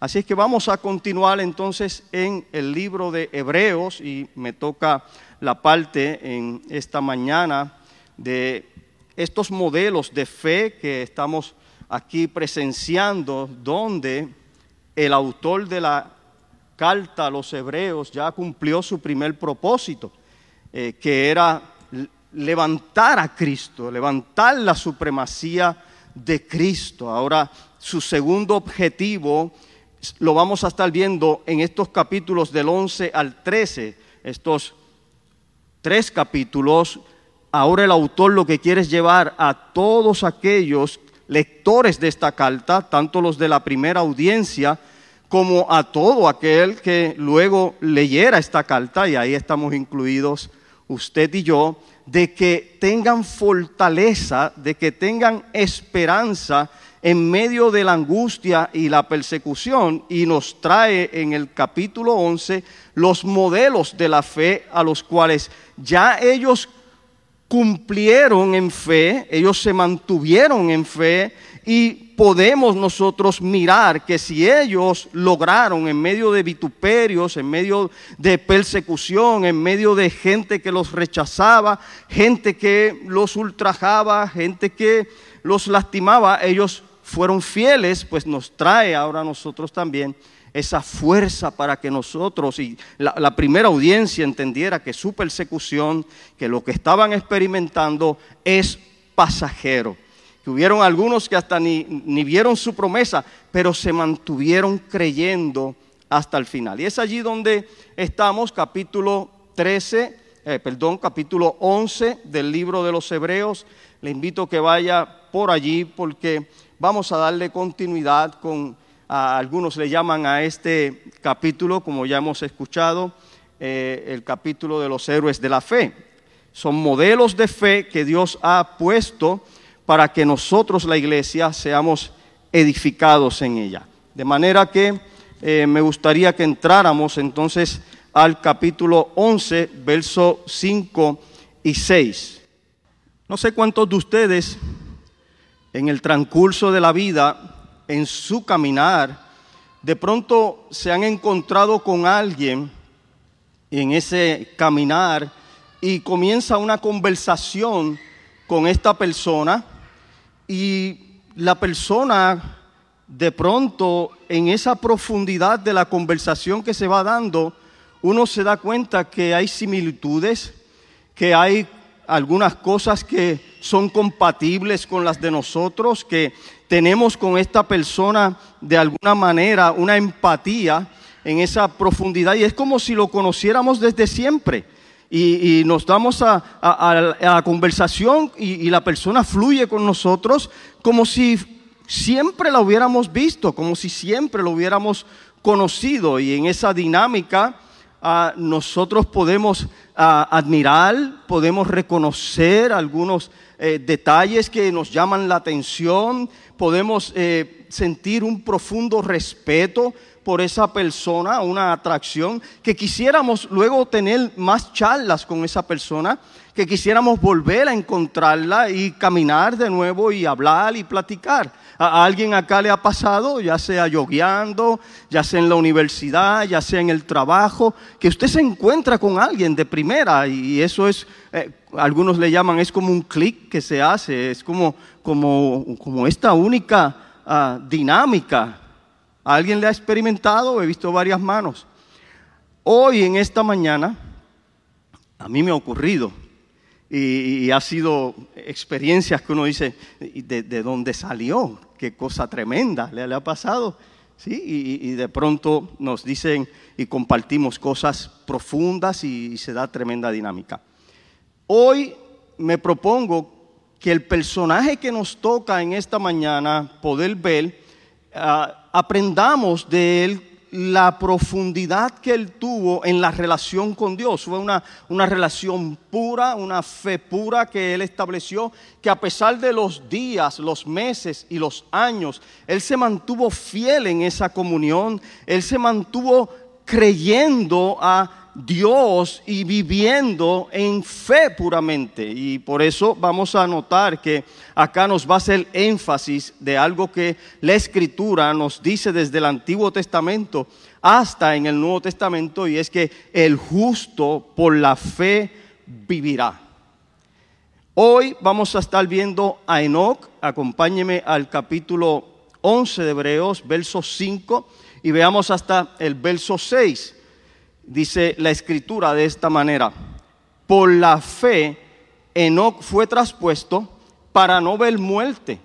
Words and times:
Así 0.00 0.20
es 0.20 0.24
que 0.24 0.34
vamos 0.34 0.70
a 0.70 0.78
continuar 0.78 1.40
entonces 1.40 2.04
en 2.10 2.46
el 2.52 2.72
libro 2.72 3.10
de 3.10 3.28
Hebreos 3.32 4.00
y 4.00 4.30
me 4.34 4.54
toca 4.54 5.04
la 5.40 5.60
parte 5.60 6.18
en 6.22 6.62
esta 6.70 7.02
mañana 7.02 7.76
de 8.16 8.66
estos 9.14 9.50
modelos 9.50 10.14
de 10.14 10.24
fe 10.24 10.78
que 10.80 11.02
estamos 11.02 11.54
aquí 11.90 12.26
presenciando, 12.28 13.46
donde 13.62 14.30
el 14.96 15.12
autor 15.12 15.68
de 15.68 15.82
la 15.82 16.10
carta 16.76 17.26
a 17.26 17.30
los 17.30 17.52
hebreos 17.52 18.10
ya 18.10 18.32
cumplió 18.32 18.80
su 18.80 19.00
primer 19.00 19.38
propósito, 19.38 20.10
eh, 20.72 20.94
que 20.98 21.28
era 21.28 21.60
levantar 22.32 23.18
a 23.18 23.34
Cristo, 23.36 23.90
levantar 23.90 24.56
la 24.60 24.74
supremacía 24.74 25.76
de 26.14 26.46
Cristo. 26.46 27.10
Ahora, 27.10 27.50
su 27.78 28.00
segundo 28.00 28.56
objetivo 28.56 29.52
lo 30.18 30.34
vamos 30.34 30.64
a 30.64 30.68
estar 30.68 30.90
viendo 30.90 31.42
en 31.46 31.60
estos 31.60 31.88
capítulos 31.88 32.52
del 32.52 32.68
11 32.68 33.10
al 33.12 33.42
13, 33.42 33.96
estos 34.24 34.74
tres 35.82 36.10
capítulos. 36.10 37.00
Ahora 37.52 37.84
el 37.84 37.90
autor 37.90 38.32
lo 38.32 38.46
que 38.46 38.58
quiere 38.58 38.80
es 38.80 38.90
llevar 38.90 39.34
a 39.38 39.72
todos 39.72 40.24
aquellos 40.24 41.00
lectores 41.28 42.00
de 42.00 42.08
esta 42.08 42.32
carta, 42.32 42.82
tanto 42.82 43.20
los 43.20 43.38
de 43.38 43.48
la 43.48 43.62
primera 43.62 44.00
audiencia, 44.00 44.78
como 45.28 45.66
a 45.70 45.84
todo 45.84 46.28
aquel 46.28 46.80
que 46.80 47.14
luego 47.16 47.76
leyera 47.80 48.38
esta 48.38 48.64
carta, 48.64 49.08
y 49.08 49.14
ahí 49.14 49.34
estamos 49.34 49.72
incluidos 49.74 50.50
usted 50.88 51.32
y 51.34 51.44
yo, 51.44 51.78
de 52.04 52.34
que 52.34 52.78
tengan 52.80 53.22
fortaleza, 53.22 54.52
de 54.56 54.74
que 54.74 54.90
tengan 54.90 55.44
esperanza 55.52 56.68
en 57.02 57.30
medio 57.30 57.70
de 57.70 57.84
la 57.84 57.94
angustia 57.94 58.70
y 58.72 58.88
la 58.88 59.08
persecución 59.08 60.04
y 60.08 60.26
nos 60.26 60.60
trae 60.60 61.08
en 61.12 61.32
el 61.32 61.52
capítulo 61.52 62.14
11 62.14 62.62
los 62.94 63.24
modelos 63.24 63.96
de 63.96 64.08
la 64.08 64.22
fe 64.22 64.66
a 64.72 64.82
los 64.82 65.02
cuales 65.02 65.50
ya 65.76 66.18
ellos 66.18 66.68
cumplieron 67.48 68.54
en 68.54 68.70
fe, 68.70 69.26
ellos 69.30 69.60
se 69.60 69.72
mantuvieron 69.72 70.70
en 70.70 70.84
fe 70.84 71.34
y 71.64 71.90
podemos 72.16 72.76
nosotros 72.76 73.40
mirar 73.40 74.04
que 74.04 74.18
si 74.18 74.48
ellos 74.48 75.08
lograron 75.12 75.88
en 75.88 76.00
medio 76.00 76.30
de 76.30 76.42
vituperios, 76.42 77.36
en 77.36 77.48
medio 77.48 77.90
de 78.18 78.38
persecución, 78.38 79.46
en 79.46 79.60
medio 79.60 79.94
de 79.94 80.10
gente 80.10 80.60
que 80.60 80.70
los 80.70 80.92
rechazaba, 80.92 81.80
gente 82.08 82.56
que 82.56 83.02
los 83.06 83.36
ultrajaba, 83.36 84.28
gente 84.28 84.70
que 84.70 85.08
los 85.42 85.66
lastimaba, 85.66 86.40
ellos 86.42 86.84
fueron 87.02 87.42
fieles, 87.42 88.04
pues 88.04 88.26
nos 88.26 88.56
trae 88.56 88.94
ahora 88.94 89.20
a 89.20 89.24
nosotros 89.24 89.72
también 89.72 90.14
esa 90.52 90.82
fuerza 90.82 91.50
para 91.50 91.78
que 91.78 91.90
nosotros 91.90 92.58
y 92.58 92.76
la, 92.98 93.34
primera 93.36 93.68
audiencia 93.68 94.24
entendiera 94.24 94.82
que 94.82 94.92
su 94.92 95.12
persecución, 95.12 96.04
que 96.36 96.48
lo 96.48 96.64
que 96.64 96.72
estaban 96.72 97.12
experimentando 97.12 98.18
es 98.44 98.78
pasajero. 99.14 99.96
Que 100.44 100.50
hubieron 100.50 100.82
algunos 100.82 101.28
que 101.28 101.36
hasta 101.36 101.60
ni, 101.60 101.84
ni 101.84 102.24
vieron 102.24 102.56
su 102.56 102.74
promesa, 102.74 103.24
pero 103.52 103.74
se 103.74 103.92
mantuvieron 103.92 104.78
creyendo 104.78 105.76
hasta 106.08 106.38
el 106.38 106.46
final. 106.46 106.80
Y 106.80 106.86
es 106.86 106.98
allí 106.98 107.20
donde 107.20 107.68
estamos, 107.96 108.50
capítulo 108.50 109.30
13, 109.54 110.18
eh, 110.44 110.58
perdón, 110.58 110.96
capítulo 110.98 111.56
11 111.60 112.20
del 112.24 112.50
libro 112.50 112.82
de 112.82 112.92
los 112.92 113.10
Hebreos. 113.12 113.66
Le 114.00 114.10
invito 114.10 114.48
que 114.48 114.58
vaya 114.58 115.06
por 115.30 115.50
allí 115.50 115.84
porque 115.84 116.48
vamos 116.80 117.12
a 117.12 117.18
darle 117.18 117.50
continuidad 117.50 118.40
con 118.40 118.74
algunos 119.06 119.76
le 119.76 119.88
llaman 119.88 120.24
a 120.24 120.42
este 120.42 121.04
capítulo, 121.20 121.82
como 121.82 122.06
ya 122.06 122.16
hemos 122.16 122.42
escuchado, 122.42 123.12
eh, 123.58 124.06
el 124.08 124.24
capítulo 124.24 124.80
de 124.80 124.88
los 124.88 125.06
héroes 125.08 125.40
de 125.40 125.48
la 125.48 125.60
fe. 125.60 125.92
Son 126.52 126.74
modelos 126.74 127.36
de 127.36 127.48
fe 127.48 127.86
que 127.86 128.04
Dios 128.04 128.38
ha 128.40 128.76
puesto 128.78 129.44
para 129.84 130.12
que 130.12 130.24
nosotros, 130.24 130.84
la 130.84 130.96
iglesia, 130.96 131.52
seamos 131.52 132.12
edificados 132.50 133.42
en 133.42 133.58
ella. 133.58 133.86
De 134.14 134.24
manera 134.24 134.70
que 134.70 134.98
eh, 135.42 135.66
me 135.66 135.82
gustaría 135.82 136.34
que 136.34 136.44
entráramos 136.44 137.18
entonces 137.18 137.82
al 138.12 138.40
capítulo 138.40 139.10
11, 139.16 139.70
verso 139.84 140.44
5 140.46 141.20
y 141.62 141.74
6. 141.74 142.40
No 143.28 143.36
sé 143.36 143.52
cuántos 143.52 143.88
de 143.88 143.96
ustedes 143.96 144.58
en 145.72 145.88
el 145.88 146.02
transcurso 146.02 146.72
de 146.72 146.80
la 146.80 146.92
vida 146.92 147.56
en 147.86 148.06
su 148.06 148.44
caminar, 148.44 149.18
de 149.82 149.96
pronto 149.96 150.66
se 150.70 150.92
han 150.92 151.04
encontrado 151.04 151.82
con 151.82 152.06
alguien 152.06 152.70
en 153.70 153.92
ese 153.92 154.52
caminar 154.56 155.30
y 155.80 156.00
comienza 156.00 156.58
una 156.58 156.78
conversación 156.78 157.98
con 158.46 158.66
esta 158.66 158.94
persona 158.94 159.64
y 160.46 161.20
la 161.36 161.54
persona 161.54 162.58
de 163.06 163.32
pronto 163.32 164.10
en 164.28 164.48
esa 164.48 164.74
profundidad 164.74 165.58
de 165.58 165.72
la 165.72 165.84
conversación 165.84 166.62
que 166.62 166.74
se 166.74 166.86
va 166.86 167.02
dando, 167.02 167.52
uno 168.02 168.26
se 168.26 168.44
da 168.44 168.56
cuenta 168.56 169.08
que 169.08 169.34
hay 169.34 169.48
similitudes, 169.48 170.54
que 171.14 171.34
hay 171.34 171.66
algunas 172.10 172.54
cosas 172.56 173.04
que 173.04 173.40
son 173.60 173.88
compatibles 173.88 174.86
con 174.86 175.04
las 175.04 175.20
de 175.20 175.30
nosotros, 175.30 176.04
que 176.04 176.32
tenemos 176.68 177.16
con 177.16 177.38
esta 177.38 177.66
persona 177.66 178.36
de 178.60 178.76
alguna 178.76 179.14
manera 179.14 179.72
una 179.72 179.96
empatía 179.96 180.88
en 181.24 181.40
esa 181.40 181.68
profundidad 181.68 182.34
y 182.34 182.44
es 182.44 182.52
como 182.52 182.78
si 182.78 182.94
lo 182.94 183.08
conociéramos 183.08 183.80
desde 183.80 184.06
siempre. 184.06 184.64
Y, 185.12 185.64
nos 185.66 185.84
damos 185.84 186.22
a, 186.22 187.16
la 187.20 187.42
conversación 187.44 188.30
y, 188.38 188.66
y 188.66 188.70
la 188.70 188.84
persona 188.84 189.24
fluye 189.24 189.66
con 189.66 189.84
nosotros 189.84 190.50
como 190.82 191.04
si 191.04 191.36
siempre 191.88 192.52
la 192.52 192.60
hubiéramos 192.60 193.12
visto, 193.12 193.52
como 193.52 193.74
si 193.74 193.88
siempre 193.88 194.40
lo 194.40 194.50
hubiéramos 194.50 195.04
conocido. 195.42 196.20
Y 196.20 196.34
en 196.34 196.46
esa 196.46 196.72
dinámica 196.72 197.56
nosotros 198.36 199.06
podemos 199.06 199.66
admirar, 199.94 201.26
podemos 201.26 201.66
reconocer 201.66 202.72
algunos 202.72 203.30
eh, 203.58 203.78
detalles 203.78 204.48
que 204.48 204.72
nos 204.72 204.90
llaman 204.90 205.28
la 205.28 205.36
atención, 205.36 206.30
podemos 206.56 207.12
eh, 207.14 207.66
sentir 207.68 208.24
un 208.24 208.40
profundo 208.42 209.02
respeto 209.02 209.92
por 210.24 210.40
esa 210.40 210.72
persona, 210.72 211.42
una 211.42 211.72
atracción, 211.72 212.42
que 212.62 212.74
quisiéramos 212.74 213.48
luego 213.50 213.86
tener 213.86 214.32
más 214.36 214.72
charlas 214.72 215.26
con 215.26 215.44
esa 215.44 215.66
persona, 215.66 216.18
que 216.54 216.66
quisiéramos 216.66 217.20
volver 217.20 217.68
a 217.68 217.74
encontrarla 217.74 218.70
y 218.70 218.92
caminar 218.92 219.56
de 219.56 219.70
nuevo 219.70 220.10
y 220.10 220.26
hablar 220.26 220.76
y 220.76 220.84
platicar. 220.84 221.52
¿A 221.78 222.04
alguien 222.04 222.34
acá 222.34 222.60
le 222.60 222.68
ha 222.68 222.76
pasado, 222.76 223.40
ya 223.40 223.58
sea 223.58 223.86
yogueando, 223.86 224.80
ya 225.08 225.24
sea 225.24 225.40
en 225.40 225.48
la 225.48 225.54
universidad, 225.54 226.44
ya 226.44 226.60
sea 226.60 226.80
en 226.80 226.90
el 226.90 227.04
trabajo, 227.04 227.74
que 227.98 228.08
usted 228.08 228.26
se 228.26 228.40
encuentra 228.40 228.98
con 228.98 229.18
alguien 229.18 229.54
de 229.54 229.64
primera 229.64 230.26
y 230.26 230.60
eso 230.60 230.88
es, 230.88 231.06
eh, 231.32 231.50
algunos 231.76 232.18
le 232.18 232.30
llaman, 232.30 232.58
es 232.58 232.70
como 232.70 232.88
un 232.88 233.02
clic 233.02 233.48
que 233.48 233.60
se 233.60 233.80
hace, 233.80 234.30
es 234.30 234.44
como, 234.44 234.74
como, 235.02 235.64
como 235.78 236.06
esta 236.06 236.34
única 236.34 236.96
ah, 237.24 237.58
dinámica. 237.66 238.58
¿Alguien 239.24 239.60
le 239.60 239.66
ha 239.66 239.70
experimentado? 239.70 240.62
He 240.62 240.66
visto 240.66 240.92
varias 240.92 241.20
manos. 241.20 241.66
Hoy 242.62 243.04
en 243.04 243.16
esta 243.16 243.42
mañana, 243.42 243.96
a 245.18 245.28
mí 245.28 245.42
me 245.42 245.50
ha 245.50 245.54
ocurrido 245.54 246.12
y, 246.90 247.50
ha 247.50 247.60
sido 247.60 248.14
experiencias 248.34 249.22
que 249.22 249.32
uno 249.32 249.44
dice, 249.44 249.74
¿de, 250.00 250.42
de 250.42 250.62
dónde 250.62 250.92
salió? 250.92 251.58
qué 251.80 251.96
cosa 251.96 252.28
tremenda 252.28 252.90
le, 252.92 253.14
ha 253.14 253.24
pasado. 253.24 253.74
¿sí? 254.18 254.78
Y, 254.82 254.90
de 254.90 255.08
pronto 255.08 255.70
nos 255.78 256.04
dicen 256.04 256.46
y 256.76 256.84
compartimos 256.84 257.58
cosas 257.58 258.06
profundas 258.26 259.02
y, 259.02 259.38
se 259.38 259.54
da 259.54 259.66
tremenda 259.66 260.10
dinámica. 260.10 260.60
Hoy 261.46 261.94
me 262.36 262.58
propongo 262.58 263.32
que 263.78 263.90
el 263.90 264.02
personaje 264.02 264.76
que 264.76 264.92
nos 264.92 265.16
toca 265.16 265.62
en 265.62 265.72
esta 265.72 265.98
mañana 265.98 266.70
poder 266.82 267.14
ver, 267.14 267.58
ah, 268.14 268.68
aprendamos 268.72 269.66
de 269.66 270.04
él 270.04 270.29
la 270.50 270.98
profundidad 270.98 271.90
que 272.00 272.12
él 272.12 272.32
tuvo 272.32 272.84
en 272.84 273.00
la 273.00 273.10
relación 273.10 273.74
con 273.74 273.96
Dios. 273.96 274.24
Fue 274.24 274.38
una, 274.38 274.62
una, 274.88 275.06
relación 275.06 275.76
pura, 275.90 276.34
una 276.34 276.62
fe 276.62 276.98
pura 276.98 277.46
que 277.46 277.74
él 277.74 277.82
estableció, 277.82 278.52
que 278.80 278.90
a 278.90 279.00
pesar 279.00 279.38
de 279.38 279.52
los 279.52 279.88
días, 279.88 280.38
los 280.38 280.66
meses 280.66 281.26
y 281.28 281.38
los 281.38 281.64
años, 281.70 282.20
él 282.46 282.60
se 282.60 282.76
mantuvo 282.76 283.30
fiel 283.30 283.86
en 283.86 284.02
esa 284.02 284.28
comunión, 284.28 285.00
él 285.26 285.42
se 285.42 285.58
mantuvo 285.58 286.28
creyendo 286.64 287.78
a 287.80 288.19
Dios 288.44 289.22
y 289.26 289.44
viviendo 289.44 290.48
en 290.52 290.82
fe 290.82 291.30
puramente. 291.30 292.06
Y 292.06 292.38
por 292.38 292.62
eso 292.62 292.94
vamos 292.94 293.34
a 293.34 293.46
notar 293.46 294.00
que 294.00 294.24
acá 294.54 294.86
nos 294.86 295.08
va 295.08 295.14
a 295.14 295.18
hacer 295.18 295.48
énfasis 295.52 296.34
de 296.40 296.56
algo 296.56 296.90
que 296.90 297.16
la 297.40 297.54
escritura 297.54 298.32
nos 298.34 298.62
dice 298.62 298.92
desde 298.92 299.18
el 299.18 299.24
Antiguo 299.24 299.72
Testamento 299.72 300.46
hasta 300.82 301.36
en 301.36 301.46
el 301.46 301.60
Nuevo 301.60 301.80
Testamento 301.80 302.48
y 302.48 302.58
es 302.58 302.70
que 302.70 302.90
el 303.12 303.36
justo 303.36 304.32
por 304.34 304.56
la 304.56 304.76
fe 304.76 305.30
vivirá. 305.66 306.40
Hoy 307.74 308.16
vamos 308.20 308.56
a 308.56 308.58
estar 308.58 308.86
viendo 308.86 309.40
a 309.46 309.62
Enoch. 309.62 310.08
Acompáñeme 310.20 311.02
al 311.06 311.30
capítulo 311.30 312.04
11 312.42 312.82
de 312.82 312.90
Hebreos, 312.90 313.42
verso 313.46 313.82
5, 313.82 314.48
y 314.82 314.90
veamos 314.90 315.30
hasta 315.30 315.76
el 315.78 315.94
verso 315.94 316.36
6. 316.36 316.96
Dice 317.70 318.16
la 318.18 318.32
escritura 318.32 318.94
de 318.94 319.04
esta 319.04 319.30
manera, 319.30 319.72
por 320.48 320.72
la 320.72 321.00
fe 321.00 321.56
Enoch 322.12 322.60
fue 322.62 322.88
traspuesto 322.88 323.68
para 324.10 324.40
no 324.40 324.58
ver 324.58 324.76
muerte, 324.76 325.38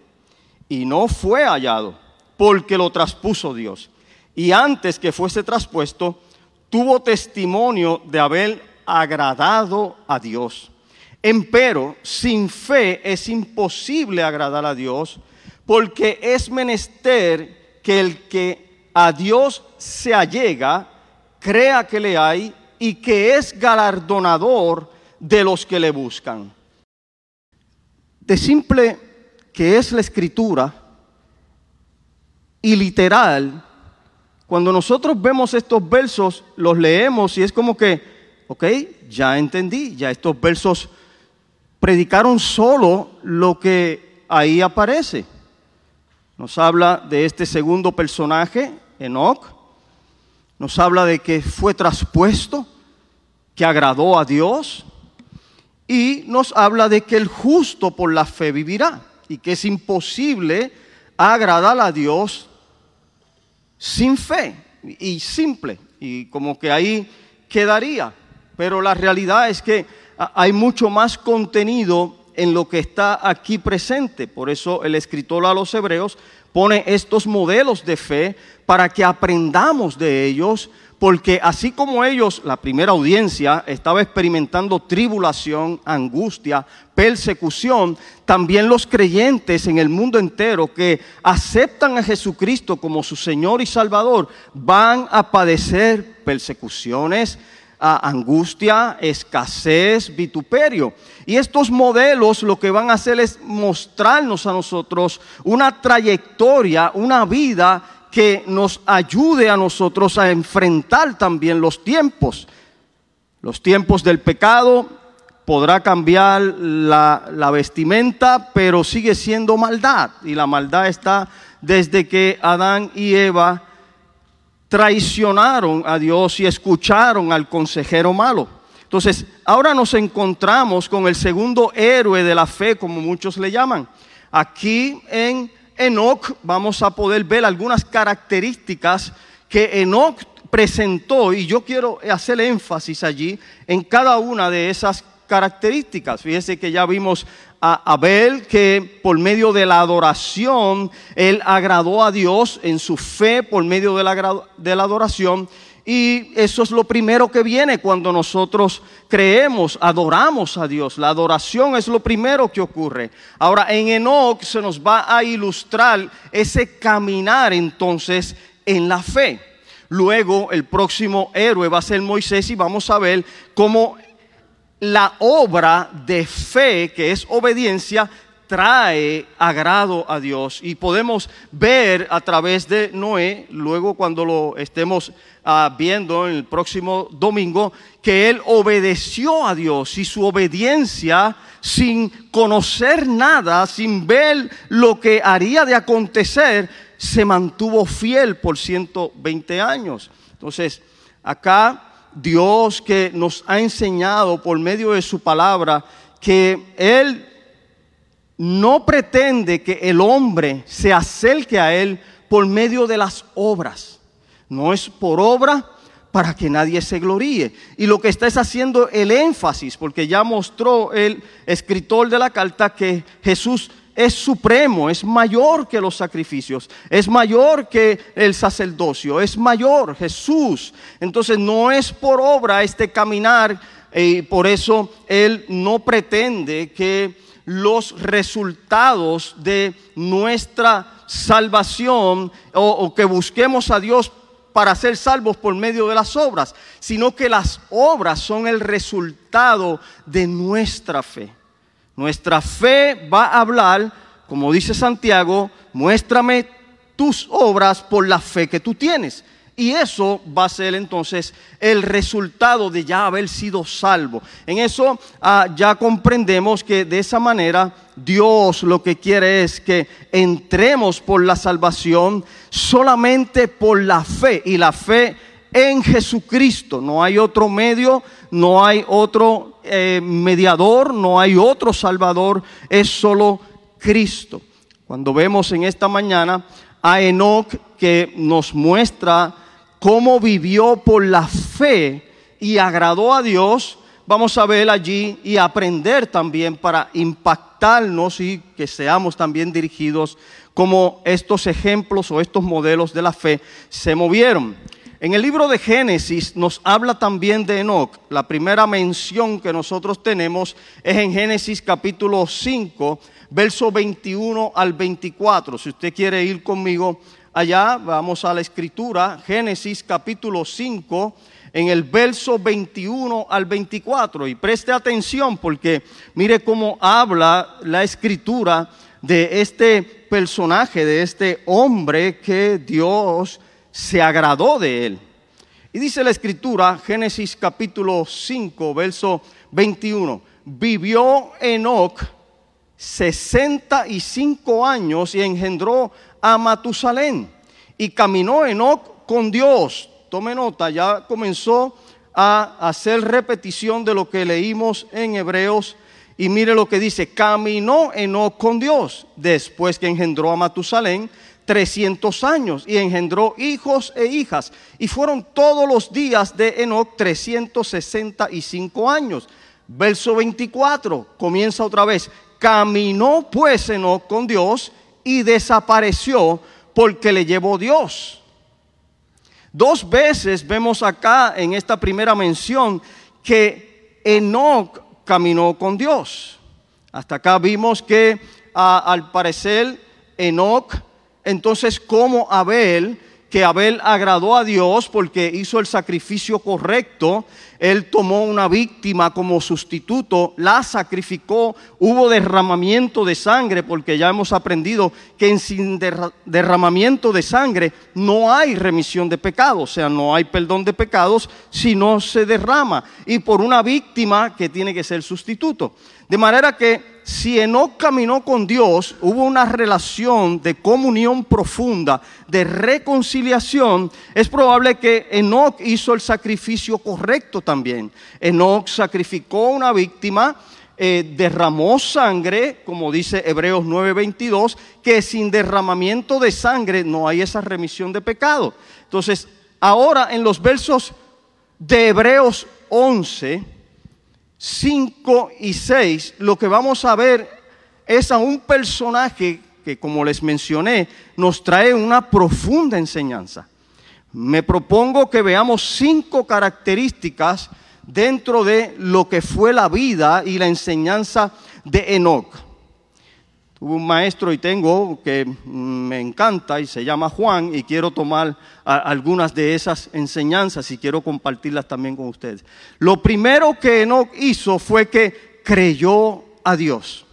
y 0.68 0.86
no 0.86 1.08
fue 1.08 1.46
hallado, 1.46 2.00
porque 2.36 2.80
lo 2.80 2.90
traspuso 2.92 3.54
Dios. 3.54 3.92
Y 4.34 4.52
antes 4.52 4.98
que 4.98 5.12
fuese 5.12 5.44
traspuesto, 5.44 6.20
tuvo 6.72 7.00
testimonio 7.00 8.02
de 8.06 8.20
haber 8.20 8.64
agradado 8.88 9.96
a 10.08 10.18
Dios. 10.18 10.72
Empero, 11.22 11.96
sin 12.02 12.50
fe 12.50 13.02
es 13.04 13.30
imposible 13.30 14.24
agradar 14.24 14.66
a 14.66 14.74
Dios, 14.74 15.20
porque 15.64 16.18
es 16.24 16.50
menester 16.50 17.82
que 17.84 18.00
el 18.00 18.18
que 18.24 18.90
a 18.96 19.12
Dios 19.12 19.62
se 19.78 20.12
allega, 20.12 20.90
crea 21.46 21.86
que 21.86 22.00
le 22.00 22.18
hay 22.18 22.52
y 22.80 22.96
que 22.96 23.36
es 23.36 23.54
galardonador 23.60 24.92
de 25.20 25.44
los 25.44 25.64
que 25.64 25.80
le 25.80 25.92
buscan. 25.92 26.52
De 28.20 28.36
simple 28.36 28.98
que 29.54 29.78
es 29.78 29.92
la 29.92 30.02
escritura 30.02 30.74
y 32.64 32.76
literal, 32.76 33.64
cuando 34.48 34.72
nosotros 34.72 35.22
vemos 35.22 35.54
estos 35.54 35.88
versos, 35.88 36.44
los 36.56 36.76
leemos 36.80 37.38
y 37.38 37.44
es 37.44 37.52
como 37.52 37.78
que, 37.78 38.02
ok, 38.48 38.64
ya 39.08 39.38
entendí, 39.38 39.96
ya 39.96 40.10
estos 40.10 40.42
versos 40.42 40.90
predicaron 41.80 42.40
solo 42.40 43.12
lo 43.22 43.60
que 43.60 44.24
ahí 44.28 44.62
aparece. 44.62 45.26
Nos 46.40 46.58
habla 46.58 47.06
de 47.08 47.24
este 47.24 47.46
segundo 47.46 47.92
personaje, 47.92 48.74
Enoch. 48.98 49.55
Nos 50.58 50.80
habla 50.80 51.06
de 51.06 51.20
que 51.20 51.42
fue 51.42 51.74
traspuesto, 51.74 52.66
que 53.56 53.66
agradó 53.66 54.18
a 54.18 54.26
Dios. 54.26 54.86
Y 55.88 56.24
nos 56.28 56.54
habla 56.56 56.90
de 56.90 57.02
que 57.02 57.18
el 57.18 57.28
justo 57.28 57.92
por 57.92 58.14
la 58.14 58.26
fe 58.26 58.52
vivirá. 58.52 59.02
Y 59.28 59.38
que 59.38 59.54
es 59.54 59.66
imposible 59.66 60.72
agradar 61.18 61.80
a 61.80 61.92
Dios 61.92 62.48
sin 63.78 64.18
fe. 64.18 64.56
Y 64.84 65.20
simple. 65.20 65.80
Y 66.00 66.26
como 66.28 66.58
que 66.58 66.72
ahí 66.72 67.10
quedaría. 67.50 68.14
Pero 68.56 68.82
la 68.82 68.94
realidad 68.94 69.50
es 69.50 69.62
que 69.62 69.86
hay 70.18 70.54
mucho 70.54 70.90
más 70.90 71.18
contenido 71.18 72.26
en 72.36 72.54
lo 72.54 72.68
que 72.68 72.80
está 72.80 73.28
aquí 73.28 73.58
presente. 73.58 74.28
Por 74.28 74.50
eso 74.50 74.84
el 74.84 74.96
escritor 74.96 75.46
a 75.46 75.54
los 75.54 75.74
hebreos 75.74 76.18
pone 76.56 76.86
estos 76.88 77.28
modelos 77.28 77.84
de 77.84 77.98
fe 77.98 78.38
para 78.66 78.88
que 78.88 79.04
aprendamos 79.04 79.98
de 79.98 80.26
ellos, 80.26 80.70
porque 80.98 81.38
así 81.44 81.74
como 81.74 82.06
ellos, 82.06 82.42
la 82.46 82.56
primera 82.56 82.94
audiencia, 82.94 83.66
estaba 83.68 84.02
experimentando 84.02 84.80
tribulación, 84.80 85.82
angustia, 85.84 86.66
persecución, 86.96 87.98
también 88.24 88.70
los 88.70 88.88
creyentes 88.88 89.68
en 89.68 89.80
el 89.80 89.90
mundo 89.90 90.18
entero 90.18 90.74
que 90.74 91.02
aceptan 91.24 91.98
a 91.98 92.04
Jesucristo 92.04 92.78
como 92.78 93.04
su 93.04 93.18
Señor 93.18 93.62
y 93.62 93.66
Salvador 93.66 94.30
van 94.54 95.10
a 95.12 95.30
padecer 95.32 96.24
persecuciones, 96.24 97.38
angustia, 97.80 98.98
escasez, 99.00 100.16
vituperio. 100.16 100.94
Y 101.26 101.38
estos 101.38 101.70
modelos 101.70 102.44
lo 102.44 102.58
que 102.58 102.72
van 102.72 102.90
a 102.90 102.94
hacer 102.94 103.20
es 103.20 103.40
mostrarnos 103.42 104.46
a 104.46 104.54
nosotros 104.54 105.20
una 105.44 105.82
trayectoria, 105.82 106.92
una 106.94 107.26
vida 107.26 107.84
que 108.12 108.44
nos 108.48 108.80
ayude 108.86 109.50
a 109.50 109.58
nosotros 109.58 110.18
a 110.18 110.32
enfrentar 110.32 111.18
también 111.18 111.60
los 111.60 111.84
tiempos. 111.84 112.48
Los 113.42 113.62
tiempos 113.62 114.04
del 114.04 114.20
pecado 114.20 114.88
podrá 115.44 115.82
cambiar 115.82 116.42
la, 116.42 117.26
la 117.32 117.52
vestimenta, 117.52 118.52
pero 118.54 118.84
sigue 118.84 119.16
siendo 119.16 119.58
maldad. 119.58 120.12
Y 120.24 120.34
la 120.34 120.48
maldad 120.48 120.88
está 120.88 121.28
desde 121.62 122.08
que 122.08 122.40
Adán 122.42 122.90
y 122.96 123.16
Eva 123.16 123.64
traicionaron 124.68 125.84
a 125.86 126.00
Dios 126.00 126.40
y 126.40 126.46
escucharon 126.46 127.32
al 127.32 127.48
consejero 127.48 128.14
malo. 128.14 128.48
Entonces, 128.84 129.26
ahora 129.44 129.74
nos 129.74 129.94
encontramos 129.94 130.88
con 130.88 131.08
el 131.08 131.16
segundo 131.16 131.72
héroe 131.74 132.24
de 132.24 132.36
la 132.36 132.46
fe, 132.46 132.76
como 132.76 133.02
muchos 133.02 133.38
le 133.38 133.52
llaman. 133.52 133.88
Aquí 134.32 135.02
en 135.10 135.52
Enoch 135.78 136.32
vamos 136.44 136.82
a 136.82 136.92
poder 136.92 137.24
ver 137.24 137.46
algunas 137.46 137.84
características 137.84 139.12
que 139.50 139.82
Enoch 139.82 140.22
presentó 140.50 141.34
y 141.34 141.46
yo 141.46 141.62
quiero 141.62 142.00
hacer 142.10 142.40
énfasis 142.40 143.04
allí 143.04 143.40
en 143.68 143.84
cada 143.84 144.18
una 144.18 144.50
de 144.50 144.70
esas 144.70 145.04
características. 145.28 146.22
Fíjese 146.22 146.58
que 146.58 146.72
ya 146.72 146.86
vimos 146.86 147.26
a 147.68 147.82
Abel 147.94 148.46
que 148.46 149.00
por 149.02 149.18
medio 149.18 149.52
de 149.52 149.66
la 149.66 149.80
adoración, 149.80 150.92
él 151.16 151.42
agradó 151.44 152.04
a 152.04 152.12
Dios 152.12 152.60
en 152.62 152.78
su 152.78 152.96
fe 152.96 153.42
por 153.42 153.64
medio 153.64 153.98
de 153.98 154.04
la, 154.04 154.44
de 154.56 154.76
la 154.76 154.84
adoración. 154.84 155.50
Y 155.84 156.32
eso 156.36 156.62
es 156.62 156.70
lo 156.70 156.84
primero 156.84 157.28
que 157.28 157.42
viene 157.42 157.80
cuando 157.80 158.12
nosotros 158.12 158.84
creemos, 159.08 159.80
adoramos 159.82 160.60
a 160.60 160.68
Dios. 160.68 161.00
La 161.00 161.10
adoración 161.10 161.76
es 161.76 161.88
lo 161.88 162.00
primero 162.00 162.52
que 162.52 162.62
ocurre. 162.62 163.10
Ahora, 163.40 163.66
en 163.70 163.88
Enoch 163.88 164.44
se 164.44 164.62
nos 164.62 164.80
va 164.80 165.18
a 165.18 165.24
ilustrar 165.24 166.08
ese 166.32 166.78
caminar 166.78 167.52
entonces 167.52 168.36
en 168.64 168.88
la 168.88 169.02
fe. 169.02 169.40
Luego, 169.90 170.52
el 170.52 170.66
próximo 170.66 171.32
héroe 171.34 171.68
va 171.68 171.80
a 171.80 171.82
ser 171.82 172.02
Moisés 172.02 172.48
y 172.52 172.56
vamos 172.56 172.92
a 172.92 173.00
ver 173.00 173.26
cómo 173.56 173.98
la 174.80 175.14
obra 175.20 175.90
de 176.06 176.26
fe, 176.26 176.92
que 176.94 177.12
es 177.12 177.26
obediencia, 177.30 178.10
trae 178.48 179.26
agrado 179.38 180.06
a 180.10 180.20
Dios. 180.20 180.60
Y 180.62 180.76
podemos 180.76 181.30
ver 181.52 182.08
a 182.10 182.22
través 182.22 182.68
de 182.68 182.92
Noé, 182.94 183.48
luego 183.50 183.96
cuando 183.96 184.24
lo 184.26 184.58
estemos 184.58 185.12
ah, 185.44 185.74
viendo 185.78 186.28
en 186.28 186.36
el 186.36 186.46
próximo 186.46 187.08
domingo, 187.12 187.74
que 188.02 188.30
él 188.30 188.42
obedeció 188.46 189.48
a 189.48 189.56
Dios 189.56 189.98
y 189.98 190.06
su 190.06 190.26
obediencia 190.26 191.36
sin 191.62 192.10
conocer 192.30 193.08
nada, 193.08 193.66
sin 193.66 194.06
ver 194.06 194.50
lo 194.70 195.00
que 195.00 195.22
haría 195.24 195.66
de 195.66 195.74
acontecer, 195.74 196.70
se 196.98 197.26
mantuvo 197.26 197.86
fiel 197.86 198.38
por 198.38 198.58
120 198.58 199.62
años. 199.62 200.12
Entonces, 200.34 200.82
acá 201.24 201.95
Dios 202.16 202.82
que 202.82 203.12
nos 203.14 203.44
ha 203.46 203.60
enseñado 203.60 204.42
por 204.42 204.58
medio 204.58 204.92
de 204.92 205.02
su 205.02 205.20
palabra 205.20 205.84
que 206.20 206.74
Él 206.78 207.28
no 208.38 208.86
pretende 208.86 209.62
que 209.62 209.80
el 209.84 210.02
hombre 210.02 210.64
se 210.66 210.92
acerque 210.92 211.60
a 211.60 211.76
Él 211.76 212.00
por 212.30 212.46
medio 212.46 212.88
de 212.88 212.98
las 212.98 213.26
obras. 213.36 214.00
No 214.50 214.74
es 214.74 214.90
por 214.90 215.20
obra 215.20 215.66
para 216.12 216.34
que 216.34 216.50
nadie 216.50 216.82
se 216.82 217.00
gloríe. 217.00 217.54
Y 217.78 217.88
lo 217.88 218.00
que 218.00 218.08
está 218.08 218.28
es 218.28 218.38
haciendo 218.38 218.88
el 218.90 219.12
énfasis, 219.12 219.76
porque 219.76 220.08
ya 220.08 220.24
mostró 220.24 220.94
el 220.94 221.22
escritor 221.46 222.10
de 222.10 222.20
la 222.20 222.30
carta 222.30 222.74
que 222.74 223.04
Jesús 223.22 223.70
es 223.96 224.14
supremo, 224.14 224.90
es 224.90 225.04
mayor 225.04 225.68
que 225.68 225.80
los 225.80 225.96
sacrificios, 225.96 226.70
es 226.90 227.08
mayor 227.08 227.70
que 227.70 227.98
el 228.14 228.34
sacerdocio, 228.34 229.22
es 229.22 229.38
mayor 229.38 229.96
Jesús. 229.96 230.74
Entonces 231.00 231.40
no 231.40 231.72
es 231.72 231.94
por 231.94 232.20
obra 232.20 232.62
este 232.62 232.92
caminar 232.92 233.60
y 233.94 234.22
por 234.24 234.46
eso 234.46 234.92
Él 235.08 235.46
no 235.48 235.80
pretende 235.80 236.74
que 236.74 237.18
los 237.46 238.00
resultados 238.02 239.36
de 239.38 239.74
nuestra 239.96 241.04
salvación 241.08 242.32
o, 242.54 242.70
o 242.70 242.94
que 242.94 243.06
busquemos 243.06 243.72
a 243.72 243.80
Dios 243.80 244.12
para 244.52 244.76
ser 244.76 244.98
salvos 244.98 245.38
por 245.38 245.54
medio 245.54 245.88
de 245.88 245.96
las 245.96 246.16
obras, 246.16 246.56
sino 246.80 247.16
que 247.16 247.30
las 247.30 247.62
obras 247.70 248.20
son 248.20 248.48
el 248.48 248.60
resultado 248.60 249.80
de 250.06 250.28
nuestra 250.28 251.04
fe. 251.04 251.32
Nuestra 251.96 252.42
fe 252.42 253.08
va 253.12 253.28
a 253.28 253.42
hablar, 253.42 253.92
como 254.28 254.52
dice 254.52 254.74
Santiago, 254.74 255.50
muéstrame 255.74 256.48
tus 256.96 257.28
obras 257.30 257.82
por 257.82 258.08
la 258.08 258.20
fe 258.20 258.48
que 258.48 258.60
tú 258.60 258.74
tienes. 258.74 259.24
Y 259.58 259.72
eso 259.72 260.20
va 260.38 260.46
a 260.46 260.50
ser 260.50 260.76
entonces 260.76 261.34
el 261.62 261.82
resultado 261.82 262.70
de 262.70 262.84
ya 262.84 263.06
haber 263.06 263.30
sido 263.30 263.64
salvo. 263.64 264.22
En 264.46 264.58
eso 264.58 265.00
ah, 265.22 265.48
ya 265.56 265.76
comprendemos 265.76 266.62
que 266.62 266.84
de 266.84 267.00
esa 267.00 267.20
manera 267.20 267.74
Dios 267.96 268.64
lo 268.64 268.84
que 268.84 268.98
quiere 268.98 269.44
es 269.44 269.62
que 269.62 269.88
entremos 270.12 271.00
por 271.00 271.24
la 271.24 271.38
salvación 271.38 272.26
solamente 272.50 273.48
por 273.48 273.82
la 273.82 274.04
fe 274.04 274.42
y 274.44 274.58
la 274.58 274.74
fe 274.74 275.16
en 275.54 275.82
Jesucristo. 275.82 276.82
No 276.82 277.02
hay 277.02 277.18
otro 277.18 277.48
medio, 277.48 278.04
no 278.32 278.66
hay 278.66 278.84
otro 278.90 279.55
eh, 279.66 280.00
mediador, 280.04 280.94
no 280.94 281.20
hay 281.20 281.36
otro 281.36 281.74
salvador, 281.74 282.42
es 282.70 282.90
solo 282.90 283.40
Cristo. 283.78 284.42
Cuando 284.88 285.14
vemos 285.14 285.52
en 285.52 285.64
esta 285.64 285.88
mañana 285.88 286.46
a 286.82 287.02
Enoch 287.02 287.48
que 287.78 288.14
nos 288.16 288.54
muestra 288.54 289.34
cómo 289.80 290.20
vivió 290.20 290.78
por 290.78 291.06
la 291.06 291.28
fe 291.28 292.08
y 292.40 292.58
agradó 292.58 293.14
a 293.14 293.22
Dios, 293.22 293.80
vamos 294.06 294.38
a 294.38 294.46
ver 294.46 294.70
allí 294.70 295.20
y 295.24 295.38
aprender 295.38 296.08
también 296.08 296.56
para 296.56 296.90
impactarnos 296.94 298.20
y 298.20 298.42
que 298.56 298.68
seamos 298.68 299.16
también 299.16 299.52
dirigidos 299.52 300.18
como 300.54 301.02
estos 301.06 301.48
ejemplos 301.48 302.12
o 302.12 302.22
estos 302.22 302.44
modelos 302.44 302.94
de 302.94 303.02
la 303.02 303.14
fe 303.14 303.42
se 303.70 303.96
movieron. 303.96 304.56
En 305.02 305.14
el 305.14 305.22
libro 305.22 305.50
de 305.50 305.60
Génesis 305.60 306.38
nos 306.38 306.62
habla 306.64 306.98
también 306.98 307.46
de 307.46 307.60
Enoch. 307.60 308.00
La 308.10 308.26
primera 308.26 308.66
mención 308.66 309.42
que 309.42 309.52
nosotros 309.52 310.02
tenemos 310.02 310.56
es 310.82 310.96
en 310.96 311.12
Génesis 311.12 311.62
capítulo 311.62 312.26
5, 312.26 313.00
verso 313.30 313.74
21 313.74 314.54
al 314.56 314.72
24. 314.72 315.58
Si 315.58 315.70
usted 315.70 315.94
quiere 315.94 316.24
ir 316.24 316.42
conmigo 316.42 317.02
allá, 317.34 317.76
vamos 317.76 318.24
a 318.24 318.34
la 318.34 318.40
escritura, 318.40 319.22
Génesis 319.28 319.84
capítulo 319.84 320.46
5, 320.46 321.14
en 321.52 321.68
el 321.68 321.84
verso 321.84 322.40
21 322.40 323.28
al 323.30 323.44
24. 323.44 324.30
Y 324.30 324.36
preste 324.36 324.72
atención 324.72 325.38
porque 325.38 325.84
mire 326.14 326.40
cómo 326.40 326.78
habla 326.80 327.58
la 327.64 327.84
escritura 327.84 328.70
de 329.02 329.42
este 329.42 329.84
personaje, 329.84 330.86
de 330.86 331.02
este 331.02 331.44
hombre 331.46 332.18
que 332.20 332.60
Dios 332.60 333.42
se 333.76 334.02
agradó 334.02 334.58
de 334.58 334.86
él. 334.86 335.00
Y 335.74 335.80
dice 335.80 336.02
la 336.02 336.10
escritura, 336.10 336.78
Génesis 336.78 337.36
capítulo 337.36 338.06
5, 338.06 338.74
verso 338.74 339.22
21, 339.52 340.22
vivió 340.46 341.34
Enoch 341.42 342.00
65 342.78 344.66
años 344.66 345.14
y 345.14 345.22
engendró 345.22 345.92
a 346.22 346.38
Matusalén. 346.38 347.30
Y 347.78 347.90
caminó 347.90 348.46
Enoch 348.46 349.06
con 349.06 349.30
Dios. 349.30 349.90
Tome 350.10 350.34
nota, 350.34 350.70
ya 350.70 351.06
comenzó 351.06 351.76
a 352.14 352.56
hacer 352.62 353.02
repetición 353.02 353.84
de 353.84 353.94
lo 353.94 354.10
que 354.10 354.24
leímos 354.24 354.88
en 354.94 355.18
Hebreos. 355.18 355.76
Y 356.16 356.30
mire 356.30 356.56
lo 356.56 356.66
que 356.66 356.80
dice, 356.80 357.10
caminó 357.10 357.92
Enoch 357.94 358.38
con 358.38 358.58
Dios 358.58 359.06
después 359.18 359.78
que 359.78 359.88
engendró 359.88 360.32
a 360.32 360.38
Matusalén 360.38 361.10
300 361.46 362.24
años 362.24 362.64
y 362.68 362.78
engendró 362.78 363.36
hijos 363.38 363.94
e 363.96 364.06
hijas. 364.06 364.52
Y 364.78 364.88
fueron 364.88 365.26
todos 365.34 365.68
los 365.68 365.92
días 365.92 366.36
de 366.36 366.64
Enoch 366.64 366.96
365 366.98 368.90
años. 368.90 369.30
Verso 369.68 370.16
24 370.16 371.08
comienza 371.18 371.64
otra 371.64 371.86
vez. 371.86 372.10
Caminó 372.40 373.28
pues 373.32 373.70
Enoch 373.70 374.06
con 374.08 374.28
Dios 374.28 374.72
y 375.04 375.24
desapareció 375.24 376.40
porque 376.74 377.14
le 377.14 377.26
llevó 377.26 377.58
Dios. 377.58 378.22
Dos 379.54 379.90
veces 379.90 380.46
vemos 380.46 380.84
acá 380.84 381.34
en 381.38 381.54
esta 381.54 381.80
primera 381.80 382.14
mención 382.14 382.82
que 383.24 384.02
Enoch 384.04 384.82
caminó 385.06 385.58
con 385.58 385.78
Dios. 385.78 386.38
Hasta 386.92 387.16
acá 387.16 387.40
vimos 387.40 387.82
que 387.82 388.20
al 388.54 389.12
parecer 389.12 389.80
Enoch 390.18 390.76
entonces 391.26 391.80
como 391.80 392.32
Abel, 392.32 392.98
que 393.30 393.44
Abel 393.44 393.82
agradó 393.84 394.38
a 394.38 394.46
Dios 394.46 394.88
porque 394.88 395.30
hizo 395.34 395.60
el 395.60 395.66
sacrificio 395.66 396.40
correcto, 396.40 397.26
él 397.60 397.90
tomó 397.90 398.24
una 398.24 398.48
víctima 398.48 399.14
como 399.14 399.42
sustituto, 399.42 400.34
la 400.38 400.64
sacrificó, 400.64 401.56
hubo 401.80 402.08
derramamiento 402.08 403.04
de 403.04 403.16
sangre, 403.16 403.64
porque 403.64 403.98
ya 403.98 404.10
hemos 404.10 404.32
aprendido 404.32 404.94
que 405.18 405.38
sin 405.40 405.80
derramamiento 406.26 407.12
de 407.12 407.22
sangre 407.22 407.74
no 407.94 408.32
hay 408.32 408.56
remisión 408.56 409.10
de 409.10 409.18
pecados, 409.18 409.72
o 409.72 409.74
sea, 409.74 409.90
no 409.90 410.16
hay 410.16 410.24
perdón 410.24 410.64
de 410.64 410.72
pecados 410.72 411.30
si 411.50 411.76
no 411.76 412.00
se 412.00 412.26
derrama, 412.26 412.84
y 413.06 413.20
por 413.20 413.42
una 413.42 413.62
víctima 413.62 414.36
que 414.36 414.48
tiene 414.48 414.74
que 414.74 414.84
ser 414.84 415.04
sustituto. 415.04 415.74
De 416.08 416.18
manera 416.18 416.56
que 416.56 416.95
si 417.06 417.40
Enoch 417.40 417.78
caminó 417.78 418.26
con 418.26 418.48
Dios, 418.48 418.96
hubo 419.00 419.26
una 419.26 419.46
relación 419.46 420.42
de 420.42 420.56
comunión 420.56 421.24
profunda, 421.24 422.02
de 422.28 422.44
reconciliación, 422.44 423.92
es 424.16 424.28
probable 424.28 424.80
que 424.80 425.08
Enoch 425.12 425.62
hizo 425.62 425.94
el 425.94 426.02
sacrificio 426.02 426.80
correcto 426.80 427.42
también. 427.42 427.92
Enoch 428.20 428.68
sacrificó 428.68 429.50
una 429.50 429.72
víctima, 429.72 430.36
eh, 430.76 431.14
derramó 431.16 431.78
sangre, 431.78 432.64
como 432.66 432.92
dice 432.92 433.22
Hebreos 433.24 433.64
9:22, 433.64 434.58
que 434.82 435.04
sin 435.04 435.30
derramamiento 435.30 436.20
de 436.20 436.32
sangre 436.32 436.84
no 436.84 437.08
hay 437.08 437.22
esa 437.22 437.40
remisión 437.40 437.94
de 437.94 438.02
pecado. 438.02 438.56
Entonces, 438.82 439.28
ahora 439.60 440.08
en 440.10 440.24
los 440.24 440.42
versos 440.42 440.92
de 441.60 441.90
Hebreos 441.90 442.48
11, 442.70 443.55
5 444.38 445.32
y 445.40 445.54
6, 445.54 446.16
lo 446.20 446.38
que 446.38 446.48
vamos 446.48 446.86
a 446.86 446.96
ver 446.96 447.30
es 447.88 448.12
a 448.12 448.18
un 448.18 448.40
personaje 448.40 449.40
que, 449.64 449.80
como 449.80 450.04
les 450.04 450.22
mencioné, 450.22 450.88
nos 451.18 451.44
trae 451.44 451.74
una 451.74 452.10
profunda 452.10 452.78
enseñanza. 452.78 453.48
Me 454.14 454.44
propongo 454.44 455.10
que 455.10 455.22
veamos 455.22 455.78
cinco 455.78 456.26
características 456.26 457.50
dentro 457.84 458.44
de 458.44 458.76
lo 458.78 459.10
que 459.10 459.22
fue 459.22 459.54
la 459.54 459.68
vida 459.68 460.24
y 460.26 460.38
la 460.38 460.48
enseñanza 460.48 461.34
de 461.64 461.96
Enoch. 461.96 462.45
Tuve 463.66 463.78
un 463.78 463.88
maestro 463.88 464.32
y 464.32 464.38
tengo 464.38 465.00
que 465.04 465.26
me 465.44 466.00
encanta 466.00 466.60
y 466.60 466.68
se 466.68 466.86
llama 466.86 467.10
Juan 467.10 467.50
y 467.52 467.64
quiero 467.64 467.90
tomar 467.90 468.38
algunas 468.64 469.34
de 469.34 469.56
esas 469.56 469.90
enseñanzas 469.92 470.70
y 470.70 470.78
quiero 470.78 471.02
compartirlas 471.02 471.68
también 471.68 471.96
con 471.96 472.08
ustedes. 472.10 472.46
Lo 472.78 473.02
primero 473.02 473.60
que 473.60 473.82
Enoch 473.82 474.10
hizo 474.20 474.60
fue 474.60 474.88
que 474.88 475.42
creyó 475.44 476.26
a 476.44 476.56
Dios. 476.56 477.08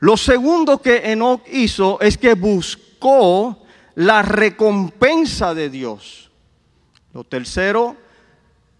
Lo 0.00 0.16
segundo 0.16 0.82
que 0.82 1.12
Enoch 1.12 1.42
hizo 1.52 2.00
es 2.00 2.18
que 2.18 2.34
buscó 2.34 3.62
la 3.94 4.22
recompensa 4.22 5.54
de 5.54 5.70
Dios. 5.70 6.32
Lo 7.14 7.22
tercero, 7.22 7.94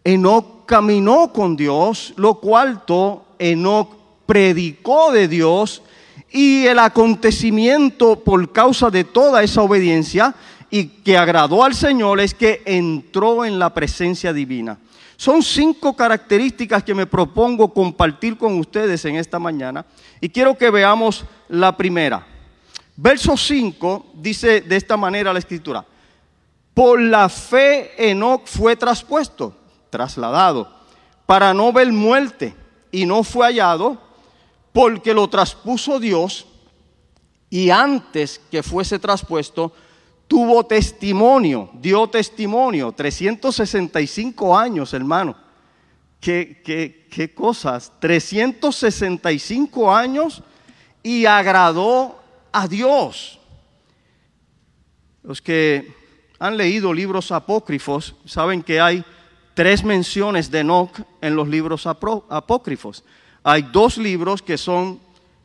Enoch 0.03 0.67
caminó 0.67 1.33
con 1.33 1.55
Dios. 1.55 2.15
Lo 2.17 2.41
cuarto, 2.41 3.27
Enoch 3.39 3.95
predicó 4.27 5.13
de 5.13 5.29
Dios 5.29 5.83
y 6.31 6.67
el 6.67 6.79
acontecimiento 6.79 8.21
por 8.21 8.53
causa 8.53 8.91
de 8.91 9.05
toda 9.05 9.43
esa 9.43 9.63
obediencia 9.63 10.35
y 10.71 10.87
que 10.87 11.17
agradó 11.17 11.65
al 11.65 11.75
Señor 11.75 12.21
es 12.21 12.35
que 12.35 12.63
entró 12.65 13.45
en 13.45 13.59
la 13.59 13.73
presencia 13.73 14.33
divina. 14.33 14.79
Son 15.17 15.43
cinco 15.43 15.97
características 15.97 16.83
que 16.83 16.95
me 16.95 17.07
propongo 17.07 17.73
compartir 17.73 18.37
con 18.37 18.59
ustedes 18.59 19.05
en 19.05 19.17
esta 19.17 19.39
mañana 19.39 19.87
y 20.21 20.29
quiero 20.29 20.59
que 20.59 20.71
veamos 20.71 21.25
la 21.49 21.77
primera. 21.77 22.27
Verso 22.97 23.37
5 23.37 24.07
dice 24.15 24.63
de 24.63 24.77
esta 24.77 24.97
manera 24.97 25.33
la 25.33 25.39
escritura, 25.39 25.85
por 26.75 27.01
la 27.01 27.29
fe 27.29 28.11
Enoch 28.11 28.47
fue 28.47 28.77
traspuesto, 28.77 29.55
trasladado, 29.91 30.71
para 31.25 31.55
no 31.55 31.73
ver 31.73 31.93
muerte 31.93 32.55
y 32.91 33.07
no 33.07 33.23
fue 33.23 33.47
hallado 33.47 34.06
porque 34.77 35.15
lo 35.15 35.27
traspuso 35.27 35.99
Dios 35.99 36.45
y 37.49 37.71
antes 37.71 38.39
que 38.51 38.63
fuese 38.63 38.99
traspuesto, 38.99 39.73
tuvo 40.29 40.67
testimonio, 40.67 41.71
dio 41.81 42.07
testimonio, 42.09 42.93
365 42.93 44.55
años, 44.55 44.93
hermano. 44.93 45.35
¿Qué, 46.21 46.61
qué, 46.63 47.09
qué 47.11 47.33
cosas? 47.33 47.91
365 48.01 49.97
años 49.97 50.43
y 51.03 51.25
agradó 51.25 52.21
a 52.53 52.69
Dios. 52.69 53.39
Los 55.23 55.41
que 55.41 55.91
han 56.39 56.59
leído 56.59 56.93
libros 56.93 57.33
apócrifos 57.33 58.15
saben 58.27 58.63
que 58.63 58.79
hay 58.79 59.03
tres 59.55 59.83
menciones 59.83 60.51
de 60.51 60.59
Enoch 60.59 61.01
en 61.23 61.35
los 61.35 61.49
libros 61.49 61.87
apócrifos 61.87 63.05
hay 63.49 63.63
dos 63.63 63.97
libros 63.97 64.43
que 64.43 64.59
son, 64.59 64.99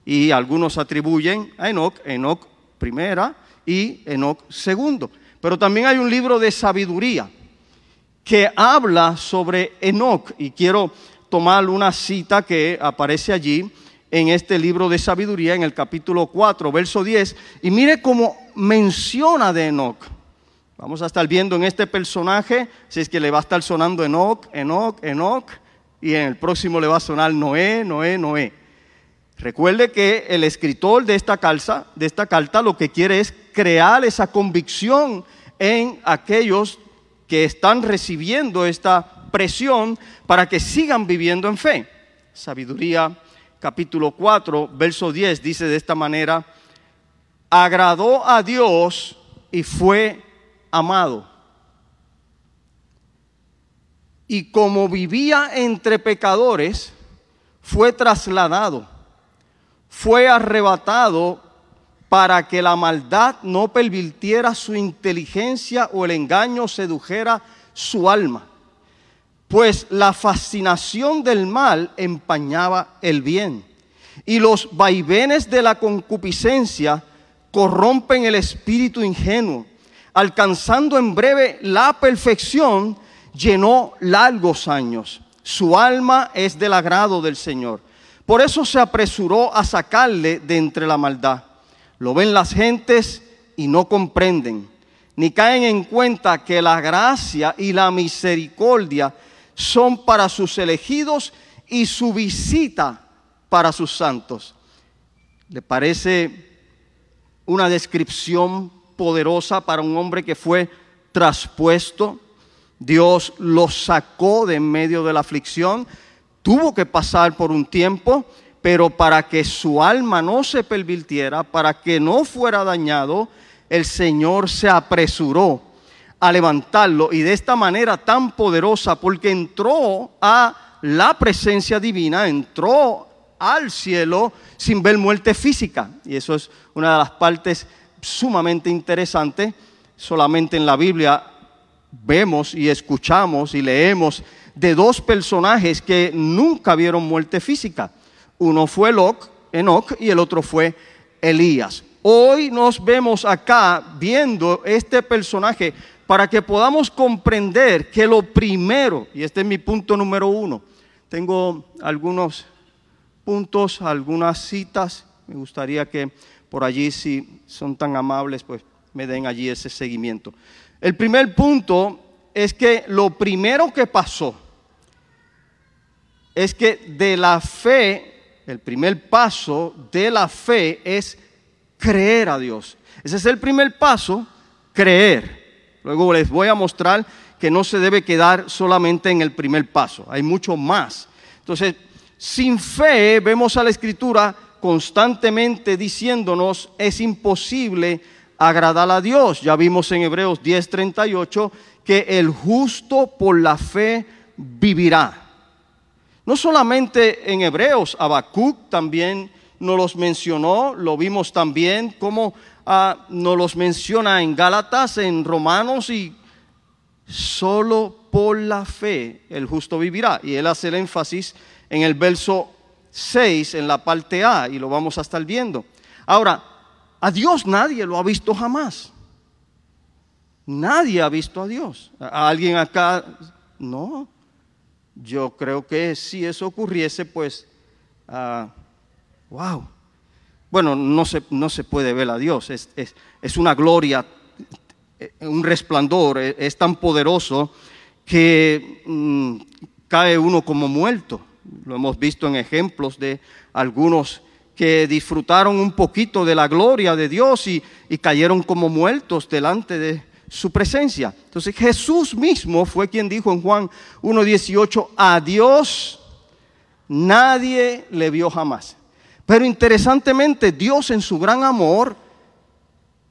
y 0.03 0.31
algunos 0.31 0.79
atribuyen 0.79 1.53
a 1.55 1.70
Enoch, 1.70 1.93
Enoch 2.03 2.48
primera 2.79 3.36
y 3.63 4.01
Enoch 4.08 4.39
segundo. 4.50 5.12
Pero 5.39 5.60
también 5.60 5.86
hay 5.86 6.00
un 6.00 6.10
libro 6.10 6.39
de 6.39 6.50
sabiduría 6.50 7.29
que 8.24 8.50
habla 8.55 9.15
sobre 9.17 9.74
Enoch. 9.81 10.31
Y 10.39 10.50
quiero 10.50 10.91
tomar 11.29 11.70
una 11.70 11.91
cita 11.91 12.41
que 12.41 12.79
aparece 12.81 13.34
allí 13.34 13.72
en 14.10 14.29
este 14.29 14.58
libro 14.58 14.89
de 14.89 14.98
sabiduría, 14.98 15.53
en 15.53 15.62
el 15.62 15.75
capítulo 15.75 16.25
4, 16.25 16.72
verso 16.72 17.03
10. 17.03 17.36
Y 17.62 17.70
mire 17.70 18.01
cómo 18.01 18.36
menciona 18.55 19.53
de 19.53 19.67
Enoch. 19.67 20.08
Vamos 20.75 21.03
a 21.03 21.05
estar 21.05 21.27
viendo 21.27 21.55
en 21.55 21.65
este 21.65 21.86
personaje, 21.86 22.67
si 22.89 23.00
es 23.00 23.10
que 23.10 23.20
le 23.20 23.29
va 23.29 23.38
a 23.38 23.41
estar 23.41 23.62
sonando 23.62 24.03
Enoch, 24.03 24.48
Enoch, 24.53 24.98
Enoch, 25.03 25.46
y 26.01 26.15
en 26.15 26.27
el 26.27 26.38
próximo 26.38 26.79
le 26.79 26.88
va 26.88 26.98
a 26.98 27.01
sonar 27.01 27.34
Noé, 27.34 27.84
Noé, 27.86 28.17
Noé. 28.17 28.53
Recuerde 29.38 29.91
que 29.91 30.25
el 30.29 30.43
escritor 30.43 31.05
de 31.05 31.15
esta, 31.15 31.38
calza, 31.38 31.88
de 31.96 32.05
esta 32.05 32.25
carta 32.25 32.62
lo 32.62 32.77
que 32.77 32.89
quiere 32.89 33.20
es 33.20 33.34
crear 33.53 34.03
esa 34.03 34.27
convicción 34.27 35.24
en 35.58 36.00
aquellos 36.03 36.79
que 37.27 37.43
están 37.46 37.81
recibiendo 37.81 38.65
esta 38.65 39.29
presión 39.31 39.98
para 40.27 40.50
que 40.50 40.60
sigan 40.60 41.08
viviendo 41.08 41.48
en 41.48 41.58
fe. 41.58 41.88
Sabiduría 42.34 43.17
capítulo 43.60 44.12
4, 44.12 44.70
verso 44.74 45.12
10 45.12 45.41
dice 45.43 45.65
de 45.65 45.75
esta 45.75 45.93
manera, 45.93 46.43
agradó 47.48 48.27
a 48.27 48.41
Dios 48.41 49.15
y 49.51 49.62
fue 49.62 50.22
amado. 50.72 51.30
Y 54.31 54.45
como 54.45 54.88
vivía 54.88 55.50
entre 55.55 56.00
pecadores, 56.00 56.93
fue 57.61 57.91
trasladado, 57.91 58.88
fue 59.89 60.29
arrebatado 60.29 61.43
para 62.07 62.47
que 62.47 62.61
la 62.61 62.77
maldad 62.77 63.35
no 63.43 63.67
pervirtiera 63.73 64.55
su 64.55 64.73
inteligencia 64.73 65.89
o 65.91 66.05
el 66.05 66.11
engaño 66.11 66.69
sedujera 66.69 67.41
su 67.73 68.09
alma. 68.09 68.47
Pues 69.50 69.88
la 69.89 70.13
fascinación 70.13 71.23
del 71.23 71.45
mal 71.45 71.91
empañaba 71.97 73.00
el 73.01 73.21
bien 73.21 73.65
y 74.25 74.39
los 74.39 74.69
vaivenes 74.71 75.50
de 75.50 75.61
la 75.61 75.75
concupiscencia 75.75 77.03
corrompen 77.51 78.23
el 78.23 78.35
espíritu 78.35 79.03
ingenuo 79.03 79.65
alcanzando 80.13 80.97
en 80.97 81.15
breve 81.15 81.59
la 81.61 81.93
perfección, 82.00 82.97
llenó 83.33 83.93
largos 84.00 84.67
años. 84.67 85.21
Su 85.43 85.77
alma 85.77 86.31
es 86.33 86.57
del 86.57 86.73
agrado 86.73 87.21
del 87.21 87.35
Señor. 87.35 87.81
Por 88.25 88.41
eso 88.41 88.63
se 88.65 88.79
apresuró 88.79 89.53
a 89.53 89.63
sacarle 89.63 90.39
de 90.39 90.57
entre 90.57 90.88
la 90.88 90.97
maldad. 90.97 91.43
Lo 92.00 92.13
ven 92.13 92.33
las 92.33 92.53
gentes 92.53 93.21
y 93.55 93.67
no 93.67 93.88
comprenden, 93.88 94.69
ni 95.15 95.31
caen 95.31 95.63
en 95.63 95.83
cuenta 95.83 96.43
que 96.43 96.61
la 96.61 96.79
gracia 96.81 97.53
y 97.57 97.73
la 97.73 97.91
misericordia 97.91 99.13
son 99.53 100.05
para 100.05 100.29
sus 100.29 100.57
elegidos 100.57 101.33
y 101.67 101.85
su 101.85 102.13
visita 102.13 103.01
para 103.50 103.71
sus 103.71 103.95
santos. 103.95 104.55
¿Le 105.50 105.61
parece 105.61 106.51
una 107.45 107.67
descripción 107.67 108.71
poderosa 108.95 109.61
para 109.61 109.81
un 109.81 109.97
hombre 109.97 110.23
que 110.23 110.35
fue 110.35 110.69
traspuesto. 111.11 112.19
Dios 112.83 113.33
lo 113.38 113.69
sacó 113.69 114.47
de 114.47 114.55
en 114.55 114.71
medio 114.71 115.03
de 115.03 115.13
la 115.13 115.19
aflicción. 115.19 115.85
Tuvo 116.41 116.73
que 116.73 116.88
pasar 116.88 117.38
por 117.38 117.51
un 117.51 117.63
tiempo, 117.63 118.25
pero 118.59 118.89
para 118.89 119.21
que 119.29 119.43
su 119.43 119.83
alma 119.83 120.19
no 120.23 120.43
se 120.43 120.63
pervirtiera, 120.63 121.43
para 121.43 121.79
que 121.79 122.00
no 122.00 122.25
fuera 122.25 122.63
dañado, 122.63 123.29
el 123.69 123.85
Señor 123.85 124.50
se 124.50 124.67
apresuró 124.67 125.61
a 126.19 126.31
levantarlo 126.31 127.09
y 127.11 127.21
de 127.21 127.33
esta 127.33 127.55
manera 127.55 127.97
tan 127.97 128.31
poderosa, 128.31 128.95
porque 128.95 129.29
entró 129.29 130.13
a 130.19 130.79
la 130.81 131.13
presencia 131.19 131.79
divina, 131.79 132.27
entró 132.27 133.35
al 133.38 133.69
cielo 133.69 134.33
sin 134.57 134.81
ver 134.81 134.97
muerte 134.97 135.35
física. 135.35 135.88
Y 136.03 136.15
eso 136.15 136.34
es 136.34 136.49
una 136.73 136.93
de 136.93 136.97
las 136.97 137.12
partes 137.12 137.67
sumamente 138.01 138.71
interesante. 138.71 139.53
Solamente 139.95 140.58
en 140.58 140.65
la 140.65 140.75
Biblia 140.75 141.23
vemos 141.91 142.56
y 142.56 142.69
escuchamos 142.69 143.54
y 143.54 143.62
leemos 143.62 144.23
de 144.56 144.75
dos 144.75 145.01
personajes 145.01 145.82
que 145.82 146.12
nunca 146.13 146.75
vieron 146.75 147.04
muerte 147.04 147.39
física. 147.39 147.91
Uno 148.38 148.67
fue 148.67 148.91
Enoch 149.51 149.93
y 149.99 150.10
el 150.10 150.19
otro 150.19 150.41
fue 150.41 150.75
Elías. 151.21 151.84
Hoy 152.01 152.49
nos 152.49 152.84
vemos 152.84 153.25
acá 153.25 153.84
viendo 153.99 154.63
este 154.65 155.04
personaje 155.04 155.73
para 156.08 156.27
que 156.27 156.41
podamos 156.41 156.89
comprender 156.89 157.91
que 157.91 158.08
lo 158.08 158.21
primero, 158.21 159.08
y 159.13 159.23
este 159.23 159.41
es 159.41 159.47
mi 159.47 159.58
punto 159.58 159.95
número 159.95 160.27
uno, 160.27 160.62
tengo 161.08 161.65
algunos 161.82 162.45
puntos, 163.23 163.82
algunas 163.82 164.45
citas, 164.45 165.06
me 165.27 165.36
gustaría 165.36 165.88
que 165.88 166.12
por 166.49 166.65
allí, 166.65 166.91
si 166.91 167.39
son 167.47 167.77
tan 167.77 167.95
amables, 167.95 168.43
pues 168.43 168.62
me 168.93 169.08
den 169.08 169.25
allí 169.25 169.47
ese 169.47 169.69
seguimiento. 169.69 170.34
El 170.82 170.96
primer 170.96 171.36
punto 171.36 172.00
es 172.34 172.54
que 172.54 172.84
lo 172.88 173.12
primero 173.12 173.72
que 173.72 173.86
pasó 173.86 174.36
es 176.34 176.56
que 176.56 176.78
de 176.98 177.15
la 177.17 177.39
fe, 177.39 178.41
el 178.48 178.60
primer 178.60 179.10
paso 179.10 179.76
de 179.91 180.10
la 180.10 180.28
fe 180.28 180.82
es 180.84 181.17
creer 181.78 182.30
a 182.30 182.39
Dios. 182.39 182.78
Ese 183.04 183.17
es 183.17 183.26
el 183.26 183.38
primer 183.38 183.78
paso, 183.78 184.26
creer. 184.74 185.80
Luego 185.84 186.13
les 186.13 186.30
voy 186.30 186.48
a 186.48 186.56
mostrar 186.56 187.06
que 187.39 187.52
no 187.52 187.63
se 187.63 187.80
debe 187.80 188.04
quedar 188.04 188.50
solamente 188.50 189.10
en 189.10 189.22
el 189.22 189.34
primer 189.34 189.72
paso, 189.72 190.06
hay 190.10 190.24
mucho 190.24 190.56
más. 190.56 191.08
Entonces, 191.39 191.76
sin 192.17 192.60
fe 192.60 193.20
vemos 193.20 193.58
a 193.58 193.63
la 193.63 193.72
escritura 193.72 194.36
constantemente 194.60 195.76
diciéndonos 195.76 196.70
es 196.78 197.02
imposible 197.02 198.00
agradar 198.49 198.89
a 198.89 199.01
Dios. 199.01 199.41
Ya 199.41 199.56
vimos 199.56 199.91
en 199.91 200.01
Hebreos 200.01 200.41
10:38 200.41 201.51
que 201.84 202.06
el 202.08 202.30
justo 202.30 203.08
por 203.08 203.39
la 203.39 203.56
fe 203.56 204.06
vivirá. 204.36 205.30
No 206.25 206.36
solamente 206.36 207.32
en 207.32 207.41
Hebreos, 207.41 207.95
Habacuc 207.99 208.69
también 208.69 209.32
nos 209.60 209.77
los 209.77 209.95
mencionó, 209.95 210.73
lo 210.73 210.97
vimos 210.97 211.32
también 211.32 211.95
como 211.99 212.34
ah, 212.65 213.06
nos 213.10 213.38
los 213.38 213.56
menciona 213.56 214.23
en 214.23 214.36
Gálatas, 214.36 214.97
en 214.97 215.23
Romanos 215.23 215.91
y 215.91 216.15
solo 217.08 217.95
por 218.10 218.38
la 218.38 218.65
fe 218.65 219.21
el 219.30 219.45
justo 219.45 219.77
vivirá. 219.77 220.19
Y 220.23 220.34
él 220.34 220.47
hace 220.47 220.69
el 220.69 220.75
énfasis 220.75 221.36
en 221.69 221.84
el 221.84 221.93
verso 221.93 222.49
6 222.89 223.54
en 223.54 223.67
la 223.67 223.84
parte 223.84 224.25
A 224.25 224.49
y 224.49 224.58
lo 224.58 224.67
vamos 224.67 224.97
a 224.97 225.01
estar 225.01 225.23
viendo. 225.25 225.63
Ahora, 226.08 226.50
a 227.01 227.09
Dios 227.09 227.47
nadie 227.47 227.85
lo 227.85 227.97
ha 227.97 228.03
visto 228.03 228.33
jamás. 228.35 228.93
Nadie 230.45 231.01
ha 231.01 231.09
visto 231.09 231.41
a 231.41 231.47
Dios. 231.47 231.91
¿A 231.99 232.29
alguien 232.29 232.57
acá? 232.57 233.03
No. 233.57 234.07
Yo 234.93 235.35
creo 235.35 235.65
que 235.65 235.95
si 235.95 236.23
eso 236.25 236.45
ocurriese, 236.45 237.05
pues, 237.05 237.47
uh, 238.07 238.47
wow. 239.29 239.67
Bueno, 240.51 240.75
no 240.75 241.05
se, 241.05 241.23
no 241.31 241.49
se 241.49 241.63
puede 241.63 241.93
ver 241.93 242.09
a 242.09 242.17
Dios. 242.17 242.51
Es, 242.51 242.69
es, 242.75 242.95
es 243.21 243.37
una 243.37 243.55
gloria, 243.55 244.05
un 245.21 245.43
resplandor. 245.43 246.19
Es, 246.19 246.55
tan 246.57 246.75
poderoso 246.75 247.51
que 248.05 248.83
mm, 248.85 249.37
cae 249.87 250.19
uno 250.19 250.43
como 250.43 250.67
muerto. 250.67 251.21
Lo 251.65 251.75
hemos 251.75 251.97
visto 251.97 252.27
en 252.27 252.35
ejemplos 252.35 252.99
de 252.99 253.19
algunos 253.53 254.21
que 254.62 254.86
disfrutaron 254.86 255.60
un 255.60 255.71
poquito 255.71 256.24
de 256.24 256.36
la 256.36 256.47
gloria 256.47 256.95
de 256.95 257.10
Dios 257.10 257.47
y, 257.47 257.63
cayeron 258.00 258.43
como 258.43 258.69
muertos 258.69 259.28
delante 259.28 259.80
de 259.80 260.04
su 260.30 260.52
presencia. 260.52 261.15
Entonces 261.24 261.56
Jesús 261.56 262.13
mismo 262.13 262.63
fue 262.63 262.88
quien 262.88 263.10
dijo 263.10 263.34
en 263.34 263.41
Juan 263.41 263.71
1.18, 264.04 264.89
a 264.95 265.19
Dios 265.19 266.00
nadie 266.88 267.86
le 267.89 268.12
vio 268.12 268.30
jamás. 268.30 268.78
Pero 269.26 269.45
interesantemente, 269.45 270.52
Dios 270.52 270.91
en 270.91 271.02
su 271.02 271.17
gran 271.17 271.43
amor 271.43 271.95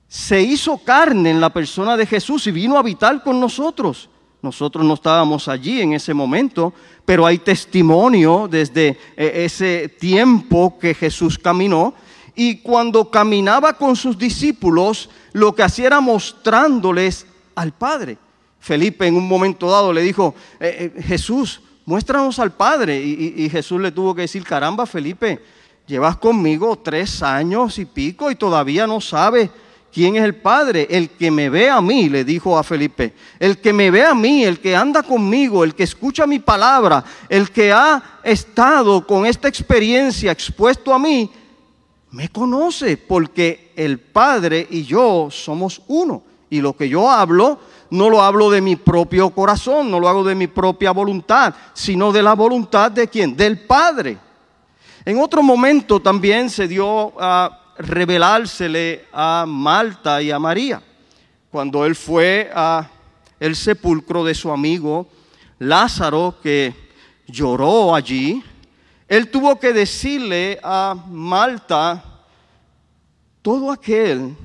se 0.07 0.41
hizo 0.41 0.79
carne 0.79 1.31
en 1.31 1.41
la 1.41 1.53
persona 1.53 1.97
de 1.97 2.07
Jesús 2.07 2.47
y 2.47 2.53
vino 2.53 2.77
a 2.77 2.79
habitar 2.79 3.25
con 3.25 3.41
nosotros. 3.41 4.09
Nosotros 4.42 4.85
no 4.85 4.94
estábamos 4.94 5.48
allí 5.48 5.83
en 5.83 5.92
ese 5.92 6.14
momento, 6.14 6.72
pero 7.05 7.26
hay 7.26 7.38
testimonio 7.38 8.48
desde 8.50 8.98
eh, 9.16 9.44
ese 9.44 9.88
tiempo 9.88 10.79
que 10.79 10.94
Jesús 10.94 11.38
caminó. 11.38 11.94
Y 12.35 12.59
cuando 12.59 13.11
caminaba 13.11 13.74
con 13.74 13.96
sus 13.96 14.16
discípulos, 14.16 15.11
lo 15.33 15.55
que 15.55 15.62
hacía 15.62 15.88
era 15.88 16.00
mostrándoles 16.00 17.26
al 17.55 17.72
Padre. 17.72 18.16
Felipe 18.61 19.07
en 19.07 19.16
un 19.16 19.29
momento 19.29 19.70
dado 19.70 19.92
le 19.92 20.03
dijo, 20.03 20.35
eh, 20.59 20.92
eh, 20.96 21.03
Jesús, 21.03 21.61
muéstranos 21.85 22.38
al 22.38 22.53
Padre. 22.53 23.03
Y, 23.03 23.35
y, 23.37 23.50
Jesús 23.50 23.81
le 23.81 23.92
tuvo 23.92 24.14
que 24.14 24.22
decir, 24.22 24.44
caramba, 24.44 24.87
Felipe, 24.87 25.42
llevas 25.87 26.16
conmigo 26.16 26.79
tres 26.79 27.22
años 27.22 27.79
y 27.79 27.85
pico 27.85 28.31
y 28.31 28.37
todavía 28.37 28.87
no 28.87 29.03
sabes 29.03 29.50
quién 29.92 30.16
es 30.16 30.24
el 30.24 30.37
Padre. 30.37 30.87
El 30.90 31.11
que 31.11 31.31
me 31.31 31.50
ve 31.50 31.70
a 31.70 31.81
mí, 31.81 32.09
le 32.09 32.24
dijo 32.24 32.59
a 32.59 32.62
Felipe, 32.62 33.14
el 33.38 33.59
que 33.59 33.72
me 33.72 33.90
ve 33.90 34.05
a 34.05 34.14
mí, 34.14 34.44
el 34.44 34.61
que 34.61 34.74
anda 34.74 35.03
conmigo, 35.03 35.64
el 35.64 35.74
que 35.74 35.85
escucha 35.85 36.26
mi 36.26 36.38
palabra, 36.38 37.05
el 37.29 37.50
que 37.50 37.72
ha 37.72 38.20
estado 38.22 39.07
con 39.07 39.26
esta 39.26 39.48
experiencia 39.48 40.33
expuesto 40.33 40.92
a 40.92 40.98
mí, 40.98 41.31
me 42.12 42.29
conoce 42.29 42.96
porque 42.96 43.72
el 43.76 44.00
Padre 44.00 44.66
y 44.70 44.85
yo 44.85 45.29
somos 45.31 45.83
uno. 45.87 46.22
Y 46.48 46.61
lo 46.61 46.76
que 46.76 46.88
yo 46.88 47.09
hablo, 47.09 47.61
no 47.90 48.11
lo 48.11 48.20
hablo 48.20 48.50
de 48.50 48.61
mi 48.61 48.74
propio 48.74 49.31
corazón, 49.31 49.90
no 49.90 50.00
lo 50.00 50.09
hago 50.09 50.24
de 50.24 50.35
mi 50.35 50.48
propia 50.48 50.90
voluntad, 50.90 51.55
sino 51.72 52.11
de 52.11 52.22
la 52.22 52.35
voluntad 52.35 52.90
de 52.90 53.07
quién? 53.07 53.37
Del 53.37 53.61
Padre. 53.66 54.18
En 55.05 55.18
otro 55.20 55.42
momento 55.42 56.00
también 56.00 56.50
se 56.50 56.66
dio 56.66 57.12
a 57.20 57.60
revelársele 57.81 59.07
a 59.12 59.45
Malta 59.47 60.21
y 60.23 60.31
a 60.31 60.38
María, 60.38 60.83
cuando 61.51 61.85
él 61.85 61.95
fue 61.95 62.51
a 62.55 62.88
el 63.38 63.57
sepulcro 63.57 64.23
de 64.23 64.35
su 64.35 64.51
amigo 64.51 65.09
Lázaro 65.59 66.37
que 66.43 66.75
lloró 67.27 67.95
allí, 67.95 68.43
él 69.09 69.31
tuvo 69.31 69.59
que 69.59 69.73
decirle 69.73 70.61
a 70.62 70.95
Malta, 71.09 72.05
todo 73.43 73.73
aquel 73.73 74.37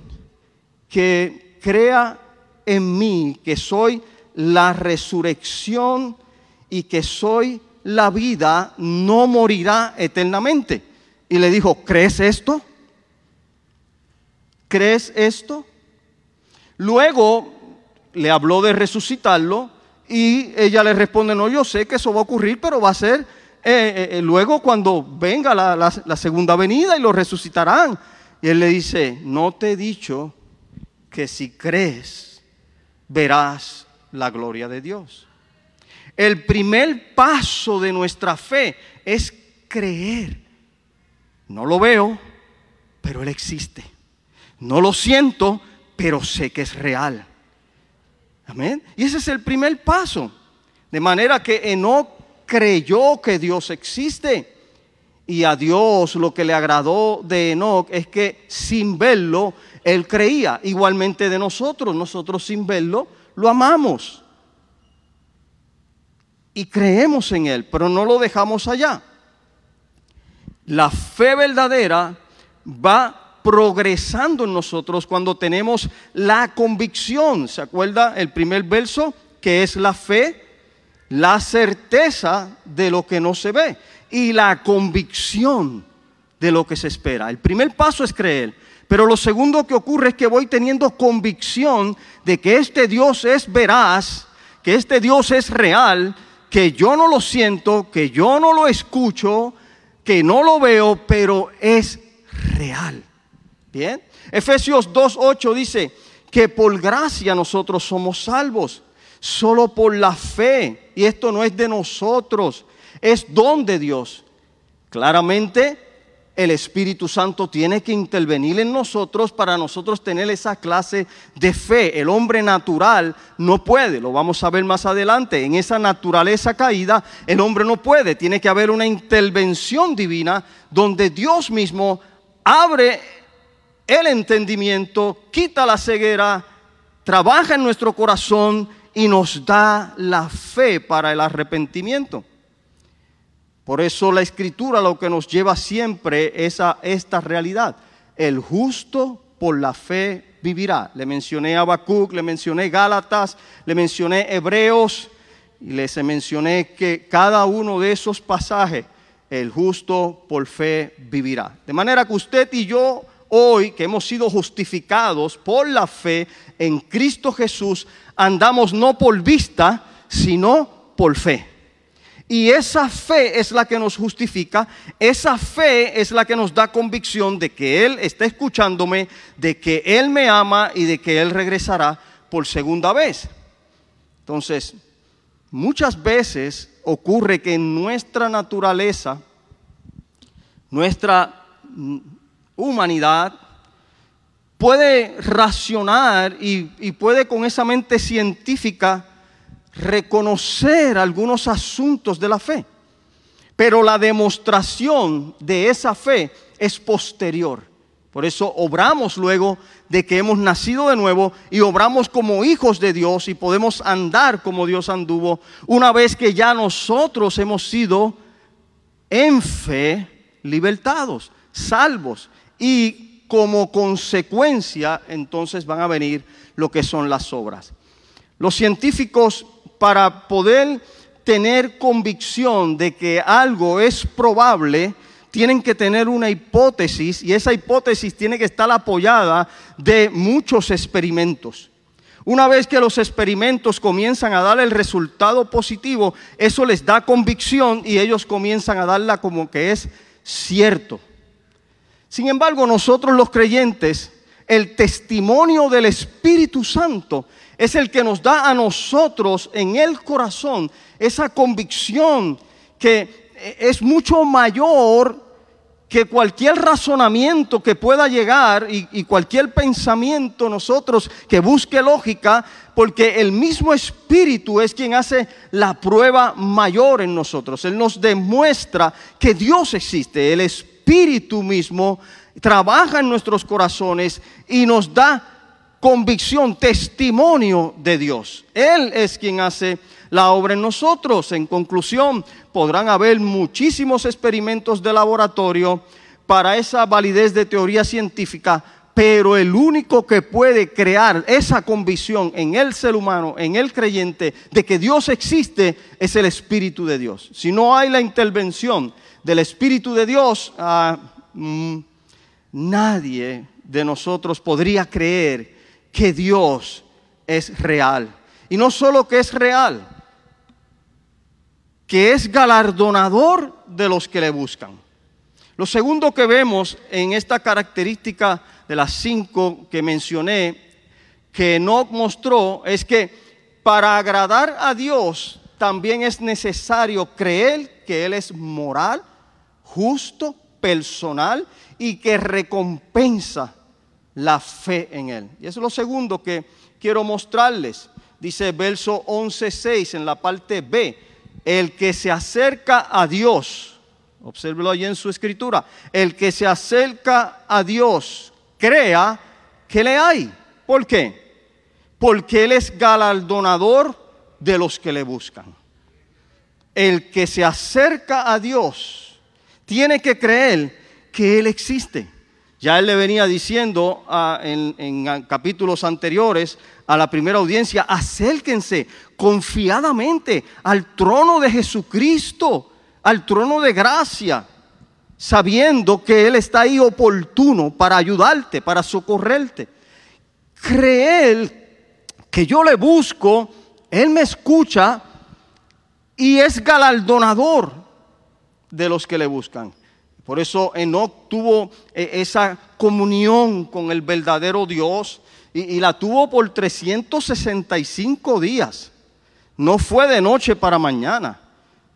que 0.88 1.60
crea 1.62 2.18
en 2.66 2.98
mí, 2.98 3.40
que 3.44 3.58
soy 3.58 4.02
la 4.36 4.74
resurrección 4.74 6.16
y 6.70 6.84
que 6.84 7.04
soy 7.04 7.62
la 7.84 8.10
vida, 8.10 8.74
no 8.78 9.28
morirá 9.28 9.94
eternamente. 9.98 10.82
Y 11.30 11.38
le 11.38 11.52
dijo, 11.52 11.84
¿crees 11.84 12.20
esto? 12.20 12.62
¿Crees 14.68 15.14
esto? 15.16 15.66
Luego 16.78 17.54
le 18.14 18.30
habló 18.30 18.62
de 18.62 18.74
resucitarlo 18.74 19.70
y 20.08 20.54
ella 20.58 20.84
le 20.84 20.94
responde, 20.94 21.36
no, 21.36 21.48
yo 21.48 21.64
sé 21.64 21.88
que 21.88 21.96
eso 21.96 22.14
va 22.14 22.20
a 22.20 22.24
ocurrir, 22.24 22.60
pero 22.60 22.80
va 22.80 22.90
a 22.90 22.94
ser 22.94 23.22
eh, 23.64 24.10
eh, 24.12 24.22
luego 24.22 24.62
cuando 24.62 25.04
venga 25.04 25.56
la, 25.56 25.76
la 25.76 26.16
segunda 26.16 26.56
venida 26.56 26.98
y 26.98 27.02
lo 27.02 27.12
resucitarán. 27.12 27.98
Y 28.42 28.50
él 28.50 28.60
le 28.60 28.68
dice, 28.68 29.20
no 29.24 29.54
te 29.54 29.72
he 29.72 29.76
dicho 29.76 30.34
que 31.10 31.28
si 31.28 31.52
crees, 31.52 32.44
verás 33.08 33.88
la 34.12 34.30
gloria 34.30 34.68
de 34.68 34.82
Dios. 34.82 35.28
El 36.18 36.46
primer 36.46 37.14
paso 37.14 37.80
de 37.80 37.92
nuestra 37.92 38.38
fe 38.38 38.76
es 39.04 39.34
creer. 39.68 40.40
No 41.48 41.66
lo 41.66 41.80
veo, 41.80 42.18
pero 43.02 43.22
Él 43.22 43.28
existe. 43.28 43.84
No 44.60 44.82
lo 44.82 44.94
siento, 44.94 45.62
pero 45.96 46.24
sé 46.24 46.52
que 46.52 46.62
es 46.62 46.76
real. 46.76 47.26
Amén. 48.48 48.84
Y 48.96 49.04
ese 49.04 49.18
es 49.18 49.28
el 49.28 49.42
primer 49.42 49.84
paso. 49.84 50.32
De 50.92 51.00
manera 51.00 51.42
que 51.42 51.72
Enoch 51.72 52.10
creyó 52.46 53.22
que 53.22 53.40
Dios 53.40 53.70
existe. 53.70 54.54
Y 55.28 55.44
a 55.44 55.56
Dios 55.56 56.16
lo 56.16 56.34
que 56.34 56.46
le 56.46 56.54
agradó 56.54 57.22
de 57.24 57.52
Enoch 57.52 57.88
es 57.90 58.08
que 58.08 58.46
sin 58.48 58.98
verlo, 58.98 59.54
él 59.84 60.08
creía. 60.08 60.60
Igualmente 60.64 61.30
de 61.30 61.40
nosotros, 61.40 61.96
nosotros 61.96 62.46
sin 62.46 62.68
verlo, 62.68 63.08
lo 63.36 63.50
amamos. 63.50 64.24
Y 66.54 66.68
creemos 66.68 67.32
en 67.34 67.48
Él, 67.48 67.66
pero 67.66 67.90
no 67.90 68.06
lo 68.06 68.18
dejamos 68.18 68.68
allá. 68.68 69.02
La 70.68 70.90
fe 70.90 71.36
verdadera 71.36 72.18
va 72.66 73.25
progresando 73.46 74.44
en 74.46 74.54
nosotros 74.56 75.06
cuando 75.06 75.38
tenemos 75.38 75.88
la 76.16 76.56
convicción. 76.56 77.48
¿Se 77.48 77.62
acuerda 77.62 78.16
el 78.18 78.34
primer 78.34 78.64
verso? 78.64 79.14
Que 79.40 79.62
es 79.62 79.76
la 79.76 79.94
fe, 79.94 80.44
la 81.10 81.40
certeza 81.40 82.58
de 82.66 82.90
lo 82.90 83.06
que 83.06 83.20
no 83.20 83.36
se 83.36 83.52
ve 83.52 83.78
y 84.10 84.34
la 84.34 84.64
convicción 84.64 85.86
de 86.40 86.52
lo 86.52 86.66
que 86.66 86.76
se 86.76 86.88
espera. 86.88 87.30
El 87.30 87.38
primer 87.38 87.76
paso 87.76 88.04
es 88.04 88.12
creer, 88.12 88.56
pero 88.88 89.06
lo 89.06 89.16
segundo 89.16 89.68
que 89.68 89.76
ocurre 89.76 90.10
es 90.10 90.16
que 90.16 90.26
voy 90.26 90.48
teniendo 90.48 90.90
convicción 90.90 91.96
de 92.24 92.40
que 92.40 92.58
este 92.58 92.88
Dios 92.88 93.26
es 93.26 93.52
veraz, 93.54 94.26
que 94.64 94.74
este 94.74 95.00
Dios 95.00 95.30
es 95.30 95.52
real, 95.52 96.16
que 96.50 96.72
yo 96.72 96.96
no 96.96 97.08
lo 97.08 97.22
siento, 97.22 97.92
que 97.92 98.10
yo 98.10 98.40
no 98.40 98.54
lo 98.54 98.66
escucho, 98.66 99.54
que 100.04 100.24
no 100.24 100.42
lo 100.42 100.60
veo, 100.60 101.00
pero 101.06 101.52
es 101.62 102.00
real. 102.58 103.04
Efesios 104.32 104.90
2.8 104.92 105.54
dice 105.54 105.92
que 106.32 106.50
por 106.50 106.80
gracia 106.80 107.36
nosotros 107.36 107.84
somos 107.84 108.24
salvos, 108.24 108.82
solo 109.20 109.68
por 109.70 109.96
la 109.96 110.14
fe. 110.14 110.92
Y 110.96 111.06
esto 111.06 111.32
no 111.32 111.44
es 111.44 111.56
de 111.56 111.68
nosotros, 111.68 112.66
es 113.02 113.26
don 113.34 113.66
de 113.66 113.80
Dios. 113.80 114.24
Claramente 114.90 115.86
el 116.36 116.52
Espíritu 116.52 117.08
Santo 117.08 117.50
tiene 117.50 117.82
que 117.82 117.94
intervenir 117.94 118.60
en 118.60 118.72
nosotros 118.72 119.32
para 119.32 119.58
nosotros 119.58 120.04
tener 120.04 120.30
esa 120.30 120.58
clase 120.58 121.08
de 121.36 121.54
fe. 121.54 122.00
El 122.00 122.10
hombre 122.10 122.44
natural 122.44 123.16
no 123.38 123.64
puede, 123.64 124.02
lo 124.02 124.12
vamos 124.12 124.44
a 124.44 124.50
ver 124.50 124.66
más 124.66 124.86
adelante, 124.86 125.44
en 125.44 125.56
esa 125.56 125.80
naturaleza 125.80 126.54
caída 126.54 127.04
el 127.26 127.40
hombre 127.40 127.64
no 127.64 127.82
puede, 127.82 128.16
tiene 128.16 128.42
que 128.42 128.50
haber 128.50 128.70
una 128.70 128.86
intervención 128.86 129.96
divina 129.96 130.44
donde 130.70 131.10
Dios 131.10 131.50
mismo 131.50 132.02
abre 132.44 133.00
el 133.88 134.08
entendimiento, 134.08 135.18
quita 135.32 135.66
la 135.66 135.78
ceguera, 135.78 136.44
trabaja 137.04 137.56
en 137.56 137.64
nuestro 137.64 137.94
corazón 137.94 138.68
y 138.94 139.08
nos 139.08 139.46
da 139.46 139.94
la 139.98 140.30
fe 140.30 140.80
para 140.80 141.12
el 141.12 141.22
arrepentimiento. 141.22 142.24
Por 143.64 143.82
eso 143.82 144.12
la 144.12 144.22
escritura 144.22 144.82
lo 144.82 144.98
que 144.98 145.10
nos 145.10 145.28
lleva 145.28 145.56
siempre 145.56 146.46
es 146.46 146.60
a 146.60 146.78
esta 146.82 147.20
realidad. 147.20 147.76
El 148.16 148.40
justo 148.40 149.22
por 149.40 149.60
la 149.60 149.74
fe 149.74 150.36
vivirá. 150.42 150.92
Le 150.94 151.06
mencioné 151.06 151.58
a 151.58 151.62
Habacuc, 151.62 152.14
le 152.14 152.22
mencioné 152.22 152.70
Gálatas, 152.70 153.38
le 153.66 153.76
mencioné 153.76 154.28
Hebreos 154.30 155.10
y 155.60 155.72
les 155.72 155.98
mencioné 156.04 156.74
que 156.78 157.08
cada 157.10 157.46
uno 157.46 157.80
de 157.80 157.92
esos 157.92 158.22
pasajes, 158.22 158.86
el 159.30 159.50
justo 159.50 160.26
por 160.30 160.46
fe 160.46 160.94
vivirá. 160.98 161.58
De 161.66 161.74
manera 161.74 162.06
que 162.06 162.14
usted 162.14 162.48
y 162.54 162.68
yo 162.68 163.04
hoy 163.38 163.72
que 163.72 163.84
hemos 163.84 164.08
sido 164.08 164.30
justificados 164.30 165.38
por 165.38 165.68
la 165.68 165.88
fe 165.88 166.26
en 166.58 166.80
Cristo 166.80 167.34
Jesús, 167.34 167.86
andamos 168.16 168.72
no 168.72 168.98
por 168.98 169.22
vista, 169.22 169.84
sino 170.08 170.94
por 170.96 171.18
fe. 171.18 171.46
Y 172.30 172.50
esa 172.50 172.88
fe 172.88 173.38
es 173.38 173.52
la 173.52 173.66
que 173.66 173.78
nos 173.78 173.98
justifica, 173.98 174.68
esa 174.98 175.38
fe 175.38 176.00
es 176.00 176.12
la 176.12 176.24
que 176.24 176.36
nos 176.36 176.54
da 176.54 176.72
convicción 176.72 177.38
de 177.38 177.52
que 177.52 177.86
Él 177.86 177.98
está 178.00 178.24
escuchándome, 178.24 179.10
de 179.36 179.60
que 179.60 179.84
Él 179.86 180.10
me 180.10 180.30
ama 180.30 180.72
y 180.74 180.86
de 180.86 181.00
que 181.00 181.22
Él 181.22 181.30
regresará 181.30 182.00
por 182.32 182.48
segunda 182.48 182.94
vez. 182.94 183.28
Entonces, 184.22 184.76
muchas 185.52 186.02
veces 186.02 186.70
ocurre 186.84 187.42
que 187.42 187.56
en 187.56 187.76
nuestra 187.76 188.30
naturaleza, 188.30 189.20
nuestra 190.72 191.46
humanidad, 192.56 193.34
puede 194.58 195.20
racionar 195.22 196.38
y, 196.40 196.92
puede 196.94 197.28
con 197.28 197.46
esa 197.46 197.66
mente 197.66 198.00
científica 198.00 199.06
reconocer 199.74 200.98
algunos 200.98 201.48
asuntos 201.48 202.20
de 202.20 202.30
la 202.30 202.40
fe, 202.40 202.66
pero 203.56 203.84
la 203.84 203.98
demostración 203.98 205.36
de 205.40 205.70
esa 205.70 205.94
fe 205.94 206.32
es 206.58 206.80
posterior. 206.80 207.64
Por 208.12 208.24
eso 208.24 208.54
obramos 208.56 209.18
luego 209.18 209.58
de 209.90 210.06
que 210.06 210.18
hemos 210.18 210.38
nacido 210.38 210.88
de 210.88 210.96
nuevo 210.96 211.34
y 211.50 211.60
obramos 211.60 212.08
como 212.08 212.46
hijos 212.46 212.80
de 212.80 212.94
Dios 212.94 213.28
y 213.28 213.34
podemos 213.34 213.82
andar 213.82 214.42
como 214.42 214.66
Dios 214.66 214.88
anduvo 214.88 215.42
una 215.68 215.92
vez 215.92 216.16
que 216.16 216.34
ya 216.34 216.54
nosotros 216.54 217.38
hemos 217.40 217.70
sido 217.70 218.14
en 219.10 219.42
fe 219.42 220.38
libertados, 220.44 221.30
salvos 221.52 222.30
y 222.60 223.24
como 223.28 223.72
consecuencia 223.72 225.02
entonces 225.08 225.66
van 225.66 225.82
a 225.82 225.88
venir 225.88 226.24
lo 226.56 226.70
que 226.70 226.84
son 226.84 227.10
las 227.10 227.34
obras. 227.34 227.74
Los 228.38 228.56
científicos 228.56 229.46
para 229.80 230.28
poder 230.28 230.82
tener 231.24 231.78
convicción 231.78 232.78
de 232.78 232.96
que 232.96 233.20
algo 233.20 233.80
es 233.80 234.06
probable, 234.06 234.94
tienen 235.32 235.62
que 235.62 235.76
tener 235.76 236.08
una 236.08 236.30
hipótesis 236.30 237.22
y 237.22 237.34
esa 237.34 237.52
hipótesis 237.52 238.16
tiene 238.16 238.38
que 238.38 238.46
estar 238.46 238.72
apoyada 238.72 239.50
de 239.78 240.10
muchos 240.10 240.72
experimentos. 240.72 241.70
Una 242.24 242.48
vez 242.48 242.66
que 242.66 242.80
los 242.80 242.98
experimentos 242.98 243.80
comienzan 243.80 244.34
a 244.34 244.42
dar 244.42 244.60
el 244.60 244.72
resultado 244.72 245.50
positivo, 245.50 246.14
eso 246.38 246.66
les 246.66 246.86
da 246.86 247.02
convicción 247.02 247.82
y 247.84 248.00
ellos 248.00 248.26
comienzan 248.26 248.78
a 248.78 248.86
darla 248.86 249.18
como 249.20 249.52
que 249.52 249.72
es 249.72 249.90
cierto. 250.24 251.00
Sin 252.16 252.30
embargo, 252.30 252.66
nosotros 252.66 253.14
los 253.14 253.30
creyentes 253.30 254.10
el 254.48 254.74
testimonio 254.74 255.68
del 255.68 255.84
Espíritu 255.88 256.64
Santo 256.64 257.26
es 257.58 257.76
el 257.76 257.92
que 257.92 258.06
nos 258.06 258.22
da 258.22 258.50
a 258.50 258.54
nosotros 258.54 259.50
en 259.52 259.76
el 259.76 260.02
corazón 260.02 260.72
esa 260.98 261.28
convicción 261.28 262.40
que 262.80 263.32
es 263.60 263.82
mucho 263.82 264.24
mayor 264.24 265.22
que 265.90 266.06
cualquier 266.06 266.56
razonamiento 266.56 267.62
que 267.62 267.76
pueda 267.76 268.08
llegar 268.08 268.66
y, 268.70 269.04
cualquier 269.04 269.54
pensamiento 269.54 270.48
nosotros 270.48 271.12
que 271.28 271.42
busque 271.42 271.82
lógica, 271.82 272.46
porque 272.74 273.20
el 273.20 273.34
mismo 273.34 273.74
Espíritu 273.74 274.62
es 274.62 274.74
quien 274.74 274.94
hace 274.94 275.28
la 275.52 275.74
prueba 275.74 276.34
mayor 276.34 277.02
en 277.02 277.14
nosotros. 277.14 277.66
Él 277.66 277.78
nos 277.78 278.00
demuestra 278.00 278.94
que 279.20 279.34
Dios 279.34 279.74
existe. 279.74 280.32
El 280.32 280.40
Espíritu 280.40 280.75
mismo 281.44 282.00
trabaja 282.42 283.00
en 283.00 283.10
nuestros 283.10 283.46
corazones 283.46 284.22
y 284.48 284.66
nos 284.66 284.94
da 284.94 285.24
convicción, 285.80 286.56
testimonio 286.56 287.74
de 287.78 287.98
Dios. 287.98 288.46
Él 288.54 288.92
es 288.94 289.18
quien 289.18 289.40
hace 289.40 289.78
la 290.10 290.32
obra 290.32 290.54
en 290.54 290.62
nosotros. 290.62 291.32
En 291.32 291.46
conclusión, 291.46 292.26
podrán 292.52 292.90
haber 292.90 293.20
muchísimos 293.20 294.06
experimentos 294.06 294.82
de 294.82 294.94
laboratorio 294.94 295.82
para 296.26 296.58
esa 296.58 296.86
validez 296.86 297.34
de 297.34 297.46
teoría 297.46 297.84
científica, 297.84 298.64
pero 298.96 299.38
el 299.38 299.54
único 299.54 300.08
que 300.08 300.22
puede 300.22 300.74
crear 300.74 301.24
esa 301.28 301.62
convicción 301.62 302.32
en 302.36 302.56
el 302.56 302.74
ser 302.74 302.96
humano, 302.96 303.36
en 303.38 303.56
el 303.56 303.72
creyente, 303.72 304.34
de 304.52 304.66
que 304.66 304.80
Dios 304.80 305.10
existe, 305.10 305.78
es 306.00 306.16
el 306.16 306.26
Espíritu 306.26 306.86
de 306.86 306.98
Dios. 306.98 307.30
Si 307.34 307.52
no 307.52 307.78
hay 307.78 307.90
la 307.90 308.02
intervención 308.02 308.94
del 309.26 309.40
Espíritu 309.40 309.96
de 309.96 310.06
Dios, 310.06 310.54
ah, 310.60 311.00
mm, 311.34 311.80
nadie 312.52 313.48
de 313.64 313.84
nosotros 313.84 314.40
podría 314.40 314.86
creer 314.86 315.58
que 315.92 316.14
Dios 316.14 316.84
es 317.26 317.58
real. 317.58 318.08
Y 318.50 318.56
no 318.56 318.70
solo 318.70 319.08
que 319.08 319.18
es 319.18 319.34
real, 319.34 319.88
que 321.88 322.12
es 322.12 322.32
galardonador 322.32 323.64
de 323.66 323.90
los 323.90 324.08
que 324.08 324.22
le 324.22 324.30
buscan. 324.30 324.80
Lo 325.58 325.66
segundo 325.66 326.12
que 326.12 326.28
vemos 326.28 326.78
en 326.92 327.14
esta 327.14 327.40
característica 327.40 328.44
de 328.68 328.76
las 328.76 328.94
cinco 328.94 329.68
que 329.72 329.82
mencioné, 329.82 330.76
que 331.32 331.60
no 331.60 331.86
mostró, 331.86 332.62
es 332.64 332.86
que 332.86 333.10
para 333.64 333.98
agradar 333.98 334.56
a 334.60 334.76
Dios 334.76 335.40
también 335.58 336.04
es 336.04 336.22
necesario 336.22 337.08
creer 337.16 337.84
que 337.86 338.06
Él 338.06 338.14
es 338.14 338.32
moral, 338.32 339.02
justo, 339.76 340.34
personal 340.62 341.46
y 341.78 341.98
que 341.98 342.18
recompensa 342.18 343.54
la 344.16 344.40
fe 344.40 344.88
en 344.90 345.10
Él. 345.10 345.30
Y 345.42 345.48
eso 345.48 345.60
es 345.60 345.64
lo 345.64 345.70
segundo 345.70 346.24
que 346.24 346.46
quiero 346.80 347.04
mostrarles. 347.04 347.90
Dice 348.18 348.54
verso 348.54 349.04
11.6 349.06 349.96
en 349.96 350.06
la 350.06 350.16
parte 350.16 350.62
B, 350.62 350.98
el 351.44 351.74
que 351.74 351.92
se 351.92 352.10
acerca 352.10 352.88
a 352.90 353.06
Dios, 353.06 353.78
obsérvelo 354.24 354.70
ahí 354.70 354.86
en 354.86 354.96
su 354.96 355.10
escritura, 355.10 355.66
el 355.92 356.16
que 356.16 356.32
se 356.32 356.48
acerca 356.48 357.44
a 357.46 357.62
Dios, 357.62 358.32
crea 358.58 359.20
que 359.68 359.84
le 359.84 359.98
hay. 359.98 360.34
¿Por 360.66 360.88
qué? 360.88 361.52
Porque 362.00 362.46
Él 362.46 362.54
es 362.54 362.76
galardonador 362.78 363.94
de 364.40 364.58
los 364.58 364.80
que 364.80 364.94
le 364.94 365.04
buscan. 365.04 365.54
El 366.74 367.12
que 367.12 367.28
se 367.28 367.44
acerca 367.44 368.32
a 368.32 368.40
Dios 368.40 369.05
tiene 369.66 370.02
que 370.02 370.18
creer 370.18 371.08
que 371.12 371.40
Él 371.40 371.48
existe. 371.48 372.16
Ya 372.66 372.80
él 372.80 372.88
le 372.88 372.96
venía 372.96 373.28
diciendo 373.28 374.04
ah, 374.08 374.40
en, 374.42 375.24
capítulos 375.30 375.84
anteriores 375.84 376.58
a 376.88 376.98
la 376.98 377.08
primera 377.10 377.38
audiencia, 377.38 377.84
acérquense 377.84 378.88
confiadamente 379.16 380.44
al 380.64 380.96
trono 380.96 381.40
de 381.40 381.52
Jesucristo, 381.52 382.72
al 383.04 383.24
trono 383.24 383.62
de 383.62 383.72
gracia, 383.72 384.48
sabiendo 385.16 386.04
que 386.04 386.26
Él 386.26 386.36
está 386.38 386.62
ahí 386.62 386.80
oportuno 386.80 387.70
para 387.72 387.98
ayudarte, 387.98 388.64
para 388.64 388.82
socorrerte. 388.82 389.68
Creer 390.60 392.06
que 392.32 392.48
yo 392.48 392.64
le 392.64 392.76
busco, 392.76 393.48
Él 393.92 394.10
me 394.10 394.22
escucha 394.22 395.04
y 396.16 396.40
es 396.40 396.64
galardonador 396.64 397.85
de 398.72 398.90
los 398.90 399.08
que 399.08 399.18
le 399.18 399.28
buscan. 399.28 399.74
Por 400.26 400.40
eso 400.40 400.72
Enoch 400.76 401.30
tuvo 401.30 401.70
eh, 401.94 402.10
esa 402.14 402.58
comunión 402.78 403.66
con 403.66 403.92
el 403.92 404.02
verdadero 404.02 404.66
Dios 404.66 405.22
y, 405.54 405.80
la 405.80 405.98
tuvo 405.98 406.30
por 406.30 406.50
365 406.50 408.42
días. 408.42 408.92
No 409.56 409.78
fue 409.78 410.06
de 410.08 410.20
noche 410.20 410.54
para 410.54 410.78
mañana. 410.78 411.40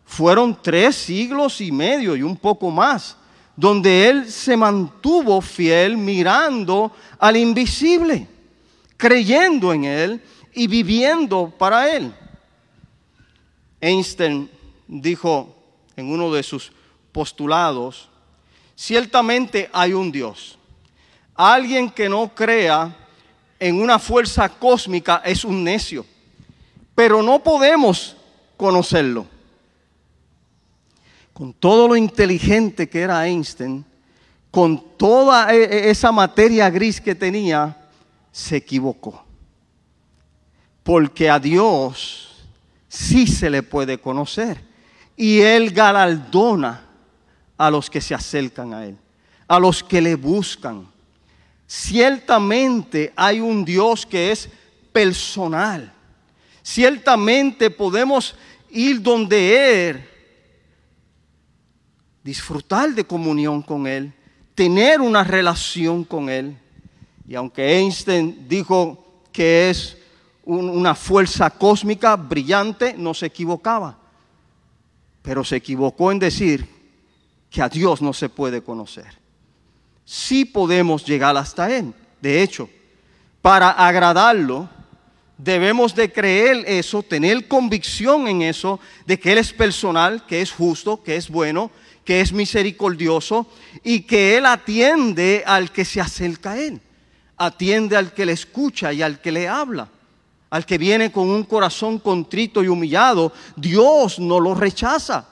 Fueron 0.05 0.57
tres 0.61 0.95
siglos 0.95 1.59
y 1.59 1.71
medio 1.71 2.15
y 2.15 2.23
un 2.23 2.37
poco 2.37 2.71
más, 2.71 3.17
donde 3.57 4.07
él 4.07 4.31
se 4.31 4.55
mantuvo 4.55 5.41
fiel 5.41 5.97
mirando 5.97 6.93
al 7.19 7.35
invisible, 7.35 8.27
creyendo 8.95 9.73
en 9.73 9.83
él 9.83 10.23
y 10.53 10.67
viviendo 10.67 11.53
para 11.57 11.93
él. 11.93 12.13
Einstein 13.81 14.49
dijo 14.87 15.58
en 15.99 16.11
uno 16.11 16.31
de 16.31 16.43
sus 16.43 16.71
postulados, 17.11 18.09
Ciertamente 18.79 19.69
hay 19.73 19.91
un 19.91 20.09
Dios. 20.09 20.57
Alguien 21.35 21.89
que 21.89 22.07
no 22.07 22.33
crea 22.33 22.95
en 23.59 23.81
una 23.81 23.99
fuerza 23.99 24.47
cósmica 24.47 25.21
es 25.25 25.43
un 25.43 25.65
necio, 25.65 26.05
pero 26.95 27.21
no 27.21 27.43
podemos 27.43 28.15
conocerlo. 28.55 29.27
Con 31.33 31.51
todo 31.51 31.89
lo 31.89 31.97
inteligente 31.97 32.87
que 32.87 33.01
era 33.01 33.27
Einstein, 33.27 33.83
con 34.49 34.81
toda 34.95 35.53
e, 35.53 35.61
e, 35.61 35.89
esa 35.89 36.13
materia 36.13 36.69
gris 36.69 37.01
que 37.01 37.13
tenía, 37.13 37.75
se 38.31 38.55
equivocó. 38.55 39.25
Porque 40.83 41.29
a 41.29 41.37
Dios 41.37 42.45
sí 42.87 43.27
se 43.27 43.49
le 43.49 43.61
puede 43.61 43.97
conocer 43.97 44.68
y 45.21 45.41
Él 45.41 45.71
galardona 45.71 46.81
a 47.57 47.69
los 47.69 47.89
que 47.89 47.99
se 47.99 48.15
acercan 48.15 48.73
a 48.73 48.85
Él, 48.85 48.97
a 49.49 49.59
los 49.59 49.83
que 49.83 49.99
le 49.99 50.15
buscan. 50.15 50.87
Ciertamente 51.67 53.11
hay 53.17 53.41
un 53.41 53.65
Dios 53.65 54.05
que 54.05 54.31
es 54.31 54.49
personal. 54.93 55.91
Ciertamente 56.63 57.69
podemos 57.69 58.33
ir 58.69 59.01
donde 59.01 59.89
Él, 59.89 60.09
disfrutar 62.23 62.91
de 62.95 63.03
comunión 63.03 63.61
con 63.61 63.87
Él, 63.87 64.13
tener 64.55 65.01
una 65.01 65.25
relación 65.25 66.05
con 66.05 66.29
Él. 66.29 66.57
Y 67.27 67.35
aunque 67.35 67.77
Einstein 67.77 68.47
dijo 68.47 69.21
que 69.33 69.69
es 69.69 69.97
una 70.45 70.95
fuerza 70.95 71.49
cósmica 71.49 72.15
brillante, 72.15 72.95
no 72.97 73.13
se 73.13 73.25
equivocaba. 73.25 73.98
Pero 75.29 75.43
se 75.43 75.57
equivocó 75.57 76.11
en 76.11 76.17
decir 76.17 76.67
que 77.51 77.61
a 77.61 77.69
Dios 77.69 78.01
no 78.01 78.13
se 78.13 78.29
puede 78.29 78.63
conocer. 78.63 79.15
Sí 80.03 80.43
podemos 80.43 81.05
llegar 81.05 81.37
hasta 81.37 81.69
Él. 81.69 81.93
De 82.19 82.41
hecho, 82.41 82.67
para 83.39 83.69
agradarlo, 83.69 84.67
debemos 85.37 85.93
de 85.93 86.11
creer 86.11 86.63
eso, 86.65 87.03
tener 87.03 87.47
convicción 87.47 88.27
en 88.27 88.41
eso, 88.41 88.79
de 89.05 89.19
que 89.19 89.33
Él 89.33 89.37
es 89.37 89.53
personal, 89.53 90.25
que 90.25 90.41
es 90.41 90.51
justo, 90.51 91.03
que 91.03 91.15
es 91.15 91.29
bueno, 91.29 91.69
que 92.03 92.21
es 92.21 92.33
misericordioso 92.33 93.45
y 93.83 93.99
que 93.99 94.35
Él 94.35 94.47
atiende 94.47 95.43
al 95.45 95.71
que 95.71 95.85
se 95.85 96.01
acerca 96.01 96.53
a 96.53 96.59
Él. 96.59 96.81
Atiende 97.37 97.95
al 97.95 98.15
que 98.15 98.25
le 98.25 98.31
escucha 98.31 98.91
y 98.93 99.03
al 99.03 99.21
que 99.21 99.31
le 99.31 99.47
habla. 99.47 99.89
Al 100.49 100.65
que 100.65 100.77
viene 100.77 101.11
con 101.11 101.29
un 101.29 101.43
corazón 101.43 101.99
contrito 101.99 102.63
y 102.63 102.67
humillado, 102.67 103.31
Dios 103.55 104.19
no 104.19 104.39
lo 104.39 104.55
rechaza. 104.55 105.27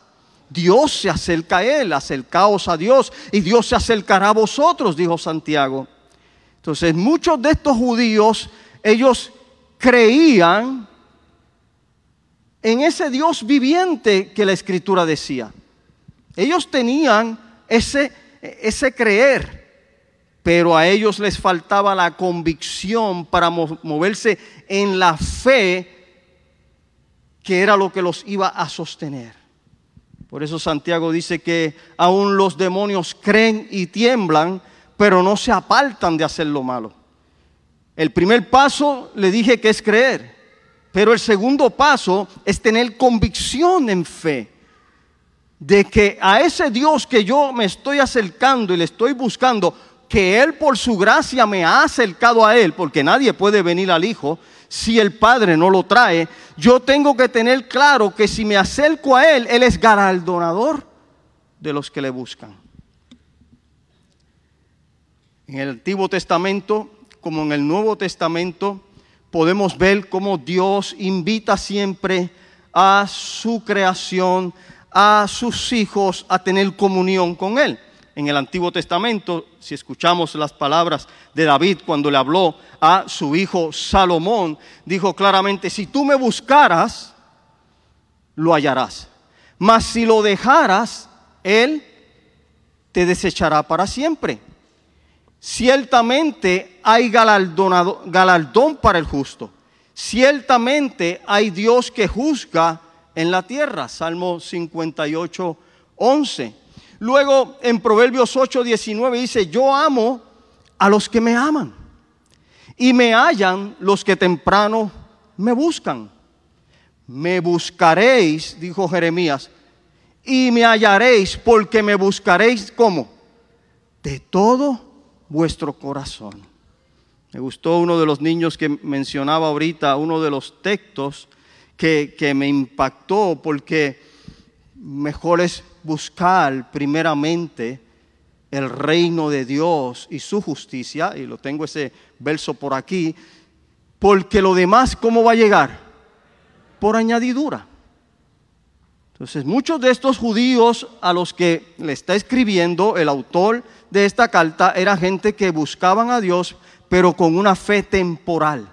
Dios 0.49 0.93
se 1.01 1.09
acerca 1.09 1.57
a 1.57 1.63
él, 1.63 1.91
acercaos 1.91 2.67
a 2.67 2.77
Dios 2.77 3.11
y 3.31 3.41
Dios 3.41 3.67
se 3.67 3.75
acercará 3.75 4.29
a 4.29 4.33
vosotros, 4.33 4.95
dijo 4.95 5.17
Santiago. 5.17 5.87
Entonces 6.57 6.93
muchos 6.93 7.41
de 7.41 7.51
estos 7.51 7.75
judíos, 7.75 8.49
ellos 8.83 9.31
creían 9.77 10.87
en 12.61 12.81
ese 12.81 13.09
Dios 13.09 13.45
viviente 13.45 14.31
que 14.33 14.45
la 14.45 14.53
escritura 14.53 15.05
decía. 15.05 15.53
Ellos 16.35 16.69
tenían 16.69 17.39
ese, 17.67 18.11
ese 18.41 18.93
creer, 18.93 19.66
pero 20.47 20.77
a 20.77 20.87
ellos 20.87 21.19
les 21.19 21.37
faltaba 21.37 21.93
la 21.93 22.15
convicción 22.15 23.25
para 23.25 23.49
moverse 23.49 24.39
en 24.69 24.97
la 24.97 25.17
fe 25.17 26.23
que 27.43 27.59
era 27.59 27.75
lo 27.75 27.91
que 27.91 28.01
los 28.01 28.23
iba 28.25 28.47
a 28.47 28.69
sostener. 28.69 29.33
Por 30.29 30.43
eso 30.43 30.57
Santiago 30.57 31.11
dice 31.11 31.39
que 31.39 31.75
aún 31.97 32.37
los 32.37 32.57
demonios 32.57 33.13
creen 33.13 33.67
y 33.71 33.87
tiemblan, 33.87 34.61
pero 34.95 35.21
no 35.21 35.35
se 35.35 35.51
apartan 35.51 36.15
de 36.15 36.23
hacer 36.23 36.47
lo 36.47 36.63
malo. 36.63 36.93
El 37.97 38.13
primer 38.13 38.49
paso 38.49 39.11
le 39.15 39.31
dije 39.31 39.59
que 39.59 39.67
es 39.67 39.81
creer, 39.81 40.33
pero 40.93 41.11
el 41.11 41.19
segundo 41.19 41.69
paso 41.71 42.25
es 42.45 42.61
tener 42.61 42.95
convicción 42.95 43.89
en 43.89 44.05
fe 44.05 44.49
de 45.59 45.83
que 45.83 46.17
a 46.21 46.39
ese 46.39 46.69
Dios 46.69 47.05
que 47.05 47.25
yo 47.25 47.51
me 47.51 47.65
estoy 47.65 47.99
acercando 47.99 48.73
y 48.73 48.77
le 48.77 48.85
estoy 48.85 49.13
buscando, 49.13 49.75
que 50.07 50.41
Él 50.41 50.53
por 50.53 50.77
su 50.77 50.97
gracia 50.97 51.45
me 51.45 51.65
ha 51.65 51.83
acercado 51.83 52.45
a 52.45 52.57
Él, 52.57 52.73
porque 52.73 53.03
nadie 53.03 53.33
puede 53.33 53.61
venir 53.61 53.91
al 53.91 54.05
Hijo 54.05 54.39
si 54.69 54.99
el 54.99 55.13
Padre 55.13 55.55
no 55.55 55.69
lo 55.69 55.83
trae, 55.83 56.27
yo 56.57 56.81
tengo 56.81 57.15
que 57.15 57.29
tener 57.29 57.67
claro 57.69 58.13
que 58.13 58.27
si 58.27 58.43
me 58.43 58.57
acerco 58.57 59.15
a 59.15 59.29
Él, 59.29 59.47
Él 59.49 59.63
es 59.63 59.79
galardonador 59.79 60.85
de 61.59 61.73
los 61.73 61.89
que 61.89 62.01
le 62.01 62.09
buscan. 62.09 62.55
En 65.47 65.59
el 65.59 65.69
Antiguo 65.69 66.09
Testamento 66.09 66.91
como 67.27 67.41
en 67.41 67.51
el 67.51 67.67
Nuevo 67.67 67.97
Testamento, 67.97 68.79
podemos 69.31 69.77
ver 69.77 70.07
cómo 70.07 70.37
Dios 70.37 70.95
invita 70.97 71.57
siempre 71.57 72.29
a 72.71 73.05
su 73.05 73.63
creación, 73.65 74.53
a 74.91 75.25
sus 75.27 75.73
hijos 75.73 76.25
a 76.29 76.41
tener 76.41 76.75
comunión 76.77 77.35
con 77.35 77.57
Él. 77.57 77.77
En 78.17 78.27
el 78.27 78.35
Antiguo 78.35 78.71
Testamento, 78.71 79.45
si 79.59 79.75
escuchamos 79.75 80.33
las 80.33 80.51
palabras 80.51 81.07
de 81.35 81.43
David 81.43 81.81
cuando 81.85 82.09
le 82.09 82.17
habló 82.17 82.55
a 82.81 83.03
su 83.05 83.35
hijo 83.35 83.71
Salomón, 83.71 84.57
dijo 84.85 85.13
claramente, 85.15 85.69
si 85.69 85.85
tú 85.85 86.03
me 86.03 86.15
buscaras, 86.15 87.13
lo 88.33 88.55
hallarás. 88.55 89.07
Mas 89.59 89.85
si 89.85 90.03
lo 90.03 90.23
dejaras, 90.23 91.07
Él 91.43 91.85
te 92.91 93.05
desechará 93.05 93.61
para 93.61 93.85
siempre. 93.85 94.39
Ciertamente 95.39 96.79
hay 96.81 97.11
galardón 97.11 98.77
para 98.77 98.97
el 98.97 99.05
justo. 99.05 99.51
Ciertamente 99.93 101.21
hay 101.27 101.51
Dios 101.51 101.91
que 101.91 102.07
juzga 102.07 102.81
en 103.13 103.29
la 103.29 103.43
tierra. 103.43 103.87
Salmo 103.87 104.39
58, 104.39 105.57
11. 105.97 106.66
Luego 106.99 107.57
en 107.61 107.79
Proverbios 107.79 108.35
8, 108.35 108.63
19 108.63 109.19
dice, 109.19 109.47
yo 109.47 109.73
amo 109.75 110.21
a 110.77 110.89
los 110.89 111.07
que 111.09 111.21
me 111.21 111.35
aman 111.35 111.73
y 112.75 112.93
me 112.93 113.13
hallan 113.13 113.75
los 113.79 114.03
que 114.03 114.15
temprano 114.15 114.91
me 115.37 115.51
buscan. 115.51 116.11
Me 117.07 117.39
buscaréis, 117.39 118.59
dijo 118.59 118.87
Jeremías, 118.87 119.49
y 120.23 120.51
me 120.51 120.65
hallaréis 120.65 121.37
porque 121.37 121.81
me 121.81 121.95
buscaréis 121.95 122.71
como 122.71 123.09
de 124.03 124.19
todo 124.19 124.81
vuestro 125.29 125.73
corazón. 125.73 126.41
Me 127.31 127.39
gustó 127.39 127.77
uno 127.79 127.99
de 127.99 128.05
los 128.05 128.19
niños 128.19 128.57
que 128.57 128.69
mencionaba 128.69 129.47
ahorita, 129.47 129.95
uno 129.95 130.21
de 130.21 130.29
los 130.29 130.61
textos 130.61 131.29
que, 131.77 132.15
que 132.17 132.33
me 132.33 132.47
impactó 132.47 133.39
porque 133.41 134.01
mejor 134.75 135.41
es 135.41 135.63
buscar 135.83 136.71
primeramente 136.71 137.81
el 138.51 138.69
reino 138.69 139.29
de 139.29 139.45
Dios 139.45 140.07
y 140.09 140.19
su 140.19 140.41
justicia, 140.41 141.13
y 141.15 141.25
lo 141.25 141.37
tengo 141.37 141.65
ese 141.65 141.91
verso 142.19 142.53
por 142.53 142.73
aquí, 142.73 143.15
porque 143.99 144.41
lo 144.41 144.53
demás, 144.53 144.95
¿cómo 144.95 145.23
va 145.23 145.31
a 145.31 145.35
llegar? 145.35 145.79
Por 146.79 146.95
añadidura. 146.95 147.65
Entonces, 149.13 149.45
muchos 149.45 149.81
de 149.81 149.89
estos 149.89 150.19
judíos 150.19 150.87
a 151.01 151.11
los 151.11 151.33
que 151.33 151.73
le 151.79 151.91
está 151.91 152.13
escribiendo 152.13 152.97
el 152.97 153.09
autor 153.09 153.63
de 153.89 154.05
esta 154.05 154.27
carta 154.27 154.73
era 154.75 154.95
gente 154.95 155.33
que 155.33 155.49
buscaban 155.49 156.11
a 156.11 156.21
Dios, 156.21 156.55
pero 156.87 157.13
con 157.13 157.35
una 157.35 157.55
fe 157.55 157.81
temporal. 157.81 158.71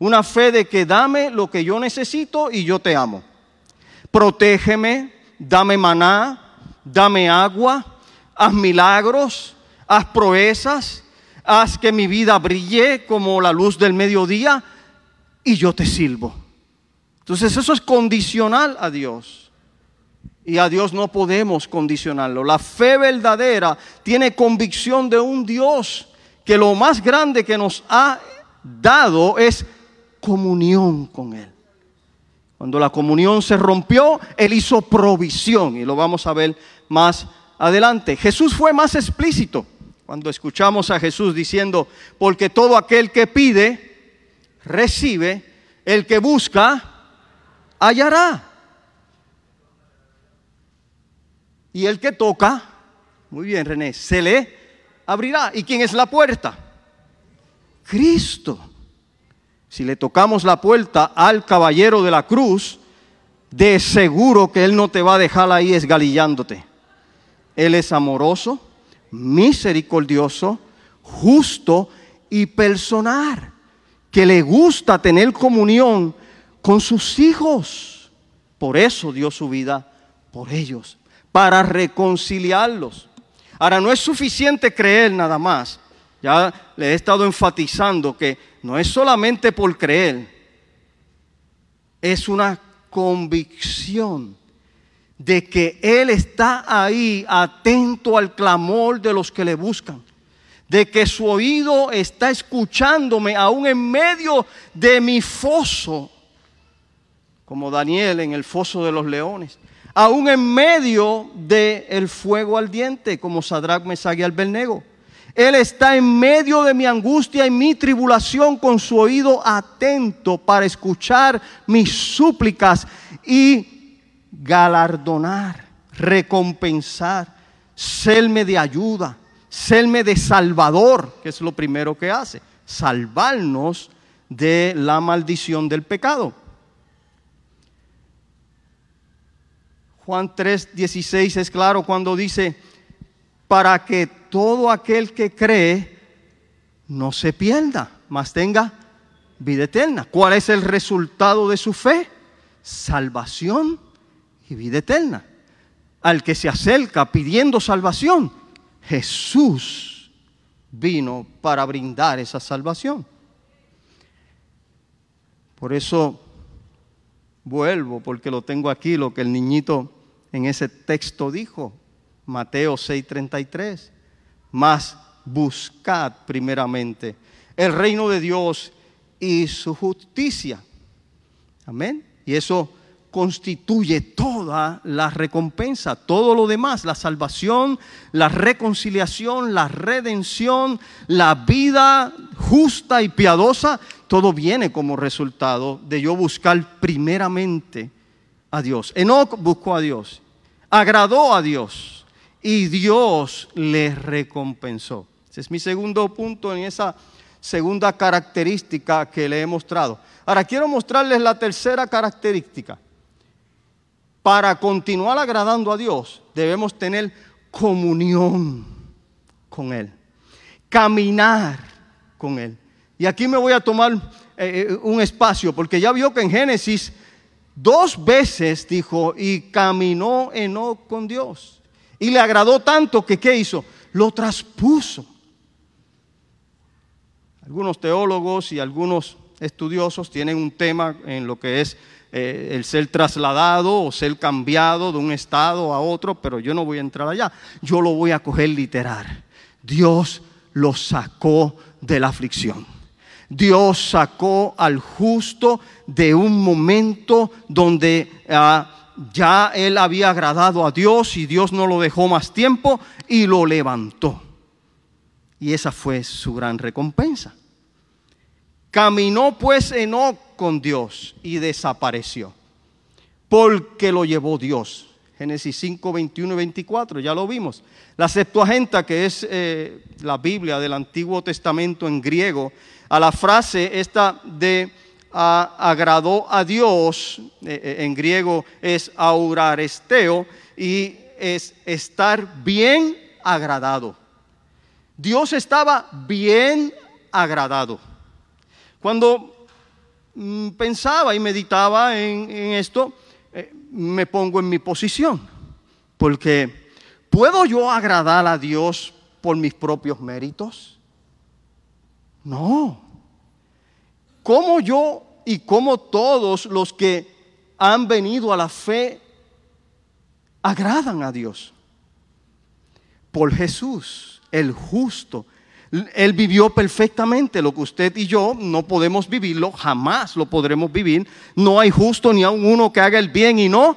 Una 0.00 0.24
fe 0.24 0.50
de 0.50 0.66
que 0.66 0.84
dame 0.84 1.30
lo 1.30 1.48
que 1.48 1.62
yo 1.62 1.78
necesito 1.78 2.50
y 2.50 2.64
yo 2.64 2.80
te 2.80 2.96
amo. 2.96 3.22
Protégeme, 4.10 5.12
dame 5.48 5.76
maná, 5.76 6.38
dame 6.84 7.28
agua, 7.28 7.84
haz 8.34 8.52
milagros, 8.52 9.56
haz 9.86 10.04
proezas, 10.06 11.02
haz 11.44 11.78
que 11.78 11.92
mi 11.92 12.06
vida 12.06 12.38
brille 12.38 13.04
como 13.06 13.40
la 13.40 13.52
luz 13.52 13.78
del 13.78 13.92
mediodía 13.92 14.62
y 15.44 15.56
yo 15.56 15.72
te 15.72 15.86
sirvo. 15.86 16.34
Entonces 17.20 17.56
eso 17.56 17.72
es 17.72 17.80
condicional 17.80 18.76
a 18.80 18.90
Dios. 18.90 19.50
Y 20.44 20.58
a 20.58 20.68
Dios 20.68 20.92
no 20.92 21.06
podemos 21.06 21.68
condicionarlo. 21.68 22.42
La 22.42 22.58
fe 22.58 22.98
verdadera 22.98 23.78
tiene 24.02 24.34
convicción 24.34 25.08
de 25.08 25.20
un 25.20 25.46
Dios 25.46 26.08
que 26.44 26.58
lo 26.58 26.74
más 26.74 27.00
grande 27.00 27.44
que 27.44 27.56
nos 27.56 27.84
ha 27.88 28.18
dado 28.62 29.38
es 29.38 29.64
comunión 30.20 31.06
con 31.06 31.34
Él. 31.34 31.51
Cuando 32.62 32.78
la 32.78 32.90
comunión 32.90 33.42
se 33.42 33.56
rompió, 33.56 34.20
Él 34.36 34.52
hizo 34.52 34.82
provisión 34.82 35.76
y 35.76 35.84
lo 35.84 35.96
vamos 35.96 36.28
a 36.28 36.32
ver 36.32 36.56
más 36.88 37.26
adelante. 37.58 38.14
Jesús 38.14 38.54
fue 38.54 38.72
más 38.72 38.94
explícito 38.94 39.66
cuando 40.06 40.30
escuchamos 40.30 40.88
a 40.92 41.00
Jesús 41.00 41.34
diciendo, 41.34 41.88
porque 42.18 42.50
todo 42.50 42.76
aquel 42.76 43.10
que 43.10 43.26
pide, 43.26 44.54
recibe, 44.64 45.44
el 45.84 46.06
que 46.06 46.18
busca, 46.18 47.08
hallará. 47.80 48.48
Y 51.72 51.86
el 51.86 51.98
que 51.98 52.12
toca, 52.12 52.62
muy 53.30 53.48
bien 53.48 53.66
René, 53.66 53.92
se 53.92 54.22
le 54.22 54.56
abrirá. 55.04 55.50
¿Y 55.52 55.64
quién 55.64 55.80
es 55.80 55.92
la 55.92 56.06
puerta? 56.06 56.56
Cristo. 57.82 58.71
Si 59.72 59.84
le 59.84 59.96
tocamos 59.96 60.44
la 60.44 60.60
puerta 60.60 61.12
al 61.14 61.46
caballero 61.46 62.02
de 62.02 62.10
la 62.10 62.26
cruz, 62.26 62.78
de 63.50 63.80
seguro 63.80 64.52
que 64.52 64.66
Él 64.66 64.76
no 64.76 64.88
te 64.88 65.00
va 65.00 65.14
a 65.14 65.18
dejar 65.18 65.50
ahí 65.50 65.72
esgalillándote. 65.72 66.62
Él 67.56 67.74
es 67.74 67.90
amoroso, 67.90 68.60
misericordioso, 69.10 70.58
justo 71.00 71.88
y 72.28 72.44
personal, 72.44 73.50
que 74.10 74.26
le 74.26 74.42
gusta 74.42 75.00
tener 75.00 75.32
comunión 75.32 76.14
con 76.60 76.78
sus 76.78 77.18
hijos. 77.18 78.12
Por 78.58 78.76
eso 78.76 79.10
dio 79.10 79.30
su 79.30 79.48
vida 79.48 79.90
por 80.32 80.52
ellos 80.52 80.98
para 81.32 81.62
reconciliarlos. 81.62 83.08
Ahora, 83.58 83.80
no 83.80 83.90
es 83.90 84.00
suficiente 84.00 84.74
creer 84.74 85.12
nada 85.12 85.38
más. 85.38 85.80
Ya 86.22 86.52
le 86.76 86.92
he 86.92 86.94
estado 86.94 87.24
enfatizando 87.24 88.16
que 88.16 88.38
no 88.62 88.78
es 88.78 88.86
solamente 88.86 89.50
por 89.52 89.76
creer, 89.76 90.28
es 92.00 92.28
una 92.28 92.60
convicción 92.90 94.36
de 95.18 95.44
que 95.44 95.78
Él 95.82 96.10
está 96.10 96.64
ahí 96.66 97.24
atento 97.28 98.16
al 98.16 98.34
clamor 98.34 99.00
de 99.00 99.12
los 99.12 99.32
que 99.32 99.44
le 99.44 99.54
buscan, 99.54 100.02
de 100.68 100.88
que 100.88 101.06
su 101.06 101.26
oído 101.26 101.90
está 101.90 102.30
escuchándome 102.30 103.34
aún 103.36 103.66
en 103.66 103.90
medio 103.90 104.46
de 104.74 105.00
mi 105.00 105.20
foso, 105.20 106.10
como 107.44 107.70
Daniel 107.70 108.20
en 108.20 108.32
el 108.32 108.44
foso 108.44 108.84
de 108.84 108.92
los 108.92 109.06
leones 109.06 109.58
aún 109.94 110.28
en 110.28 110.54
medio 110.54 111.30
del 111.34 112.08
fuego 112.08 112.56
ardiente, 112.56 113.18
como 113.18 113.42
Sadrach, 113.42 113.84
Mesach 113.84 114.18
y 114.18 114.22
Abednego. 114.22 114.82
Él 115.34 115.54
está 115.54 115.96
en 115.96 116.18
medio 116.18 116.62
de 116.62 116.74
mi 116.74 116.84
angustia 116.84 117.46
y 117.46 117.50
mi 117.50 117.74
tribulación 117.74 118.58
con 118.58 118.78
su 118.78 118.98
oído 118.98 119.46
atento 119.46 120.36
para 120.36 120.66
escuchar 120.66 121.40
mis 121.66 121.90
súplicas 121.90 122.86
y 123.24 123.98
galardonar, 124.30 125.64
recompensar, 125.92 127.34
serme 127.74 128.44
de 128.44 128.58
ayuda, 128.58 129.16
serme 129.48 130.04
de 130.04 130.16
salvador, 130.16 131.18
que 131.22 131.30
es 131.30 131.40
lo 131.40 131.52
primero 131.52 131.96
que 131.96 132.10
hace, 132.10 132.42
salvarnos 132.66 133.90
de 134.28 134.74
la 134.76 135.00
maldición 135.00 135.68
del 135.68 135.82
pecado. 135.82 136.34
Juan 140.04 140.34
3, 140.34 140.74
16 140.74 141.36
es 141.38 141.50
claro 141.50 141.84
cuando 141.84 142.16
dice, 142.16 142.56
para 143.46 143.84
que 143.84 144.21
todo 144.32 144.70
aquel 144.70 145.12
que 145.12 145.34
cree 145.34 146.00
no 146.88 147.12
se 147.12 147.34
pierda, 147.34 148.00
mas 148.08 148.32
tenga 148.32 148.72
vida 149.38 149.64
eterna. 149.64 150.06
¿Cuál 150.10 150.32
es 150.32 150.48
el 150.48 150.62
resultado 150.62 151.48
de 151.48 151.58
su 151.58 151.74
fe? 151.74 152.08
Salvación 152.62 153.78
y 154.48 154.54
vida 154.54 154.78
eterna. 154.78 155.24
Al 156.00 156.22
que 156.22 156.34
se 156.34 156.48
acerca 156.48 157.12
pidiendo 157.12 157.60
salvación, 157.60 158.32
Jesús 158.80 160.10
vino 160.70 161.26
para 161.42 161.64
brindar 161.66 162.18
esa 162.18 162.40
salvación. 162.40 163.04
Por 165.56 165.74
eso 165.74 166.22
Vuelvo 167.44 168.00
porque 168.00 168.30
lo 168.30 168.42
tengo 168.42 168.70
aquí, 168.70 168.96
lo 168.96 169.12
que 169.12 169.20
el 169.20 169.32
niñito 169.32 169.90
en 170.30 170.44
ese 170.44 170.68
texto 170.68 171.30
dijo, 171.30 171.72
Mateo 172.24 172.74
6:33. 172.74 173.90
Mas 174.52 174.96
buscad 175.24 176.12
primeramente 176.26 177.16
el 177.56 177.72
reino 177.72 178.08
de 178.08 178.20
Dios 178.20 178.72
y 179.18 179.46
su 179.48 179.74
justicia. 179.74 180.62
Amén. 181.66 182.04
Y 182.24 182.34
eso 182.34 182.68
constituye 183.10 184.00
toda 184.00 184.80
la 184.84 185.10
recompensa, 185.10 185.94
todo 185.94 186.34
lo 186.34 186.46
demás, 186.46 186.84
la 186.84 186.94
salvación, 186.94 187.78
la 188.10 188.28
reconciliación, 188.28 189.54
la 189.54 189.68
redención, 189.68 190.80
la 191.08 191.34
vida 191.34 192.12
justa 192.36 193.02
y 193.02 193.10
piadosa, 193.10 193.78
todo 194.08 194.32
viene 194.32 194.72
como 194.72 194.96
resultado 194.96 195.78
de 195.86 196.00
yo 196.00 196.16
buscar 196.16 196.80
primeramente 196.80 197.90
a 198.50 198.62
Dios. 198.62 198.92
Enoch 198.96 199.36
buscó 199.38 199.76
a 199.76 199.80
Dios, 199.80 200.22
agradó 200.70 201.34
a 201.34 201.42
Dios 201.42 202.01
y 202.42 202.66
Dios 202.66 203.48
le 203.54 203.94
recompensó. 203.94 205.06
Ese 205.30 205.40
es 205.40 205.50
mi 205.50 205.58
segundo 205.58 206.12
punto 206.12 206.54
en 206.54 206.64
esa 206.64 206.94
segunda 207.40 207.96
característica 207.96 209.08
que 209.08 209.28
le 209.28 209.40
he 209.40 209.46
mostrado. 209.46 209.98
Ahora 210.26 210.44
quiero 210.44 210.68
mostrarles 210.68 211.20
la 211.20 211.38
tercera 211.38 211.86
característica 211.86 212.78
para 214.22 214.54
continuar 214.54 215.18
agradando 215.18 215.72
a 215.72 215.76
Dios, 215.76 216.22
debemos 216.34 216.78
tener 216.78 217.12
comunión 217.50 218.64
con 219.48 219.72
Él, 219.72 219.92
caminar 220.68 221.58
con 222.16 222.38
Él. 222.38 222.56
Y 222.96 223.06
aquí 223.06 223.26
me 223.26 223.36
voy 223.36 223.52
a 223.52 223.60
tomar 223.60 223.92
eh, 224.36 224.66
eh, 224.68 224.78
un 224.80 225.00
espacio, 225.00 225.52
porque 225.52 225.80
ya 225.80 225.90
vio 225.92 226.14
que 226.14 226.20
en 226.20 226.30
Génesis 226.30 226.92
dos 227.54 228.02
veces 228.02 228.66
dijo, 228.68 229.12
y 229.16 229.40
caminó 229.50 230.30
Enoch 230.32 230.86
con 230.86 231.08
Dios. 231.08 231.61
Y 232.02 232.10
le 232.10 232.18
agradó 232.18 232.58
tanto 232.58 233.06
que, 233.06 233.16
¿qué 233.16 233.36
hizo? 233.36 233.64
Lo 233.92 234.10
traspuso. 234.10 235.06
Algunos 237.46 237.78
teólogos 237.78 238.50
y 238.50 238.58
algunos 238.58 239.16
estudiosos 239.38 240.10
tienen 240.10 240.36
un 240.36 240.50
tema 240.50 240.96
en 241.06 241.28
lo 241.28 241.38
que 241.38 241.60
es 241.60 241.76
eh, 242.10 242.48
el 242.54 242.64
ser 242.64 242.88
trasladado 242.88 243.84
o 243.84 243.92
ser 243.92 244.18
cambiado 244.18 244.90
de 244.90 244.98
un 244.98 245.12
estado 245.12 245.72
a 245.72 245.80
otro, 245.80 246.16
pero 246.16 246.40
yo 246.40 246.54
no 246.54 246.64
voy 246.64 246.78
a 246.78 246.80
entrar 246.80 247.06
allá. 247.06 247.32
Yo 247.60 247.80
lo 247.80 247.94
voy 247.94 248.10
a 248.10 248.18
coger 248.18 248.48
literal. 248.48 249.22
Dios 249.62 250.22
lo 250.54 250.74
sacó 250.74 251.54
de 251.80 252.00
la 252.00 252.08
aflicción. 252.08 252.66
Dios 253.28 253.90
sacó 253.90 254.56
al 254.58 254.80
justo 254.80 255.60
de 255.86 256.16
un 256.16 256.42
momento 256.42 257.30
donde 257.46 258.10
ah, 258.28 258.81
ya 259.12 259.52
él 259.54 259.78
había 259.78 260.10
agradado 260.10 260.66
a 260.66 260.70
Dios 260.70 261.16
y 261.16 261.26
Dios 261.26 261.52
no 261.52 261.66
lo 261.66 261.80
dejó 261.80 262.08
más 262.08 262.32
tiempo 262.32 262.80
y 263.08 263.26
lo 263.26 263.46
levantó. 263.46 264.22
Y 265.40 265.52
esa 265.52 265.72
fue 265.72 266.04
su 266.04 266.34
gran 266.34 266.58
recompensa. 266.58 267.34
Caminó 268.70 269.36
pues 269.38 269.72
Enoch 269.72 270.16
con 270.36 270.60
Dios 270.60 271.14
y 271.22 271.36
desapareció, 271.36 272.32
porque 273.28 273.92
lo 273.92 274.04
llevó 274.04 274.38
Dios. 274.38 274.88
Génesis 275.18 275.56
5, 275.58 275.92
21 275.92 276.32
y 276.32 276.36
24, 276.36 277.00
ya 277.00 277.14
lo 277.14 277.28
vimos. 277.28 277.62
La 277.96 278.08
Septuaginta, 278.08 278.84
que 278.84 279.04
es 279.04 279.26
eh, 279.30 279.84
la 280.00 280.16
Biblia 280.16 280.58
del 280.58 280.72
Antiguo 280.72 281.22
Testamento 281.22 281.86
en 281.86 282.00
griego, 282.00 282.52
a 282.88 282.98
la 282.98 283.12
frase 283.12 283.78
esta 283.78 284.20
de 284.24 284.72
agradó 285.12 286.26
a 286.28 286.44
Dios, 286.44 287.20
eh, 287.42 287.60
eh, 287.62 287.76
en 287.84 287.94
griego 287.94 288.44
es 288.60 288.90
auraresteo, 288.96 290.26
y 290.56 290.96
es 291.18 291.54
estar 291.64 292.42
bien 292.42 292.96
agradado. 293.22 293.96
Dios 294.96 295.32
estaba 295.32 295.88
bien 295.92 296.72
agradado. 297.10 297.78
Cuando 298.80 299.32
Mm, 300.14 300.50
pensaba 300.50 301.14
y 301.14 301.20
meditaba 301.20 301.98
en, 301.98 302.30
esto, 302.30 302.92
eh, 303.32 303.50
me 303.70 304.06
pongo 304.06 304.40
en 304.40 304.48
mi 304.48 304.58
posición. 304.58 305.20
Porque 305.96 306.70
¿puedo 307.08 307.44
yo 307.44 307.70
agradar 307.70 308.26
a 308.26 308.36
Dios 308.36 308.92
por 309.20 309.36
mis 309.36 309.54
propios 309.54 310.00
méritos? 310.00 310.78
No. 312.24 312.91
¿Cómo 314.22 314.60
yo 314.60 315.02
y 315.24 315.40
como 315.40 315.78
todos 315.78 316.46
los 316.46 316.72
que 316.72 317.06
han 317.58 317.88
venido 317.88 318.32
a 318.32 318.36
la 318.36 318.48
fe 318.48 319.00
agradan 320.42 321.02
a 321.02 321.12
Dios? 321.12 321.52
Por 323.10 323.34
Jesús, 323.34 324.22
el 324.30 324.52
justo, 324.52 325.26
él 325.94 326.12
vivió 326.12 326.50
perfectamente 326.50 327.40
lo 327.40 327.54
que 327.54 327.62
usted 327.62 327.96
y 327.96 328.06
yo 328.06 328.36
no 328.38 328.66
podemos 328.66 329.08
vivirlo, 329.08 329.50
jamás 329.52 330.16
lo 330.16 330.26
podremos 330.26 330.70
vivir. 330.70 331.06
No 331.34 331.58
hay 331.58 331.70
justo 331.70 332.12
ni 332.12 332.22
aun 332.22 332.44
uno 332.44 332.72
que 332.72 332.80
haga 332.80 332.98
el 332.98 333.08
bien 333.08 333.38
y 333.38 333.48
no 333.48 333.76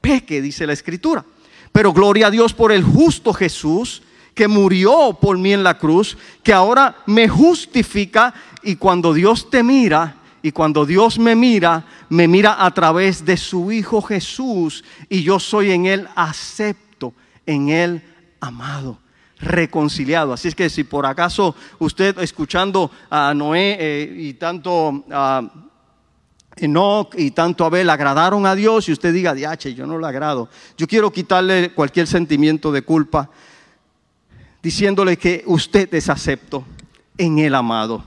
peque, 0.00 0.40
dice 0.40 0.66
la 0.66 0.72
Escritura. 0.72 1.24
Pero 1.72 1.92
gloria 1.92 2.28
a 2.28 2.30
Dios 2.30 2.54
por 2.54 2.72
el 2.72 2.82
justo 2.82 3.32
Jesús 3.32 4.02
que 4.34 4.48
murió 4.48 5.18
por 5.20 5.36
mí 5.36 5.52
en 5.52 5.62
la 5.62 5.76
cruz, 5.76 6.16
que 6.42 6.52
ahora 6.52 6.96
me 7.04 7.28
justifica 7.28 8.32
y 8.62 8.76
cuando 8.76 9.12
Dios 9.12 9.50
te 9.50 9.62
mira 9.62 10.16
y 10.42 10.52
cuando 10.52 10.86
Dios 10.86 11.18
me 11.18 11.34
mira, 11.34 11.84
me 12.08 12.26
mira 12.26 12.64
a 12.64 12.72
través 12.72 13.24
de 13.24 13.36
su 13.36 13.70
Hijo 13.72 14.00
Jesús 14.02 14.84
y 15.08 15.22
yo 15.22 15.38
soy 15.38 15.72
en 15.72 15.86
Él 15.86 16.08
acepto, 16.14 17.12
en 17.46 17.68
Él 17.68 18.02
amado 18.40 18.98
reconciliado. 19.40 20.32
Así 20.32 20.48
es 20.48 20.54
que 20.54 20.68
si 20.68 20.84
por 20.84 21.06
acaso 21.06 21.54
usted 21.78 22.18
escuchando 22.18 22.90
a 23.08 23.32
Noé 23.34 23.76
eh, 23.80 24.14
y 24.16 24.34
tanto 24.34 25.04
a 25.10 25.42
Enoch 26.56 27.14
y 27.16 27.30
tanto 27.30 27.64
Abel 27.64 27.88
agradaron 27.88 28.46
a 28.46 28.54
Dios 28.54 28.88
y 28.88 28.92
usted 28.92 29.12
diga, 29.12 29.34
diache, 29.34 29.74
yo 29.74 29.86
no 29.86 29.98
le 29.98 30.06
agrado. 30.06 30.48
Yo 30.76 30.86
quiero 30.86 31.10
quitarle 31.10 31.72
cualquier 31.72 32.06
sentimiento 32.06 32.70
de 32.70 32.82
culpa 32.82 33.30
diciéndole 34.62 35.16
que 35.16 35.42
usted 35.46 35.92
es 35.94 36.08
acepto 36.08 36.64
en 37.16 37.38
el 37.38 37.54
amado. 37.54 38.04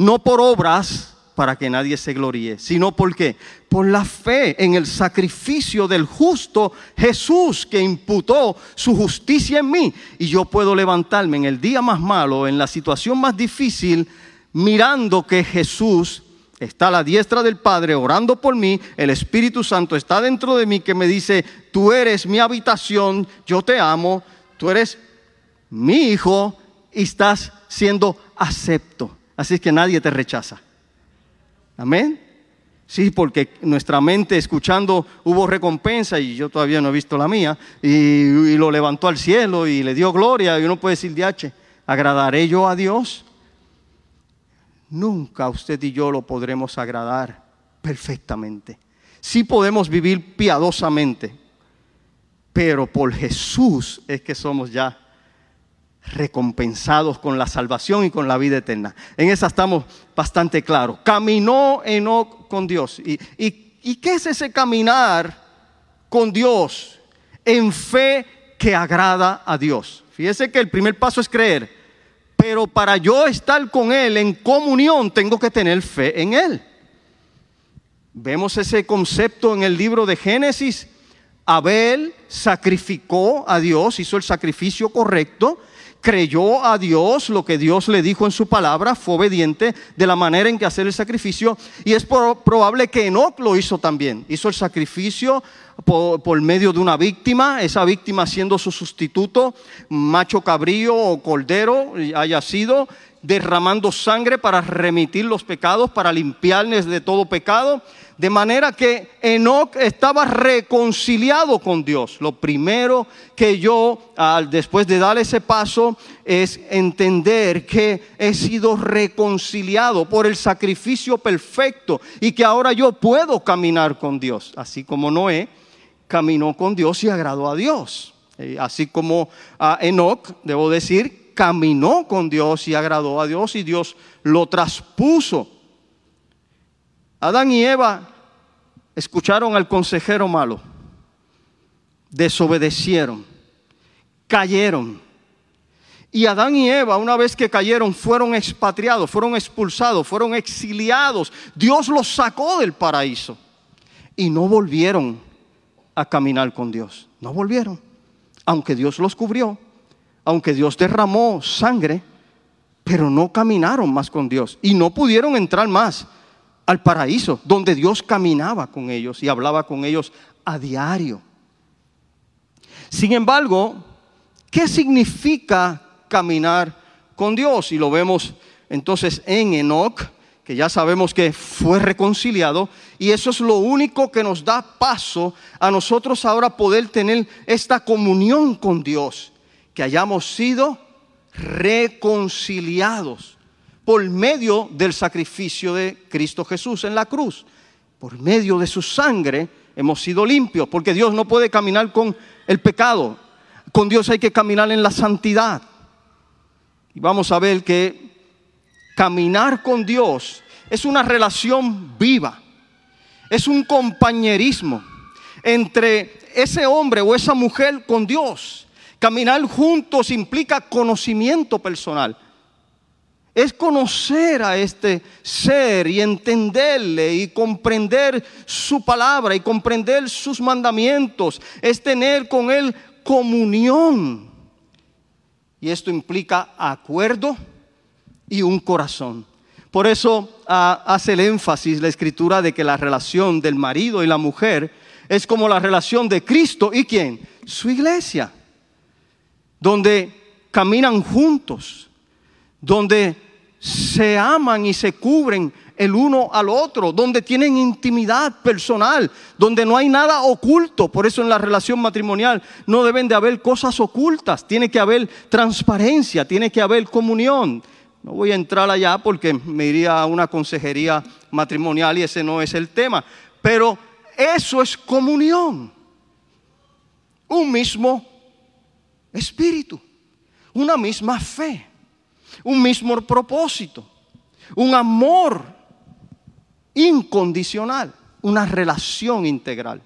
No 0.00 0.18
por 0.18 0.40
obras, 0.40 1.14
para 1.34 1.56
que 1.56 1.68
nadie 1.68 1.98
se 1.98 2.14
gloríe, 2.14 2.58
sino 2.58 2.96
porque 2.96 3.36
por 3.68 3.86
la 3.86 4.02
fe 4.02 4.56
en 4.64 4.72
el 4.72 4.86
sacrificio 4.86 5.86
del 5.86 6.06
justo 6.06 6.72
Jesús 6.96 7.66
que 7.66 7.82
imputó 7.82 8.56
su 8.74 8.96
justicia 8.96 9.58
en 9.58 9.70
mí. 9.70 9.92
Y 10.18 10.28
yo 10.28 10.46
puedo 10.46 10.74
levantarme 10.74 11.36
en 11.36 11.44
el 11.44 11.60
día 11.60 11.82
más 11.82 12.00
malo, 12.00 12.48
en 12.48 12.56
la 12.56 12.66
situación 12.66 13.18
más 13.18 13.36
difícil, 13.36 14.08
mirando 14.54 15.26
que 15.26 15.44
Jesús 15.44 16.22
está 16.58 16.88
a 16.88 16.92
la 16.92 17.04
diestra 17.04 17.42
del 17.42 17.58
Padre 17.58 17.94
orando 17.94 18.40
por 18.40 18.56
mí, 18.56 18.80
el 18.96 19.10
Espíritu 19.10 19.62
Santo 19.62 19.96
está 19.96 20.22
dentro 20.22 20.56
de 20.56 20.64
mí 20.64 20.80
que 20.80 20.94
me 20.94 21.06
dice, 21.06 21.44
tú 21.72 21.92
eres 21.92 22.24
mi 22.24 22.38
habitación, 22.38 23.28
yo 23.46 23.60
te 23.60 23.78
amo, 23.78 24.22
tú 24.56 24.70
eres 24.70 24.96
mi 25.68 26.08
hijo 26.08 26.56
y 26.90 27.02
estás 27.02 27.52
siendo 27.68 28.16
acepto. 28.34 29.19
Así 29.40 29.54
es 29.54 29.60
que 29.62 29.72
nadie 29.72 30.02
te 30.02 30.10
rechaza. 30.10 30.60
Amén. 31.78 32.20
Sí, 32.86 33.10
porque 33.10 33.54
nuestra 33.62 33.98
mente 33.98 34.36
escuchando 34.36 35.06
hubo 35.24 35.46
recompensa 35.46 36.20
y 36.20 36.34
yo 36.36 36.50
todavía 36.50 36.82
no 36.82 36.90
he 36.90 36.92
visto 36.92 37.16
la 37.16 37.26
mía 37.26 37.56
y, 37.80 38.58
lo 38.58 38.70
levantó 38.70 39.08
al 39.08 39.16
cielo 39.16 39.66
y 39.66 39.82
le 39.82 39.94
dio 39.94 40.12
gloria 40.12 40.60
y 40.60 40.64
uno 40.66 40.78
puede 40.78 40.92
decir, 40.92 41.14
diache, 41.14 41.54
¿agradaré 41.86 42.48
yo 42.48 42.68
a 42.68 42.76
Dios? 42.76 43.24
Nunca 44.90 45.48
usted 45.48 45.82
y 45.84 45.92
yo 45.92 46.10
lo 46.10 46.20
podremos 46.20 46.76
agradar 46.76 47.42
perfectamente. 47.80 48.78
Sí 49.20 49.44
podemos 49.44 49.88
vivir 49.88 50.36
piadosamente, 50.36 51.34
pero 52.52 52.86
por 52.86 53.10
Jesús 53.14 54.02
es 54.06 54.20
que 54.20 54.34
somos 54.34 54.70
ya 54.70 54.99
recompensados 56.06 57.18
con 57.18 57.38
la 57.38 57.46
salvación 57.46 58.04
y 58.04 58.10
con 58.10 58.26
la 58.26 58.38
vida 58.38 58.58
eterna. 58.58 58.94
En 59.16 59.28
esa 59.30 59.46
estamos 59.46 59.84
bastante 60.16 60.62
claros. 60.62 60.98
Caminó 61.04 61.82
Enoch 61.84 62.48
con 62.48 62.66
Dios. 62.66 63.00
¿Y, 63.00 63.18
y, 63.38 63.96
qué 63.96 64.14
es 64.14 64.26
ese 64.26 64.50
caminar 64.50 65.36
con 66.08 66.32
Dios 66.32 66.98
en 67.44 67.72
fe 67.72 68.26
que 68.58 68.74
agrada 68.74 69.42
a 69.46 69.56
Dios? 69.56 70.04
Fíjese 70.12 70.50
que 70.50 70.58
el 70.58 70.68
primer 70.68 70.98
paso 70.98 71.20
es 71.20 71.28
creer, 71.28 71.70
pero 72.36 72.66
para 72.66 72.96
yo 72.96 73.26
estar 73.26 73.70
con 73.70 73.92
Él 73.92 74.16
en 74.16 74.34
comunión 74.34 75.10
tengo 75.10 75.38
que 75.38 75.50
tener 75.50 75.80
fe 75.82 76.20
en 76.20 76.34
Él. 76.34 76.62
Vemos 78.12 78.56
ese 78.56 78.84
concepto 78.84 79.54
en 79.54 79.62
el 79.62 79.76
libro 79.76 80.04
de 80.04 80.16
Génesis. 80.16 80.88
Abel 81.46 82.14
sacrificó 82.28 83.44
a 83.48 83.60
Dios, 83.60 84.00
hizo 84.00 84.16
el 84.16 84.22
sacrificio 84.22 84.88
correcto, 84.88 85.58
creyó 86.00 86.64
a 86.64 86.78
Dios, 86.78 87.28
lo 87.28 87.44
que 87.44 87.58
Dios 87.58 87.88
le 87.88 88.02
dijo 88.02 88.26
en 88.26 88.32
su 88.32 88.46
palabra, 88.46 88.94
fue 88.94 89.14
obediente 89.14 89.74
de 89.96 90.06
la 90.06 90.16
manera 90.16 90.48
en 90.48 90.58
que 90.58 90.66
hacer 90.66 90.86
el 90.86 90.92
sacrificio. 90.92 91.56
Y 91.84 91.92
es 91.92 92.04
probable 92.04 92.88
que 92.88 93.06
Enoch 93.06 93.38
lo 93.38 93.56
hizo 93.56 93.78
también. 93.78 94.24
Hizo 94.28 94.48
el 94.48 94.54
sacrificio 94.54 95.42
por, 95.84 96.22
por, 96.22 96.40
medio 96.40 96.72
de 96.72 96.78
una 96.78 96.96
víctima, 96.96 97.62
esa 97.62 97.84
víctima 97.84 98.26
siendo 98.26 98.58
su 98.58 98.70
sustituto, 98.70 99.54
macho 99.88 100.40
cabrío 100.40 100.94
o 100.94 101.22
cordero 101.22 101.94
haya 102.14 102.40
sido, 102.40 102.88
derramando 103.22 103.92
sangre 103.92 104.38
para 104.38 104.60
remitir 104.60 105.24
los 105.24 105.44
pecados, 105.44 105.90
para 105.90 106.12
limpiarles 106.12 106.86
de 106.86 107.00
todo 107.00 107.26
pecado. 107.26 107.82
De 108.16 108.28
manera 108.28 108.72
que 108.72 109.08
Enoch 109.22 109.76
estaba 109.76 110.26
reconciliado 110.26 111.58
con 111.58 111.82
Dios. 111.82 112.18
Lo 112.20 112.32
primero 112.32 113.06
que 113.34 113.58
yo, 113.58 114.12
después 114.50 114.86
de 114.86 114.98
dar 114.98 115.16
ese 115.16 115.40
paso, 115.40 115.96
es 116.24 116.60
entender 116.68 117.64
que 117.64 118.02
he 118.18 118.34
sido 118.34 118.76
reconciliado 118.76 120.06
por 120.06 120.26
el 120.26 120.36
sacrificio 120.36 121.16
perfecto 121.16 122.00
y 122.20 122.32
que 122.32 122.44
ahora 122.44 122.72
yo 122.72 122.92
puedo 122.92 123.42
caminar 123.42 123.98
con 123.98 124.20
Dios. 124.20 124.52
Así 124.54 124.84
como 124.84 125.10
Noé 125.10 125.48
caminó 126.06 126.54
con 126.54 126.74
Dios 126.74 127.02
y 127.04 127.08
agradó 127.08 127.48
a 127.48 127.56
Dios. 127.56 128.12
Eh, 128.36 128.56
así 128.58 128.86
como 128.86 129.28
a 129.58 129.78
Enoch, 129.80 130.30
debo 130.44 130.68
decir, 130.68 131.19
caminó 131.40 132.06
con 132.06 132.28
Dios 132.28 132.68
y 132.68 132.74
agradó 132.74 133.18
a 133.18 133.26
Dios 133.26 133.56
y 133.56 133.62
Dios 133.62 133.96
lo 134.22 134.46
traspuso 134.46 135.48
Adán 137.18 137.50
y 137.50 137.64
Eva 137.64 138.10
escucharon 138.94 139.56
al 139.56 139.66
consejero 139.66 140.28
malo, 140.28 140.60
desobedecieron, 142.10 143.24
cayeron. 144.26 145.00
Y 146.12 146.26
Adán 146.26 146.56
y 146.56 146.68
Eva, 146.68 146.98
una 146.98 147.16
vez 147.16 147.34
que 147.34 147.48
cayeron, 147.48 147.94
fueron 147.94 148.34
expatriados, 148.34 149.10
fueron 149.10 149.34
expulsados, 149.34 150.06
fueron 150.06 150.34
exiliados. 150.34 151.32
Dios 151.54 151.88
los 151.88 152.14
sacó 152.14 152.58
del 152.58 152.74
paraíso 152.74 153.38
y 154.14 154.28
no 154.28 154.46
volvieron 154.46 155.18
a 155.94 156.04
caminar 156.04 156.52
con 156.52 156.70
Dios. 156.70 157.08
No 157.18 157.32
volvieron. 157.32 157.80
Aunque 158.44 158.74
Dios 158.74 158.98
los 158.98 159.16
cubrió, 159.16 159.56
aunque 160.24 160.54
Dios 160.54 160.76
derramó 160.76 161.40
sangre, 161.42 162.02
pero 162.84 163.10
no 163.10 163.32
caminaron 163.32 163.92
más 163.92 164.10
con 164.10 164.28
Dios 164.28 164.58
y 164.62 164.74
no 164.74 164.90
pudieron 164.90 165.36
entrar 165.36 165.68
más 165.68 166.06
al 166.66 166.82
paraíso, 166.82 167.40
donde 167.44 167.74
Dios 167.74 168.02
caminaba 168.02 168.66
con 168.68 168.90
ellos 168.90 169.22
y 169.22 169.28
hablaba 169.28 169.66
con 169.66 169.84
ellos 169.84 170.12
a 170.44 170.58
diario. 170.58 171.20
Sin 172.88 173.12
embargo, 173.12 173.76
¿qué 174.50 174.66
significa 174.66 175.80
caminar 176.08 176.76
con 177.16 177.34
Dios? 177.34 177.72
Y 177.72 177.78
lo 177.78 177.90
vemos 177.90 178.34
entonces 178.68 179.22
en 179.26 179.54
Enoch, 179.54 180.00
que 180.44 180.56
ya 180.56 180.68
sabemos 180.68 181.14
que 181.14 181.32
fue 181.32 181.78
reconciliado, 181.78 182.68
y 182.98 183.10
eso 183.10 183.30
es 183.30 183.40
lo 183.40 183.58
único 183.58 184.10
que 184.10 184.24
nos 184.24 184.44
da 184.44 184.62
paso 184.62 185.34
a 185.58 185.70
nosotros 185.70 186.24
ahora 186.24 186.56
poder 186.56 186.88
tener 186.88 187.28
esta 187.46 187.80
comunión 187.80 188.54
con 188.54 188.82
Dios, 188.82 189.32
que 189.74 189.82
hayamos 189.82 190.34
sido 190.34 190.78
reconciliados 191.32 193.38
por 193.84 194.08
medio 194.08 194.68
del 194.72 194.92
sacrificio 194.92 195.74
de 195.74 196.04
Cristo 196.08 196.44
Jesús 196.44 196.84
en 196.84 196.94
la 196.94 197.06
cruz. 197.06 197.44
Por 197.98 198.18
medio 198.18 198.58
de 198.58 198.66
su 198.66 198.82
sangre 198.82 199.48
hemos 199.76 200.00
sido 200.00 200.24
limpios, 200.24 200.68
porque 200.68 200.94
Dios 200.94 201.12
no 201.12 201.26
puede 201.26 201.50
caminar 201.50 201.92
con 201.92 202.16
el 202.46 202.60
pecado. 202.60 203.18
Con 203.72 203.88
Dios 203.88 204.08
hay 204.08 204.18
que 204.18 204.32
caminar 204.32 204.70
en 204.70 204.82
la 204.82 204.90
santidad. 204.90 205.62
Y 206.94 207.00
vamos 207.00 207.30
a 207.32 207.38
ver 207.38 207.62
que 207.62 208.10
caminar 208.96 209.62
con 209.62 209.86
Dios 209.86 210.42
es 210.68 210.84
una 210.84 211.02
relación 211.02 211.96
viva, 211.98 212.40
es 213.28 213.48
un 213.48 213.64
compañerismo 213.64 214.84
entre 215.42 216.18
ese 216.34 216.66
hombre 216.66 217.00
o 217.00 217.14
esa 217.14 217.34
mujer 217.34 217.84
con 217.86 218.06
Dios. 218.06 218.66
Caminar 219.00 219.42
juntos 219.42 220.12
implica 220.12 220.60
conocimiento 220.60 221.58
personal 221.58 222.16
es 223.34 223.52
conocer 223.52 224.42
a 224.42 224.56
este 224.56 225.02
ser 225.22 225.86
y 225.86 226.00
entenderle 226.00 227.14
y 227.14 227.28
comprender 227.28 228.24
su 228.44 228.84
palabra 228.84 229.34
y 229.34 229.40
comprender 229.40 230.10
sus 230.10 230.40
mandamientos. 230.40 231.40
Es 231.62 231.82
tener 231.82 232.28
con 232.28 232.50
él 232.50 232.74
comunión. 233.04 234.30
Y 235.60 235.70
esto 235.70 235.90
implica 235.90 236.54
acuerdo 236.56 237.36
y 238.28 238.42
un 238.42 238.58
corazón. 238.58 239.26
Por 239.70 239.86
eso 239.86 240.42
ah, 240.48 240.82
hace 240.86 241.12
el 241.12 241.20
énfasis 241.20 241.80
la 241.80 241.88
escritura 241.88 242.42
de 242.42 242.52
que 242.52 242.64
la 242.64 242.76
relación 242.76 243.40
del 243.40 243.54
marido 243.54 244.02
y 244.02 244.08
la 244.08 244.18
mujer 244.18 244.72
es 245.08 245.26
como 245.26 245.48
la 245.48 245.60
relación 245.60 246.08
de 246.08 246.24
Cristo 246.24 246.70
y 246.72 246.84
quién? 246.84 247.20
Su 247.44 247.70
iglesia. 247.70 248.32
Donde 249.60 250.10
caminan 250.50 251.02
juntos 251.02 251.90
donde 252.60 253.16
se 253.58 254.18
aman 254.18 254.66
y 254.66 254.74
se 254.74 254.92
cubren 254.92 255.52
el 255.76 255.94
uno 255.94 256.28
al 256.32 256.48
otro, 256.48 256.92
donde 256.92 257.22
tienen 257.22 257.56
intimidad 257.56 258.42
personal, 258.42 259.10
donde 259.38 259.64
no 259.64 259.76
hay 259.76 259.88
nada 259.88 260.22
oculto. 260.22 260.88
Por 260.88 261.06
eso 261.06 261.22
en 261.22 261.28
la 261.28 261.38
relación 261.38 261.80
matrimonial 261.80 262.42
no 262.66 262.84
deben 262.84 263.08
de 263.08 263.14
haber 263.14 263.40
cosas 263.40 263.80
ocultas, 263.80 264.46
tiene 264.46 264.70
que 264.70 264.78
haber 264.78 265.08
transparencia, 265.28 266.26
tiene 266.26 266.50
que 266.50 266.60
haber 266.60 266.84
comunión. 266.84 267.62
No 268.02 268.12
voy 268.12 268.32
a 268.32 268.34
entrar 268.34 268.68
allá 268.68 268.98
porque 268.98 269.32
me 269.32 269.66
iría 269.66 270.00
a 270.00 270.06
una 270.06 270.26
consejería 270.26 271.02
matrimonial 271.30 271.96
y 271.96 272.02
ese 272.02 272.22
no 272.22 272.42
es 272.42 272.52
el 272.54 272.68
tema. 272.68 273.04
Pero 273.40 273.78
eso 274.16 274.60
es 274.60 274.76
comunión. 274.76 275.72
Un 277.28 277.52
mismo 277.52 278.09
espíritu, 279.12 279.80
una 280.52 280.76
misma 280.76 281.18
fe 281.20 281.70
un 282.44 282.62
mismo 282.62 283.00
propósito, 283.02 283.84
un 284.54 284.74
amor 284.74 285.44
incondicional, 286.74 287.92
una 288.22 288.46
relación 288.46 289.26
integral. 289.26 289.82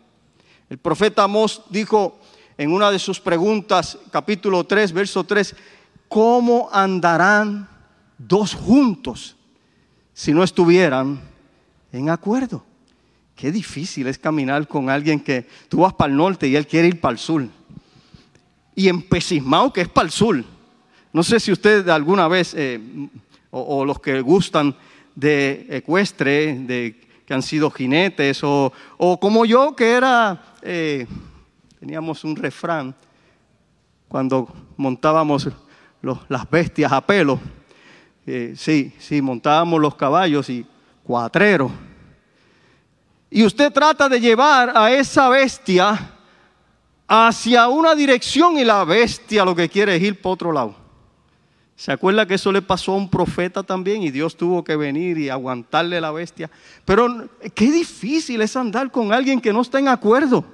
El 0.68 0.78
profeta 0.78 1.24
Amós 1.24 1.62
dijo 1.70 2.18
en 2.56 2.72
una 2.72 2.90
de 2.90 2.98
sus 2.98 3.20
preguntas, 3.20 3.98
capítulo 4.10 4.64
3, 4.64 4.92
verso 4.92 5.24
3, 5.24 5.54
¿cómo 6.08 6.68
andarán 6.72 7.68
dos 8.16 8.54
juntos 8.54 9.36
si 10.12 10.32
no 10.32 10.42
estuvieran 10.44 11.20
en 11.92 12.10
acuerdo? 12.10 12.64
Qué 13.34 13.50
difícil 13.50 14.06
es 14.06 14.18
caminar 14.18 14.68
con 14.68 14.88
alguien 14.88 15.18
que 15.18 15.48
tú 15.68 15.78
vas 15.78 15.94
para 15.94 16.10
el 16.10 16.16
norte 16.16 16.46
y 16.46 16.54
él 16.54 16.66
quiere 16.66 16.88
ir 16.88 17.00
para 17.00 17.12
el 17.12 17.18
sur. 17.18 17.48
Y 18.74 18.88
empecismado 18.88 19.72
que 19.72 19.82
es 19.82 19.88
para 19.88 20.06
el 20.06 20.10
sur. 20.10 20.44
No 21.12 21.22
sé 21.22 21.38
si 21.38 21.52
usted 21.52 21.88
alguna 21.88 22.26
vez, 22.26 22.54
eh, 22.54 22.80
o, 23.50 23.84
los 23.84 24.00
que 24.00 24.20
gustan 24.20 24.74
de 25.14 25.66
ecuestre, 25.70 26.58
de, 26.58 27.00
que 27.24 27.34
han 27.34 27.42
sido 27.42 27.70
jinetes, 27.70 28.40
o, 28.42 28.72
como 29.20 29.44
yo 29.44 29.76
que 29.76 29.92
era, 29.92 30.56
eh, 30.62 31.06
teníamos 31.78 32.24
un 32.24 32.34
refrán 32.34 32.94
cuando 34.08 34.48
montábamos 34.76 35.48
las 36.28 36.50
bestias 36.50 36.90
a 36.92 37.00
pelo. 37.00 37.38
Eh, 38.26 38.54
sí, 38.56 38.92
sí, 38.98 39.20
montábamos 39.20 39.80
los 39.80 39.94
caballos 39.94 40.48
y 40.48 40.66
cuatreros. 41.02 41.70
Y 43.30 43.44
usted 43.44 43.72
trata 43.72 44.08
de 44.08 44.20
llevar 44.20 44.72
a 44.76 44.92
esa 44.92 45.28
bestia 45.28 46.13
hacia 47.06 47.68
una 47.68 47.94
dirección 47.94 48.58
y 48.58 48.64
la 48.64 48.84
bestia 48.84 49.44
lo 49.44 49.54
que 49.54 49.68
quiere 49.68 49.96
es 49.96 50.02
ir 50.02 50.20
por 50.20 50.32
otro 50.32 50.52
lado. 50.52 50.84
¿Se 51.76 51.90
acuerda 51.90 52.26
que 52.26 52.34
eso 52.34 52.52
le 52.52 52.62
pasó 52.62 52.92
a 52.92 52.96
un 52.96 53.10
profeta 53.10 53.62
también 53.62 54.02
y 54.02 54.10
Dios 54.10 54.36
tuvo 54.36 54.62
que 54.62 54.76
venir 54.76 55.18
y 55.18 55.28
aguantarle 55.28 56.00
la 56.00 56.12
bestia? 56.12 56.50
Pero 56.84 57.28
qué 57.52 57.70
difícil 57.70 58.40
es 58.42 58.56
andar 58.56 58.90
con 58.90 59.12
alguien 59.12 59.40
que 59.40 59.52
no 59.52 59.60
está 59.60 59.80
en 59.80 59.88
acuerdo. 59.88 60.44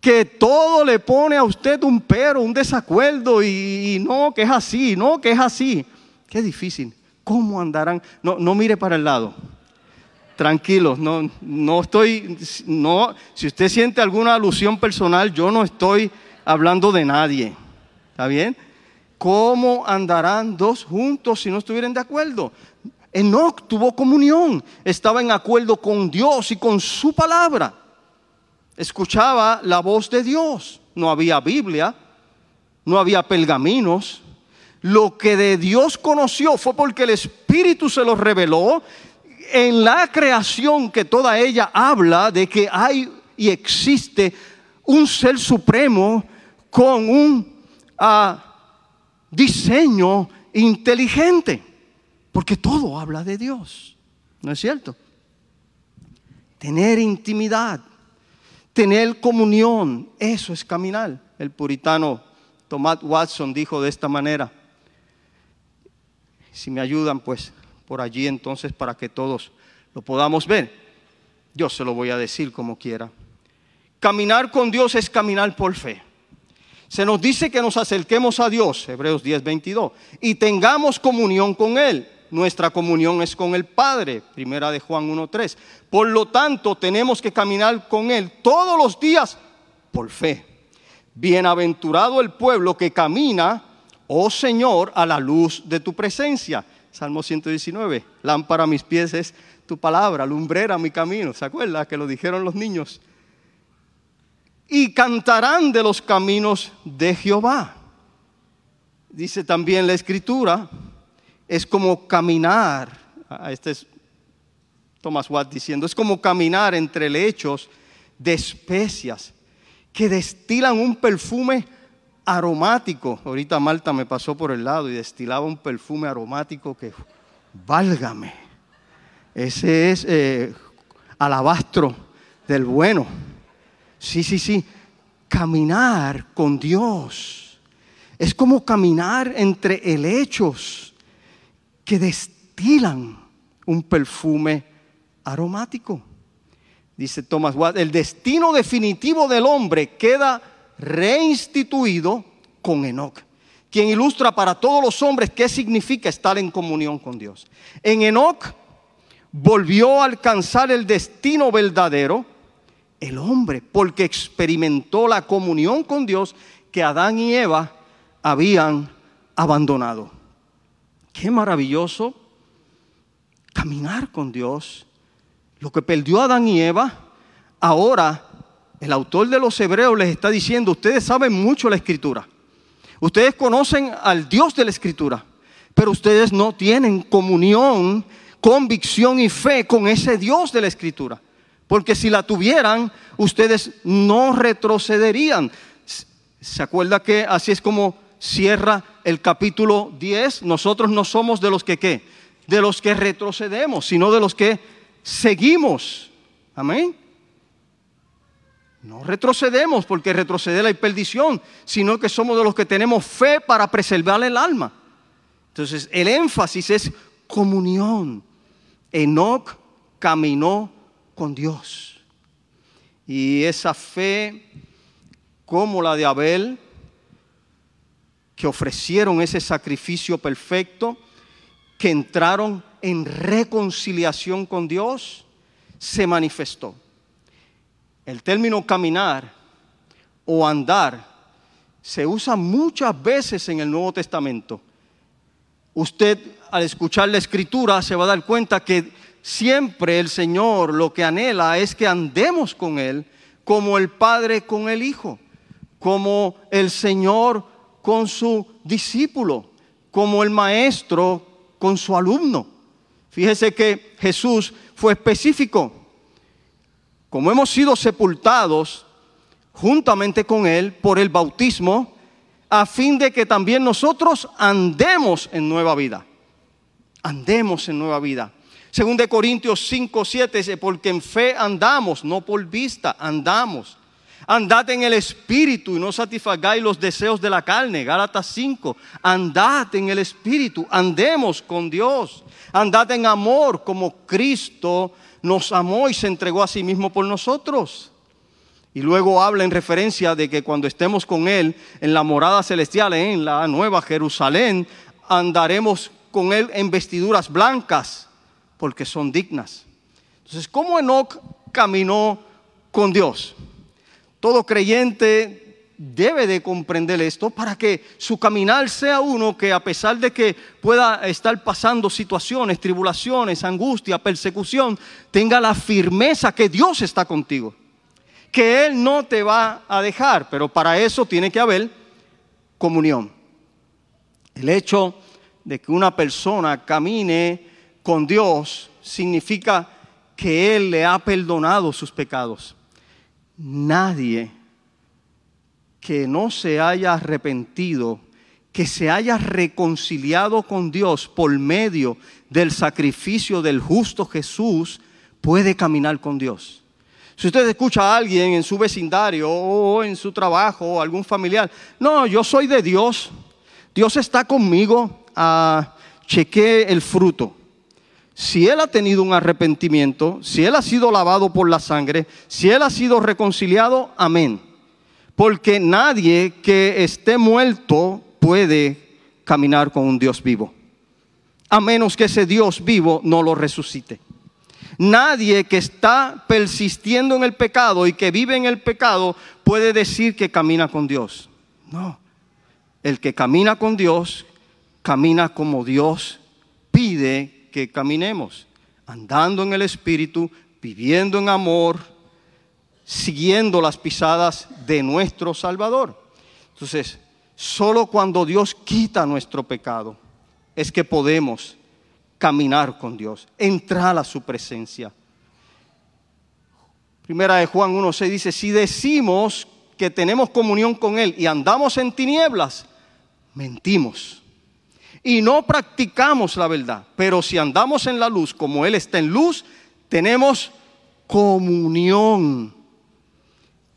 Que 0.00 0.24
todo 0.24 0.84
le 0.84 0.98
pone 0.98 1.36
a 1.36 1.44
usted 1.44 1.82
un 1.82 2.00
pero, 2.00 2.40
un 2.40 2.54
desacuerdo 2.54 3.42
y, 3.42 3.98
no, 4.00 4.32
que 4.32 4.42
es 4.42 4.50
así, 4.50 4.96
no, 4.96 5.20
que 5.20 5.32
es 5.32 5.38
así. 5.38 5.84
Qué 6.26 6.40
difícil. 6.40 6.94
¿Cómo 7.22 7.60
andarán? 7.60 8.00
No, 8.22 8.38
no 8.38 8.54
mire 8.54 8.76
para 8.76 8.96
el 8.96 9.04
lado. 9.04 9.34
Tranquilos, 10.38 11.00
no, 11.00 11.28
no 11.40 11.80
estoy, 11.80 12.38
no, 12.64 13.12
si 13.34 13.48
usted 13.48 13.68
siente 13.68 14.00
alguna 14.00 14.36
alusión 14.36 14.78
personal, 14.78 15.34
yo 15.34 15.50
no 15.50 15.64
estoy 15.64 16.12
hablando 16.44 16.92
de 16.92 17.04
nadie. 17.04 17.56
¿Está 18.12 18.28
bien? 18.28 18.56
¿Cómo 19.18 19.84
andarán 19.84 20.56
dos 20.56 20.84
juntos 20.84 21.40
si 21.42 21.50
no 21.50 21.58
estuvieran 21.58 21.92
de 21.92 21.98
acuerdo? 21.98 22.52
Enoch 23.12 23.66
tuvo 23.66 23.96
comunión, 23.96 24.62
estaba 24.84 25.20
en 25.20 25.32
acuerdo 25.32 25.76
con 25.76 26.08
Dios 26.08 26.52
y 26.52 26.56
con 26.56 26.78
su 26.78 27.12
palabra. 27.12 27.74
escuchaba 28.76 29.60
la 29.64 29.80
voz 29.80 30.08
de 30.08 30.22
Dios. 30.22 30.80
No 30.94 31.10
había 31.10 31.40
Biblia, 31.40 31.92
no 32.84 32.96
había 32.96 33.24
pergaminos. 33.24 34.22
Lo 34.82 35.18
que 35.18 35.36
de 35.36 35.56
Dios 35.56 35.98
conoció 35.98 36.56
fue 36.56 36.74
porque 36.74 37.02
el 37.02 37.10
Espíritu 37.10 37.90
se 37.90 38.04
lo 38.04 38.14
reveló 38.14 38.84
en 39.52 39.84
la 39.84 40.10
creación 40.10 40.90
que 40.90 41.04
toda 41.04 41.38
ella 41.38 41.70
habla 41.72 42.30
de 42.30 42.46
que 42.48 42.68
hay 42.70 43.10
y 43.36 43.48
existe 43.48 44.34
un 44.84 45.06
ser 45.06 45.38
supremo 45.38 46.24
con 46.70 47.08
un 47.08 47.64
ah, 47.98 48.44
diseño 49.30 50.28
inteligente, 50.52 51.62
porque 52.32 52.56
todo 52.56 52.98
habla 52.98 53.24
de 53.24 53.38
Dios, 53.38 53.96
¿no 54.42 54.52
es 54.52 54.60
cierto? 54.60 54.96
Tener 56.58 56.98
intimidad, 56.98 57.80
tener 58.72 59.20
comunión, 59.20 60.10
eso 60.18 60.52
es 60.52 60.64
caminar. 60.64 61.20
El 61.38 61.50
puritano 61.50 62.20
Thomas 62.66 62.98
Watson 63.02 63.54
dijo 63.54 63.80
de 63.80 63.88
esta 63.88 64.08
manera, 64.08 64.52
si 66.52 66.70
me 66.70 66.80
ayudan 66.80 67.20
pues 67.20 67.52
por 67.88 68.02
allí 68.02 68.26
entonces 68.26 68.72
para 68.74 68.94
que 68.94 69.08
todos 69.08 69.50
lo 69.94 70.02
podamos 70.02 70.46
ver, 70.46 70.70
yo 71.54 71.70
se 71.70 71.84
lo 71.84 71.94
voy 71.94 72.10
a 72.10 72.18
decir 72.18 72.52
como 72.52 72.78
quiera. 72.78 73.10
Caminar 73.98 74.50
con 74.50 74.70
Dios 74.70 74.94
es 74.94 75.08
caminar 75.08 75.56
por 75.56 75.74
fe. 75.74 76.02
Se 76.86 77.04
nos 77.04 77.20
dice 77.20 77.50
que 77.50 77.62
nos 77.62 77.78
acerquemos 77.78 78.40
a 78.40 78.50
Dios, 78.50 78.86
Hebreos 78.88 79.22
10, 79.22 79.42
22, 79.42 79.92
y 80.20 80.34
tengamos 80.34 81.00
comunión 81.00 81.54
con 81.54 81.78
Él. 81.78 82.06
Nuestra 82.30 82.68
comunión 82.68 83.22
es 83.22 83.34
con 83.34 83.54
el 83.54 83.64
Padre, 83.64 84.22
primera 84.34 84.70
de 84.70 84.80
Juan 84.80 85.10
1.3. 85.10 85.56
Por 85.88 86.08
lo 86.08 86.28
tanto, 86.28 86.74
tenemos 86.76 87.22
que 87.22 87.32
caminar 87.32 87.88
con 87.88 88.10
Él 88.10 88.30
todos 88.42 88.76
los 88.76 89.00
días 89.00 89.38
por 89.90 90.10
fe. 90.10 90.44
Bienaventurado 91.14 92.20
el 92.20 92.32
pueblo 92.32 92.76
que 92.76 92.92
camina, 92.92 93.64
oh 94.06 94.28
Señor, 94.30 94.92
a 94.94 95.06
la 95.06 95.18
luz 95.18 95.62
de 95.64 95.80
tu 95.80 95.94
presencia. 95.94 96.64
Salmo 96.98 97.22
119, 97.22 98.04
lámpara 98.22 98.64
a 98.64 98.66
mis 98.66 98.82
pies 98.82 99.14
es 99.14 99.34
tu 99.66 99.78
palabra, 99.78 100.26
lumbrera 100.26 100.78
mi 100.78 100.90
camino. 100.90 101.32
¿Se 101.32 101.44
acuerda 101.44 101.86
que 101.86 101.96
lo 101.96 102.06
dijeron 102.06 102.44
los 102.44 102.54
niños? 102.54 103.00
y 104.68 104.92
cantarán 104.92 105.72
de 105.72 105.82
los 105.82 106.02
caminos 106.02 106.72
de 106.84 107.14
Jehová. 107.14 107.74
Dice 109.08 109.42
también 109.42 109.86
la 109.86 109.94
escritura, 109.94 110.68
es 111.48 111.66
como 111.66 112.06
caminar, 112.06 112.90
este 113.48 113.70
es 113.70 113.86
Thomas 115.00 115.30
Watt 115.30 115.50
diciendo, 115.50 115.86
es 115.86 115.94
como 115.94 116.20
caminar 116.20 116.74
entre 116.74 117.08
lechos 117.08 117.70
de 118.18 118.34
especias 118.34 119.32
que 119.92 120.08
destilan 120.08 120.78
un 120.78 120.94
perfume 120.94 121.64
aromático. 122.28 123.18
Ahorita 123.24 123.58
Malta 123.58 123.90
me 123.94 124.04
pasó 124.04 124.36
por 124.36 124.50
el 124.50 124.62
lado 124.62 124.90
y 124.90 124.94
destilaba 124.94 125.46
un 125.46 125.56
perfume 125.56 126.08
aromático 126.08 126.76
que, 126.76 126.92
válgame, 127.66 128.34
ese 129.34 129.90
es 129.90 130.04
eh, 130.06 130.52
alabastro 131.18 131.96
del 132.46 132.66
bueno. 132.66 133.06
Sí, 133.98 134.22
sí, 134.22 134.38
sí. 134.38 134.62
Caminar 135.26 136.26
con 136.34 136.58
Dios 136.58 137.58
es 138.18 138.34
como 138.34 138.62
caminar 138.62 139.32
entre 139.34 139.80
helechos 139.90 140.94
que 141.84 141.98
destilan 141.98 143.18
un 143.64 143.82
perfume 143.84 144.64
aromático. 145.24 146.02
Dice 146.94 147.22
Thomas 147.22 147.54
Watt, 147.54 147.78
el 147.78 147.90
destino 147.90 148.52
definitivo 148.52 149.28
del 149.28 149.46
hombre 149.46 149.96
queda 149.96 150.42
reinstituido 150.78 152.24
con 152.62 152.84
Enoch, 152.84 153.20
quien 153.70 153.88
ilustra 153.88 154.32
para 154.32 154.54
todos 154.54 154.82
los 154.82 155.02
hombres 155.02 155.30
qué 155.30 155.48
significa 155.48 156.08
estar 156.08 156.38
en 156.38 156.50
comunión 156.50 156.98
con 156.98 157.18
Dios. 157.18 157.46
En 157.82 158.02
Enoch 158.02 158.44
volvió 159.32 160.00
a 160.00 160.06
alcanzar 160.06 160.70
el 160.70 160.86
destino 160.86 161.50
verdadero 161.52 162.24
el 163.00 163.18
hombre, 163.18 163.62
porque 163.62 164.04
experimentó 164.04 165.06
la 165.06 165.22
comunión 165.22 165.84
con 165.84 166.06
Dios 166.06 166.34
que 166.72 166.82
Adán 166.82 167.18
y 167.18 167.34
Eva 167.34 167.72
habían 168.22 168.90
abandonado. 169.36 170.10
Qué 171.12 171.30
maravilloso 171.30 172.14
caminar 173.52 174.10
con 174.10 174.32
Dios. 174.32 174.86
Lo 175.60 175.70
que 175.70 175.82
perdió 175.82 176.20
Adán 176.20 176.46
y 176.48 176.60
Eva, 176.60 176.92
ahora 177.60 178.27
el 178.80 178.92
autor 178.92 179.28
de 179.28 179.40
los 179.40 179.58
Hebreos 179.60 179.98
les 179.98 180.08
está 180.08 180.30
diciendo, 180.30 180.72
ustedes 180.72 181.04
saben 181.04 181.32
mucho 181.32 181.68
la 181.68 181.76
escritura. 181.76 182.28
Ustedes 183.00 183.34
conocen 183.34 183.92
al 184.02 184.28
Dios 184.28 184.54
de 184.54 184.64
la 184.64 184.70
escritura, 184.70 185.24
pero 185.74 185.90
ustedes 185.90 186.32
no 186.32 186.54
tienen 186.54 187.02
comunión, 187.02 188.04
convicción 188.40 189.20
y 189.20 189.28
fe 189.28 189.66
con 189.66 189.86
ese 189.88 190.18
Dios 190.18 190.52
de 190.52 190.60
la 190.60 190.66
escritura. 190.66 191.20
Porque 191.66 191.94
si 191.94 192.10
la 192.10 192.22
tuvieran, 192.22 192.90
ustedes 193.16 193.72
no 193.84 194.32
retrocederían. 194.32 195.50
¿Se 196.40 196.62
acuerda 196.62 197.02
que 197.02 197.24
así 197.28 197.52
es 197.52 197.60
como 197.60 197.96
cierra 198.18 198.82
el 199.04 199.20
capítulo 199.20 199.92
10? 199.98 200.42
Nosotros 200.44 200.90
no 200.90 201.04
somos 201.04 201.40
de 201.40 201.50
los 201.50 201.62
que 201.62 201.76
qué? 201.76 202.02
De 202.46 202.60
los 202.60 202.80
que 202.80 202.94
retrocedemos, 202.94 203.86
sino 203.86 204.10
de 204.10 204.20
los 204.20 204.34
que 204.34 204.58
seguimos. 205.02 206.10
Amén. 206.54 206.96
No 208.88 209.04
retrocedemos 209.04 209.84
porque 209.84 210.14
retroceder 210.14 210.64
hay 210.64 210.72
perdición, 210.72 211.42
sino 211.66 212.00
que 212.00 212.08
somos 212.08 212.38
de 212.38 212.42
los 212.42 212.54
que 212.54 212.64
tenemos 212.64 213.04
fe 213.04 213.38
para 213.38 213.70
preservar 213.70 214.22
el 214.24 214.34
alma. 214.34 214.72
Entonces, 215.48 215.90
el 215.92 216.08
énfasis 216.08 216.70
es 216.70 216.92
comunión. 217.26 218.22
Enoch 218.90 219.58
caminó 219.98 220.72
con 221.14 221.34
Dios. 221.34 222.00
Y 223.06 223.42
esa 223.42 223.74
fe, 223.74 224.50
como 225.44 225.82
la 225.82 225.94
de 225.94 226.06
Abel, 226.06 226.58
que 228.34 228.46
ofrecieron 228.46 229.20
ese 229.20 229.38
sacrificio 229.38 230.16
perfecto, 230.16 230.96
que 231.78 231.90
entraron 231.90 232.64
en 232.80 233.04
reconciliación 233.04 234.46
con 234.46 234.66
Dios, 234.66 235.26
se 235.78 236.06
manifestó. 236.06 236.74
El 238.08 238.22
término 238.22 238.64
caminar 238.64 239.30
o 240.24 240.48
andar 240.48 241.06
se 241.82 242.06
usa 242.06 242.36
muchas 242.36 243.02
veces 243.02 243.46
en 243.50 243.60
el 243.60 243.70
Nuevo 243.70 243.92
Testamento. 243.92 244.62
Usted 245.74 246.18
al 246.50 246.62
escuchar 246.62 247.10
la 247.10 247.18
escritura 247.18 247.82
se 247.82 247.94
va 247.94 248.04
a 248.04 248.06
dar 248.06 248.24
cuenta 248.24 248.64
que 248.64 248.94
siempre 249.20 250.00
el 250.00 250.08
Señor 250.08 250.72
lo 250.72 250.90
que 250.90 251.04
anhela 251.04 251.58
es 251.58 251.74
que 251.74 251.86
andemos 251.86 252.54
con 252.54 252.78
Él 252.78 253.04
como 253.44 253.76
el 253.76 253.90
Padre 253.90 254.40
con 254.40 254.70
el 254.70 254.82
Hijo, 254.82 255.18
como 255.78 256.34
el 256.50 256.70
Señor 256.70 257.44
con 257.82 258.08
su 258.08 258.46
discípulo, 258.64 259.50
como 259.90 260.22
el 260.22 260.30
Maestro 260.30 261.26
con 261.58 261.76
su 261.76 261.94
alumno. 261.94 262.46
Fíjese 263.10 263.52
que 263.52 263.96
Jesús 263.98 264.54
fue 264.74 264.94
específico. 264.94 265.87
Como 267.10 267.30
hemos 267.30 267.50
sido 267.50 267.74
sepultados 267.76 268.84
juntamente 269.52 270.24
con 270.24 270.46
Él 270.46 270.72
por 270.72 270.98
el 270.98 271.08
bautismo, 271.08 271.94
a 272.50 272.64
fin 272.64 272.98
de 272.98 273.12
que 273.12 273.26
también 273.26 273.64
nosotros 273.64 274.28
andemos 274.38 275.28
en 275.32 275.48
nueva 275.48 275.74
vida. 275.74 276.06
Andemos 277.02 277.68
en 277.68 277.78
nueva 277.78 278.00
vida. 278.00 278.32
Según 278.70 278.96
de 278.96 279.08
Corintios 279.08 279.66
5, 279.68 280.04
7 280.04 280.38
dice, 280.38 280.56
porque 280.56 280.90
en 280.90 281.00
fe 281.00 281.34
andamos, 281.36 282.04
no 282.04 282.20
por 282.20 282.44
vista, 282.44 282.96
andamos. 282.98 283.76
Andad 284.26 284.68
en 284.68 284.82
el 284.82 284.92
espíritu 284.92 285.76
y 285.76 285.80
no 285.80 285.90
satisfagáis 285.90 286.62
los 286.62 286.78
deseos 286.78 287.18
de 287.20 287.30
la 287.30 287.40
carne. 287.40 287.84
Gálatas 287.84 288.26
5. 288.26 288.76
Andad 289.02 289.74
en 289.74 289.88
el 289.88 289.98
espíritu, 289.98 290.66
andemos 290.70 291.40
con 291.40 291.70
Dios. 291.70 292.24
Andad 292.52 292.90
en 292.90 293.06
amor 293.06 293.64
como 293.64 294.04
Cristo 294.04 294.92
nos 295.22 295.52
amó 295.52 295.88
y 295.88 295.94
se 295.94 296.06
entregó 296.06 296.42
a 296.42 296.46
sí 296.46 296.62
mismo 296.62 296.92
por 296.92 297.04
nosotros. 297.04 297.90
Y 298.74 298.82
luego 298.82 299.22
habla 299.22 299.44
en 299.44 299.50
referencia 299.50 300.14
de 300.14 300.28
que 300.28 300.42
cuando 300.42 300.68
estemos 300.68 301.06
con 301.06 301.26
Él 301.26 301.56
en 301.80 301.94
la 301.94 302.02
morada 302.02 302.42
celestial, 302.42 302.92
en 302.94 303.24
la 303.24 303.46
nueva 303.48 303.82
Jerusalén, 303.82 304.66
andaremos 305.08 305.90
con 306.10 306.32
Él 306.32 306.50
en 306.52 306.70
vestiduras 306.70 307.28
blancas 307.28 308.08
porque 308.58 308.84
son 308.84 309.10
dignas. 309.10 309.64
Entonces, 310.18 310.46
¿cómo 310.48 310.78
Enoch 310.78 311.18
caminó 311.52 312.18
con 312.70 312.92
Dios? 312.92 313.34
Todo 314.20 314.44
creyente 314.44 315.47
debe 315.78 316.26
de 316.26 316.42
comprender 316.42 317.00
esto 317.00 317.30
para 317.30 317.56
que 317.56 317.84
su 317.98 318.18
caminar 318.18 318.68
sea 318.68 319.00
uno 319.00 319.38
que 319.38 319.52
a 319.52 319.62
pesar 319.62 319.96
de 319.96 320.12
que 320.12 320.34
pueda 320.60 321.06
estar 321.06 321.44
pasando 321.44 321.88
situaciones, 321.88 322.58
tribulaciones, 322.58 323.44
angustia, 323.44 323.96
persecución, 323.98 324.76
tenga 325.12 325.40
la 325.40 325.54
firmeza 325.54 326.34
que 326.34 326.48
Dios 326.48 326.82
está 326.82 327.04
contigo. 327.04 327.54
que 328.30 328.66
Él 328.66 328.82
no 328.82 329.06
te 329.06 329.22
va 329.22 329.62
a 329.66 329.80
dejar, 329.80 330.28
pero 330.28 330.48
para 330.48 330.78
eso 330.78 331.06
tiene 331.06 331.30
que 331.30 331.40
haber 331.40 331.70
comunión. 332.58 333.10
El 334.34 334.50
hecho 334.50 334.94
de 335.44 335.58
que 335.58 335.72
una 335.72 335.96
persona 335.96 336.62
camine 336.62 337.46
con 337.82 338.06
Dios 338.06 338.68
significa 338.82 339.66
que 340.14 340.56
Él 340.56 340.70
le 340.70 340.84
ha 340.84 340.98
perdonado 340.98 341.72
sus 341.72 341.90
pecados. 341.90 342.54
Nadie 343.38 344.30
que 345.88 346.06
no 346.06 346.30
se 346.30 346.60
haya 346.60 346.92
arrepentido, 346.92 347.98
que 348.52 348.66
se 348.66 348.90
haya 348.90 349.16
reconciliado 349.16 350.42
con 350.42 350.70
Dios 350.70 351.08
por 351.08 351.30
medio 351.38 351.96
del 352.28 352.50
sacrificio 352.50 353.40
del 353.40 353.58
justo 353.58 354.04
Jesús, 354.04 354.82
puede 355.22 355.56
caminar 355.56 355.98
con 355.98 356.18
Dios. 356.18 356.62
Si 357.16 357.28
usted 357.28 357.48
escucha 357.48 357.80
a 357.80 357.96
alguien 357.96 358.34
en 358.34 358.42
su 358.42 358.58
vecindario 358.58 359.30
o 359.30 359.82
en 359.82 359.96
su 359.96 360.12
trabajo 360.12 360.74
o 360.74 360.82
algún 360.82 361.02
familiar, 361.02 361.50
no, 361.80 362.06
yo 362.06 362.22
soy 362.22 362.46
de 362.46 362.60
Dios, 362.60 363.08
Dios 363.74 363.96
está 363.96 364.26
conmigo, 364.26 365.06
a 365.16 365.74
cheque 366.06 366.64
el 366.68 366.82
fruto. 366.82 367.34
Si 368.12 368.46
él 368.46 368.60
ha 368.60 368.66
tenido 368.66 369.02
un 369.02 369.14
arrepentimiento, 369.14 370.18
si 370.20 370.44
él 370.44 370.54
ha 370.54 370.60
sido 370.60 370.90
lavado 370.90 371.32
por 371.32 371.48
la 371.48 371.60
sangre, 371.60 372.06
si 372.26 372.50
él 372.50 372.60
ha 372.60 372.68
sido 372.68 373.00
reconciliado, 373.00 373.90
amén. 373.96 374.47
Porque 375.18 375.58
nadie 375.58 376.32
que 376.44 376.84
esté 376.84 377.18
muerto 377.18 378.00
puede 378.20 379.00
caminar 379.24 379.72
con 379.72 379.82
un 379.82 379.98
Dios 379.98 380.22
vivo, 380.22 380.54
a 381.48 381.60
menos 381.60 381.96
que 381.96 382.04
ese 382.04 382.24
Dios 382.24 382.64
vivo 382.64 383.00
no 383.02 383.20
lo 383.20 383.34
resucite. 383.34 383.98
Nadie 384.78 385.42
que 385.42 385.56
está 385.56 386.24
persistiendo 386.28 387.16
en 387.16 387.24
el 387.24 387.34
pecado 387.34 387.88
y 387.88 387.94
que 387.94 388.12
vive 388.12 388.36
en 388.36 388.46
el 388.46 388.60
pecado 388.60 389.16
puede 389.42 389.72
decir 389.72 390.14
que 390.14 390.30
camina 390.30 390.68
con 390.68 390.86
Dios. 390.86 391.28
No. 391.72 391.98
El 392.84 393.00
que 393.00 393.12
camina 393.12 393.56
con 393.56 393.76
Dios, 393.76 394.24
camina 394.82 395.30
como 395.30 395.64
Dios 395.64 396.20
pide 396.70 397.48
que 397.50 397.72
caminemos, 397.72 398.46
andando 398.86 399.42
en 399.42 399.52
el 399.52 399.62
Espíritu, 399.62 400.30
viviendo 400.62 401.18
en 401.18 401.28
amor, 401.28 401.80
siguiendo 402.88 403.60
las 403.60 403.76
pisadas 403.76 404.48
de 404.64 404.82
nuestro 404.82 405.34
Salvador. 405.34 405.94
Entonces, 406.54 406.98
solo 407.36 407.84
cuando 407.84 408.24
Dios 408.24 408.54
quita 408.54 409.04
nuestro 409.04 409.42
pecado 409.42 409.94
es 410.56 410.72
que 410.72 410.84
podemos 410.84 411.58
caminar 412.16 412.78
con 412.78 412.96
Dios, 412.96 413.28
entrar 413.36 413.98
a 413.98 414.04
su 414.04 414.22
presencia. 414.22 414.90
Primera 417.02 417.36
de 417.36 417.44
Juan 417.44 417.74
1.6 417.74 418.08
dice, 418.08 418.32
si 418.32 418.52
decimos 418.52 419.46
que 419.76 419.90
tenemos 419.90 420.30
comunión 420.30 420.74
con 420.74 420.98
Él 420.98 421.14
y 421.18 421.26
andamos 421.26 421.76
en 421.76 421.92
tinieblas, 421.92 422.64
mentimos. 423.34 424.22
Y 425.02 425.20
no 425.20 425.42
practicamos 425.42 426.38
la 426.38 426.48
verdad. 426.48 426.86
Pero 426.96 427.20
si 427.20 427.36
andamos 427.36 427.86
en 427.86 428.00
la 428.00 428.08
luz 428.08 428.32
como 428.32 428.64
Él 428.64 428.74
está 428.74 428.98
en 428.98 429.08
luz, 429.08 429.44
tenemos 429.90 430.50
comunión 431.06 432.56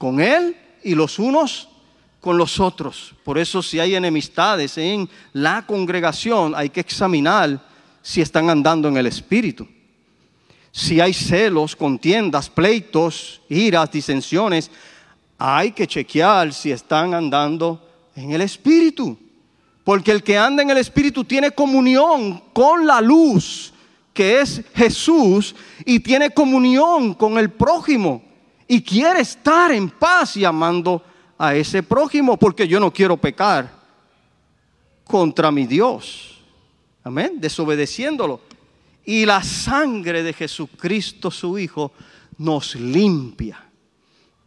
con 0.02 0.20
Él 0.20 0.58
y 0.84 0.96
los 0.96 1.20
unos 1.20 1.70
con 2.20 2.36
los 2.36 2.60
otros. 2.60 3.14
Por 3.24 3.38
eso 3.38 3.62
si 3.62 3.80
hay 3.80 3.94
enemistades 3.94 4.76
en 4.80 5.08
la 5.32 5.64
congregación, 5.68 6.56
hay 6.56 6.72
que 6.72 6.80
examinar 6.80 7.64
si 8.02 8.20
están 8.20 8.50
andando 8.50 8.88
en 8.88 8.98
el 8.98 9.06
Espíritu. 9.06 9.68
Si 10.72 11.00
hay 11.00 11.14
celos, 11.14 11.76
contiendas, 11.76 12.50
pleitos, 12.50 13.42
iras, 13.48 13.92
disensiones, 13.92 14.72
hay 15.38 15.72
que 15.72 15.86
chequear 15.86 16.52
si 16.52 16.72
están 16.72 17.14
andando 17.14 17.88
en 18.16 18.32
el 18.32 18.42
Espíritu. 18.42 19.16
Porque 19.84 20.10
el 20.10 20.24
que 20.24 20.36
anda 20.36 20.64
en 20.64 20.72
el 20.72 20.78
Espíritu 20.78 21.26
tiene 21.26 21.52
comunión 21.52 22.42
con 22.54 22.88
la 22.88 23.02
luz, 23.02 23.72
que 24.16 24.42
es 24.42 24.64
Jesús, 24.74 25.54
y 25.86 26.00
tiene 26.00 26.32
comunión 26.32 27.14
con 27.14 27.38
el 27.38 27.52
prójimo. 27.52 28.31
Y 28.72 28.82
quiere 28.84 29.20
estar 29.20 29.70
en 29.74 29.90
paz 29.90 30.38
y 30.38 30.46
amando 30.46 31.04
a 31.38 31.54
ese 31.54 31.84
prójimo, 31.84 32.38
porque 32.38 32.66
yo 32.66 32.80
no 32.80 32.90
quiero 32.90 33.18
pecar 33.18 33.70
contra 35.04 35.52
mi 35.52 35.66
Dios. 35.66 36.40
Amén. 37.04 37.34
Desobedeciéndolo. 37.36 38.40
Y 39.04 39.26
la 39.26 39.44
sangre 39.44 40.24
de 40.24 40.32
Jesucristo, 40.32 41.30
su 41.30 41.60
Hijo, 41.60 41.92
nos 42.38 42.76
limpia 42.76 43.62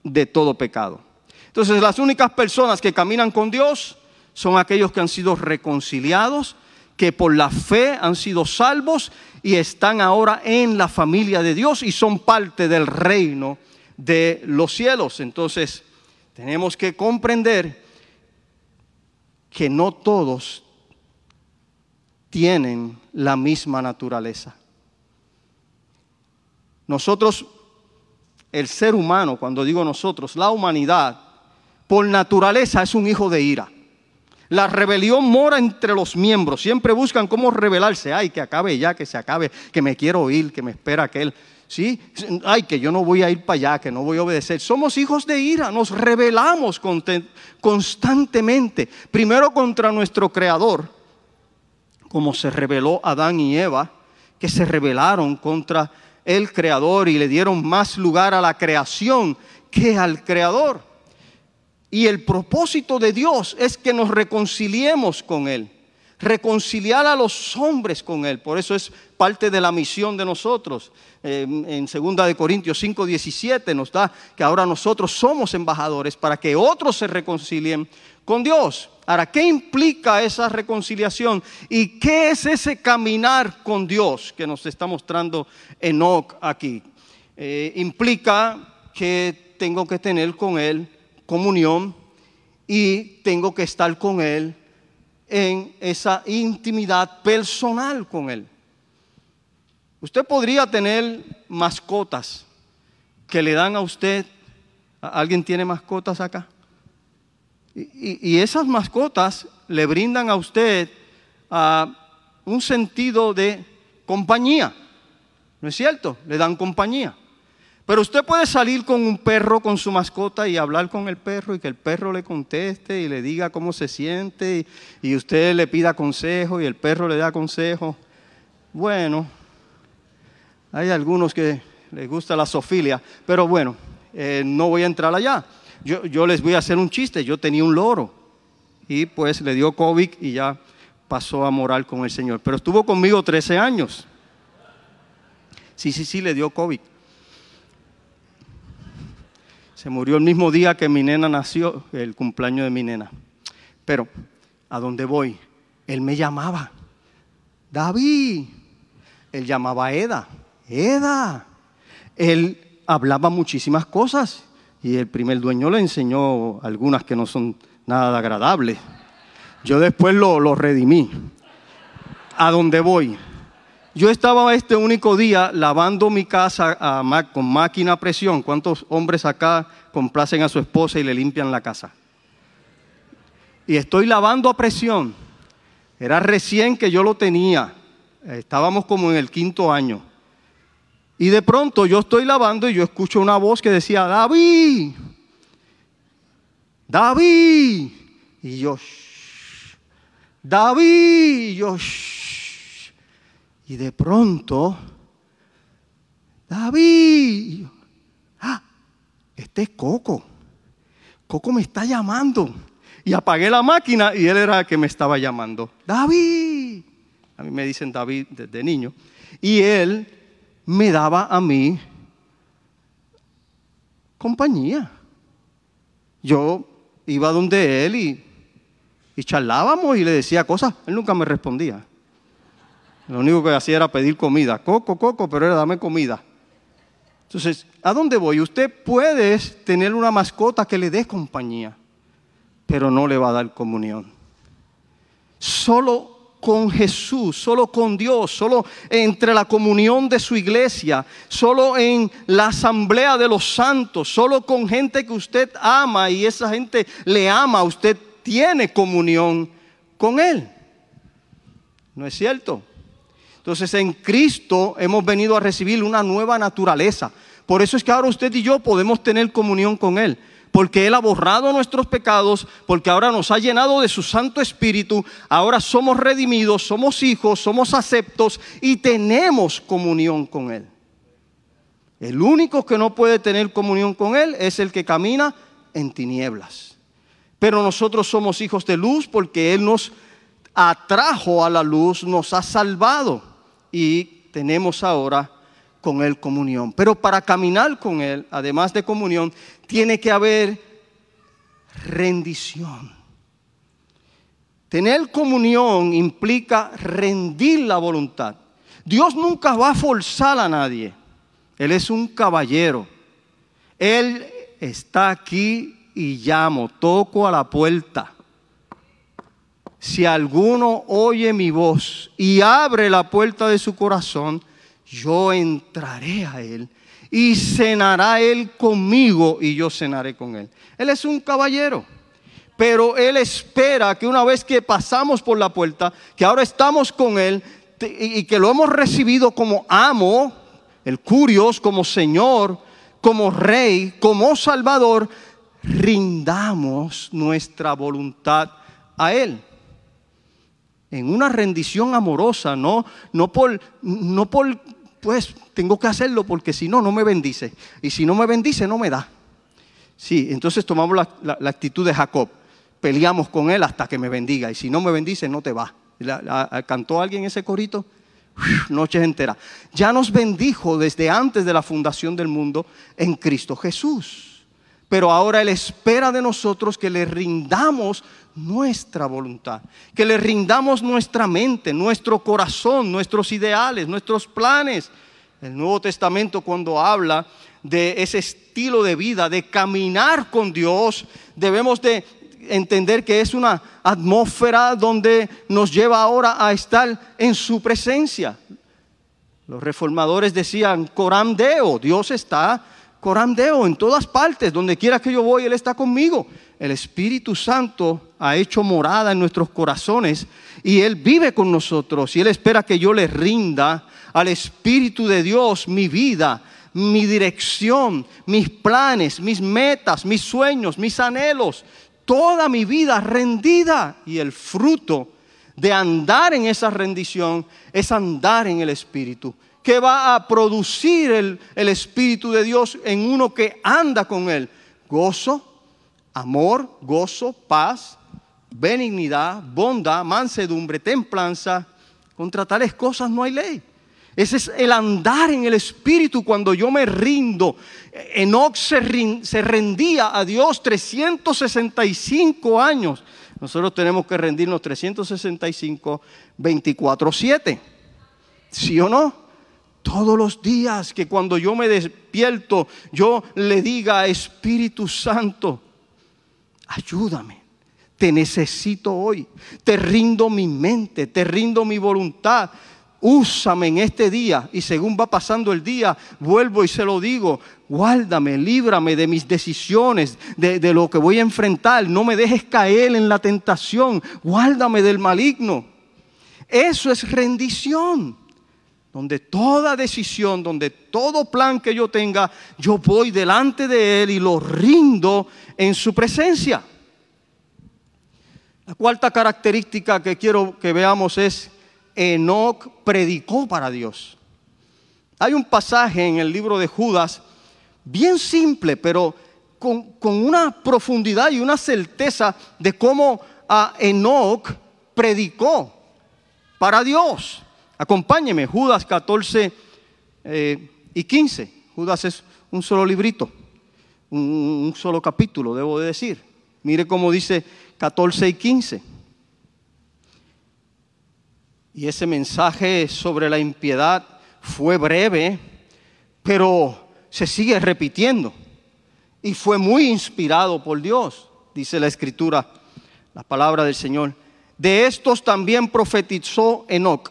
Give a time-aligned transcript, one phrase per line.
[0.02, 1.02] de todo pecado.
[1.48, 3.98] Entonces las únicas personas que caminan con Dios
[4.32, 6.56] son aquellos que han sido reconciliados,
[6.96, 9.12] que por la fe han sido salvos
[9.42, 13.58] y están ahora en la familia de Dios y son parte del reino
[13.96, 15.20] de los cielos.
[15.20, 15.82] Entonces
[16.34, 17.82] tenemos que comprender
[19.50, 20.64] que no todos
[22.30, 24.56] tienen la misma naturaleza.
[26.86, 27.46] Nosotros,
[28.50, 31.20] el ser humano, cuando digo nosotros, la humanidad,
[31.86, 33.68] por naturaleza es un hijo de ira.
[34.48, 36.60] La rebelión mora entre los miembros.
[36.60, 38.12] Siempre buscan cómo rebelarse.
[38.12, 41.32] Ay, que acabe ya, que se acabe, que me quiero ir, que me espera aquel.
[41.74, 41.98] ¿Sí?
[42.44, 44.60] Ay, que yo no voy a ir para allá, que no voy a obedecer.
[44.60, 46.80] Somos hijos de ira, nos rebelamos
[47.60, 48.88] constantemente.
[49.10, 50.88] Primero contra nuestro Creador
[52.14, 53.90] como se rebeló Adán y Eva,
[54.38, 55.90] que se rebelaron contra
[56.24, 59.36] el Creador y le dieron más lugar a la creación
[59.68, 60.80] que al Creador.
[61.90, 65.68] Y el propósito de Dios es que nos reconciliemos con Él,
[66.20, 68.38] reconciliar a los hombres con Él.
[68.38, 68.92] Por eso es
[69.24, 70.92] parte de la misión de nosotros.
[71.22, 76.54] en 2 de Corintios 5, 17 nos da que ahora nosotros somos embajadores para que
[76.54, 77.88] otros se reconcilien
[78.22, 78.90] con Dios.
[79.06, 81.42] Ahora, ¿qué implica esa reconciliación?
[81.70, 85.46] ¿Y qué es ese caminar con Dios que nos está mostrando
[85.80, 86.82] Enoch aquí?
[87.34, 90.86] Eh, implica que tengo que tener con Él
[91.24, 91.96] comunión
[92.66, 94.54] y tengo que estar con Él
[95.26, 98.48] en esa intimidad personal con Él.
[100.04, 102.44] Usted podría tener mascotas
[103.26, 104.26] que le dan a usted.
[105.00, 106.46] ¿Alguien tiene mascotas acá?
[107.74, 110.90] Y, esas mascotas le brindan a usted
[112.44, 113.64] un sentido de
[114.04, 114.74] compañía.
[115.62, 116.18] ¿No es cierto?
[116.26, 117.16] Le dan compañía.
[117.86, 121.54] Pero usted puede salir con un perro, con su mascota y hablar con el perro
[121.54, 124.66] y que el perro le conteste y le diga cómo se siente
[125.00, 127.96] y, usted le pida consejo y el perro le da consejo.
[128.74, 129.26] Bueno,
[130.74, 131.62] hay algunos que
[131.92, 133.76] les gusta la sofilia, pero bueno,
[134.12, 135.44] eh, no voy a entrar allá
[135.84, 138.12] yo, les voy a hacer un chiste, yo tenía un loro
[138.88, 140.58] y pues le dio COVID y ya
[141.08, 142.40] pasó a morar con el Señor.
[142.40, 144.06] Pero estuvo conmigo 13 años.
[145.76, 146.80] Sí, sí, sí, le dio COVID.
[149.74, 153.10] Se murió el mismo día que mi nena nació, el cumpleaños de mi nena.
[153.84, 154.08] Pero,
[154.70, 155.38] ¿a dónde voy?
[155.86, 156.72] Él me llamaba.
[157.70, 158.46] David.
[159.32, 160.28] Él llamaba a Eda.
[160.68, 161.46] Eda.
[162.16, 164.44] Él hablaba muchísimas cosas
[164.82, 167.56] y el primer dueño le enseñó algunas que no son
[167.86, 168.78] nada agradables.
[169.64, 171.10] Yo después lo, lo redimí.
[172.36, 173.16] ¿A dónde voy?
[173.94, 176.76] Yo estaba este único día lavando mi casa
[177.32, 178.42] con máquina a presión.
[178.42, 181.92] ¿Cuántos hombres acá complacen a su esposa y le limpian la casa?
[183.66, 185.14] Y estoy lavando a presión.
[185.98, 187.72] Era recién que yo lo tenía.
[188.26, 190.02] Estábamos como en el quinto año.
[191.18, 194.92] Y de pronto yo estoy lavando y yo escucho una voz que decía, David,
[196.88, 197.90] David.
[198.42, 198.78] Y yo,
[200.42, 201.48] David.
[201.50, 201.76] Y yo,
[203.66, 204.76] Y de pronto,
[206.48, 207.66] David.
[208.40, 208.62] ah,
[209.36, 210.24] este es Coco.
[211.26, 212.54] Coco me está llamando.
[213.04, 215.70] Y apagué la máquina y él era el que me estaba llamando.
[215.86, 216.82] David.
[217.36, 218.92] A mí me dicen David desde niño.
[219.40, 220.06] Y él
[220.66, 221.78] me daba a mí
[224.18, 224.90] compañía.
[226.22, 226.64] Yo
[227.06, 228.24] iba donde él y,
[229.16, 230.74] y charlábamos y le decía cosas.
[230.86, 231.84] Él nunca me respondía.
[233.08, 234.58] Lo único que hacía era pedir comida.
[234.58, 236.22] Coco, coco, pero era dame comida.
[237.26, 238.40] Entonces, ¿a dónde voy?
[238.40, 241.76] Usted puede tener una mascota que le dé compañía,
[242.64, 244.10] pero no le va a dar comunión.
[245.38, 246.13] Solo
[246.44, 252.48] con Jesús, solo con Dios, solo entre la comunión de su iglesia, solo en la
[252.48, 257.62] asamblea de los santos, solo con gente que usted ama y esa gente le ama,
[257.62, 259.48] usted tiene comunión
[259.96, 260.46] con Él.
[261.94, 262.60] ¿No es cierto?
[263.38, 267.10] Entonces en Cristo hemos venido a recibir una nueva naturaleza.
[267.46, 270.18] Por eso es que ahora usted y yo podemos tener comunión con Él
[270.54, 275.04] porque Él ha borrado nuestros pecados, porque ahora nos ha llenado de su Santo Espíritu,
[275.28, 280.68] ahora somos redimidos, somos hijos, somos aceptos y tenemos comunión con Él.
[281.98, 285.34] El único que no puede tener comunión con Él es el que camina
[285.72, 286.76] en tinieblas.
[287.40, 289.90] Pero nosotros somos hijos de luz porque Él nos
[290.54, 293.24] atrajo a la luz, nos ha salvado
[293.72, 295.32] y tenemos ahora
[295.84, 296.72] con Él comunión.
[296.72, 299.30] Pero para caminar con Él, además de comunión,
[299.66, 300.58] tiene que haber
[301.86, 302.90] rendición.
[304.70, 308.34] Tener comunión implica rendir la voluntad.
[308.82, 310.94] Dios nunca va a forzar a nadie.
[311.58, 312.88] Él es un caballero.
[313.78, 314.26] Él
[314.58, 318.10] está aquí y llamo, toco a la puerta.
[319.78, 324.42] Si alguno oye mi voz y abre la puerta de su corazón,
[324.86, 326.68] yo entraré a él
[327.10, 330.48] y cenará él conmigo y yo cenaré con él.
[330.76, 331.84] Él es un caballero,
[332.56, 337.18] pero él espera que una vez que pasamos por la puerta, que ahora estamos con
[337.18, 337.42] él
[337.80, 340.32] y que lo hemos recibido como amo,
[340.84, 342.58] el curios, como Señor,
[343.00, 345.08] como Rey, como Salvador,
[345.62, 348.50] rindamos nuestra voluntad
[348.96, 349.42] a Él
[350.90, 354.58] en una rendición amorosa, no, no, por, no por,
[355.00, 357.52] pues tengo que hacerlo porque si no, no me bendice.
[357.82, 359.08] Y si no me bendice, no me da.
[359.96, 362.28] Sí, entonces tomamos la, actitud de Jacob.
[362.80, 364.50] Peleamos con él hasta que me bendiga.
[364.50, 365.74] Y si no me bendice, no te va.
[366.66, 367.84] ¿Cantó alguien ese corito?
[368.68, 369.36] noches enteras.
[369.72, 372.66] Ya nos bendijo desde antes de la fundación del mundo
[372.96, 374.33] en Cristo Jesús
[374.88, 378.04] pero ahora Él espera de nosotros que le rindamos
[378.34, 379.62] nuestra voluntad,
[379.94, 384.90] que le rindamos nuestra mente, nuestro corazón, nuestros ideales, nuestros planes.
[385.40, 387.26] El Nuevo Testamento cuando habla
[387.62, 391.06] de ese estilo de vida, de caminar con Dios,
[391.36, 392.04] debemos de
[392.48, 398.38] entender que es una atmósfera donde nos lleva ahora a estar en su presencia.
[399.46, 402.64] Los reformadores decían, coram deo, Dios está
[403.04, 406.26] corandeo en todas partes, donde quiera que yo voy, Él está conmigo.
[406.58, 410.26] El Espíritu Santo ha hecho morada en nuestros corazones
[410.62, 415.22] y Él vive con nosotros y Él espera que yo le rinda al Espíritu de
[415.22, 416.42] Dios mi vida,
[416.72, 421.62] mi dirección, mis planes, mis metas, mis sueños, mis anhelos,
[422.06, 425.08] toda mi vida rendida y el fruto
[425.56, 429.34] de andar en esa rendición es andar en el Espíritu
[429.64, 434.46] que va a producir el, Espíritu de Dios en uno que anda con Él.
[434.86, 435.42] Gozo,
[436.12, 437.96] amor, gozo, paz,
[438.50, 441.66] benignidad, bondad, mansedumbre, templanza.
[442.14, 443.62] Contra tales cosas no hay ley.
[444.14, 447.56] Ese es el andar en el Espíritu cuando yo me rindo.
[448.14, 453.02] Enoch se, se rendía a Dios 365 años.
[453.40, 456.02] Nosotros tenemos que rendirnos 365,
[456.36, 457.60] 24, 7.
[458.50, 459.23] ¿Sí o no?
[459.84, 465.62] Todos los días que cuando yo me despierto, yo le diga, Espíritu Santo,
[466.66, 467.44] ayúdame.
[467.96, 469.28] Te necesito hoy.
[469.62, 472.50] Te rindo mi mente, te rindo mi voluntad
[473.06, 474.48] úsame en este día.
[474.50, 479.28] Y según va pasando el día, vuelvo y se lo digo, guárdame, líbrame de mis
[479.28, 481.86] decisiones, de, de, lo que voy a enfrentar.
[481.86, 485.66] No me dejes caer en la tentación, guárdame del maligno.
[486.48, 488.16] Eso es rendición.
[488.94, 494.20] Donde toda decisión, donde todo plan que yo tenga, yo voy delante de Él y
[494.20, 495.26] lo rindo
[495.56, 496.62] en su presencia.
[498.64, 501.50] La cuarta característica que quiero que veamos es
[501.96, 504.16] Enoch predicó para Dios.
[505.18, 507.20] Hay un pasaje en el libro de Judas,
[507.84, 509.12] bien simple, pero
[509.58, 514.52] con, una profundidad y una certeza de cómo a Enoch
[514.94, 515.72] predicó
[516.58, 517.43] para Dios.
[517.76, 519.52] Acompáñeme, Judas 14
[520.24, 521.52] eh, y 15.
[521.74, 523.30] Judas es un solo librito,
[524.10, 526.22] un, solo capítulo, debo de decir.
[526.62, 527.44] Mire cómo dice
[527.78, 528.82] 14 y 15.
[531.74, 534.06] Y ese mensaje sobre la impiedad
[534.40, 535.38] fue breve,
[536.22, 538.32] pero se sigue repitiendo.
[539.20, 542.48] Y fue muy inspirado por Dios, dice la escritura,
[543.14, 544.14] la palabra del Señor.
[544.56, 547.10] De estos también profetizó Enoc,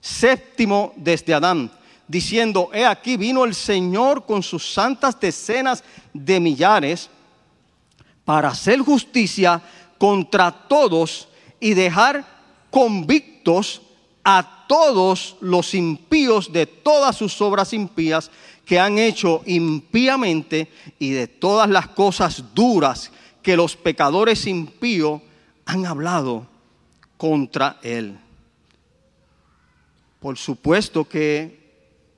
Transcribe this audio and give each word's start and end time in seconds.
séptimo 0.00 0.92
desde 0.96 1.34
Adán, 1.34 1.70
diciendo, 2.06 2.70
he 2.72 2.84
aquí 2.84 3.16
vino 3.16 3.44
el 3.44 3.54
Señor 3.54 4.24
con 4.24 4.42
sus 4.42 4.72
santas 4.72 5.18
decenas 5.20 5.84
de 6.12 6.40
millares 6.40 7.10
para 8.24 8.48
hacer 8.48 8.80
justicia 8.80 9.62
contra 9.98 10.50
todos 10.50 11.28
y 11.60 11.74
dejar 11.74 12.24
convictos 12.70 13.82
a 14.24 14.66
todos 14.68 15.36
los 15.40 15.74
impíos 15.74 16.52
de 16.52 16.66
todas 16.66 17.16
sus 17.16 17.40
obras 17.40 17.72
impías 17.72 18.30
que 18.64 18.78
han 18.78 18.98
hecho 18.98 19.42
impíamente 19.46 20.70
y 20.98 21.10
de 21.10 21.26
todas 21.26 21.70
las 21.70 21.88
cosas 21.88 22.44
duras 22.54 23.10
que 23.42 23.56
los 23.56 23.76
pecadores 23.76 24.46
impíos 24.46 25.22
han 25.64 25.86
hablado 25.86 26.46
contra 27.16 27.78
él. 27.82 28.18
Por 30.28 30.36
supuesto 30.36 31.08
que 31.08 31.58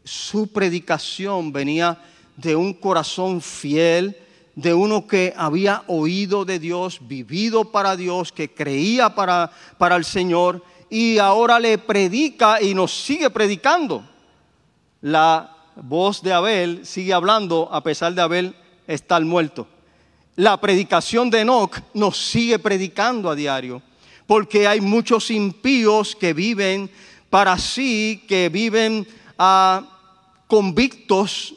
su 0.02 0.48
predicación 0.48 1.52
venía 1.52 1.96
de 2.36 2.56
un 2.56 2.74
corazón 2.74 3.40
fiel, 3.40 4.16
de 4.56 4.74
uno 4.74 5.06
que 5.06 5.32
había 5.36 5.84
oído 5.86 6.44
de 6.44 6.58
Dios, 6.58 6.98
vivido 7.02 7.70
para 7.70 7.94
Dios, 7.94 8.32
que 8.32 8.52
creía 8.52 9.14
para, 9.14 9.52
para 9.78 9.94
el 9.94 10.04
Señor 10.04 10.64
y 10.90 11.18
ahora 11.18 11.61
le 11.61 11.78
predica 11.78 12.61
y 12.61 12.74
nos 12.74 12.90
sigue 12.90 13.30
predicando. 13.30 14.04
La 15.02 15.56
voz 15.76 16.20
de 16.20 16.32
Abel 16.32 16.84
sigue 16.84 17.14
hablando 17.14 17.68
a 17.70 17.80
pesar 17.80 18.12
de 18.12 18.22
Abel 18.22 18.56
estar 18.88 19.24
muerto. 19.24 19.68
La 20.34 20.61
predicación 20.61 21.30
de 21.30 21.42
Enoch 21.42 21.78
nos 21.94 22.16
sigue 22.16 22.58
predicando 22.58 23.30
a 23.30 23.36
diario, 23.36 23.80
porque 24.26 24.66
hay 24.66 24.80
muchos 24.80 25.30
impíos 25.30 26.16
que 26.16 26.32
viven 26.32 26.90
para 27.31 27.57
sí, 27.57 28.24
que 28.28 28.49
viven 28.49 29.07
ah, 29.39 29.83
convictos 30.47 31.55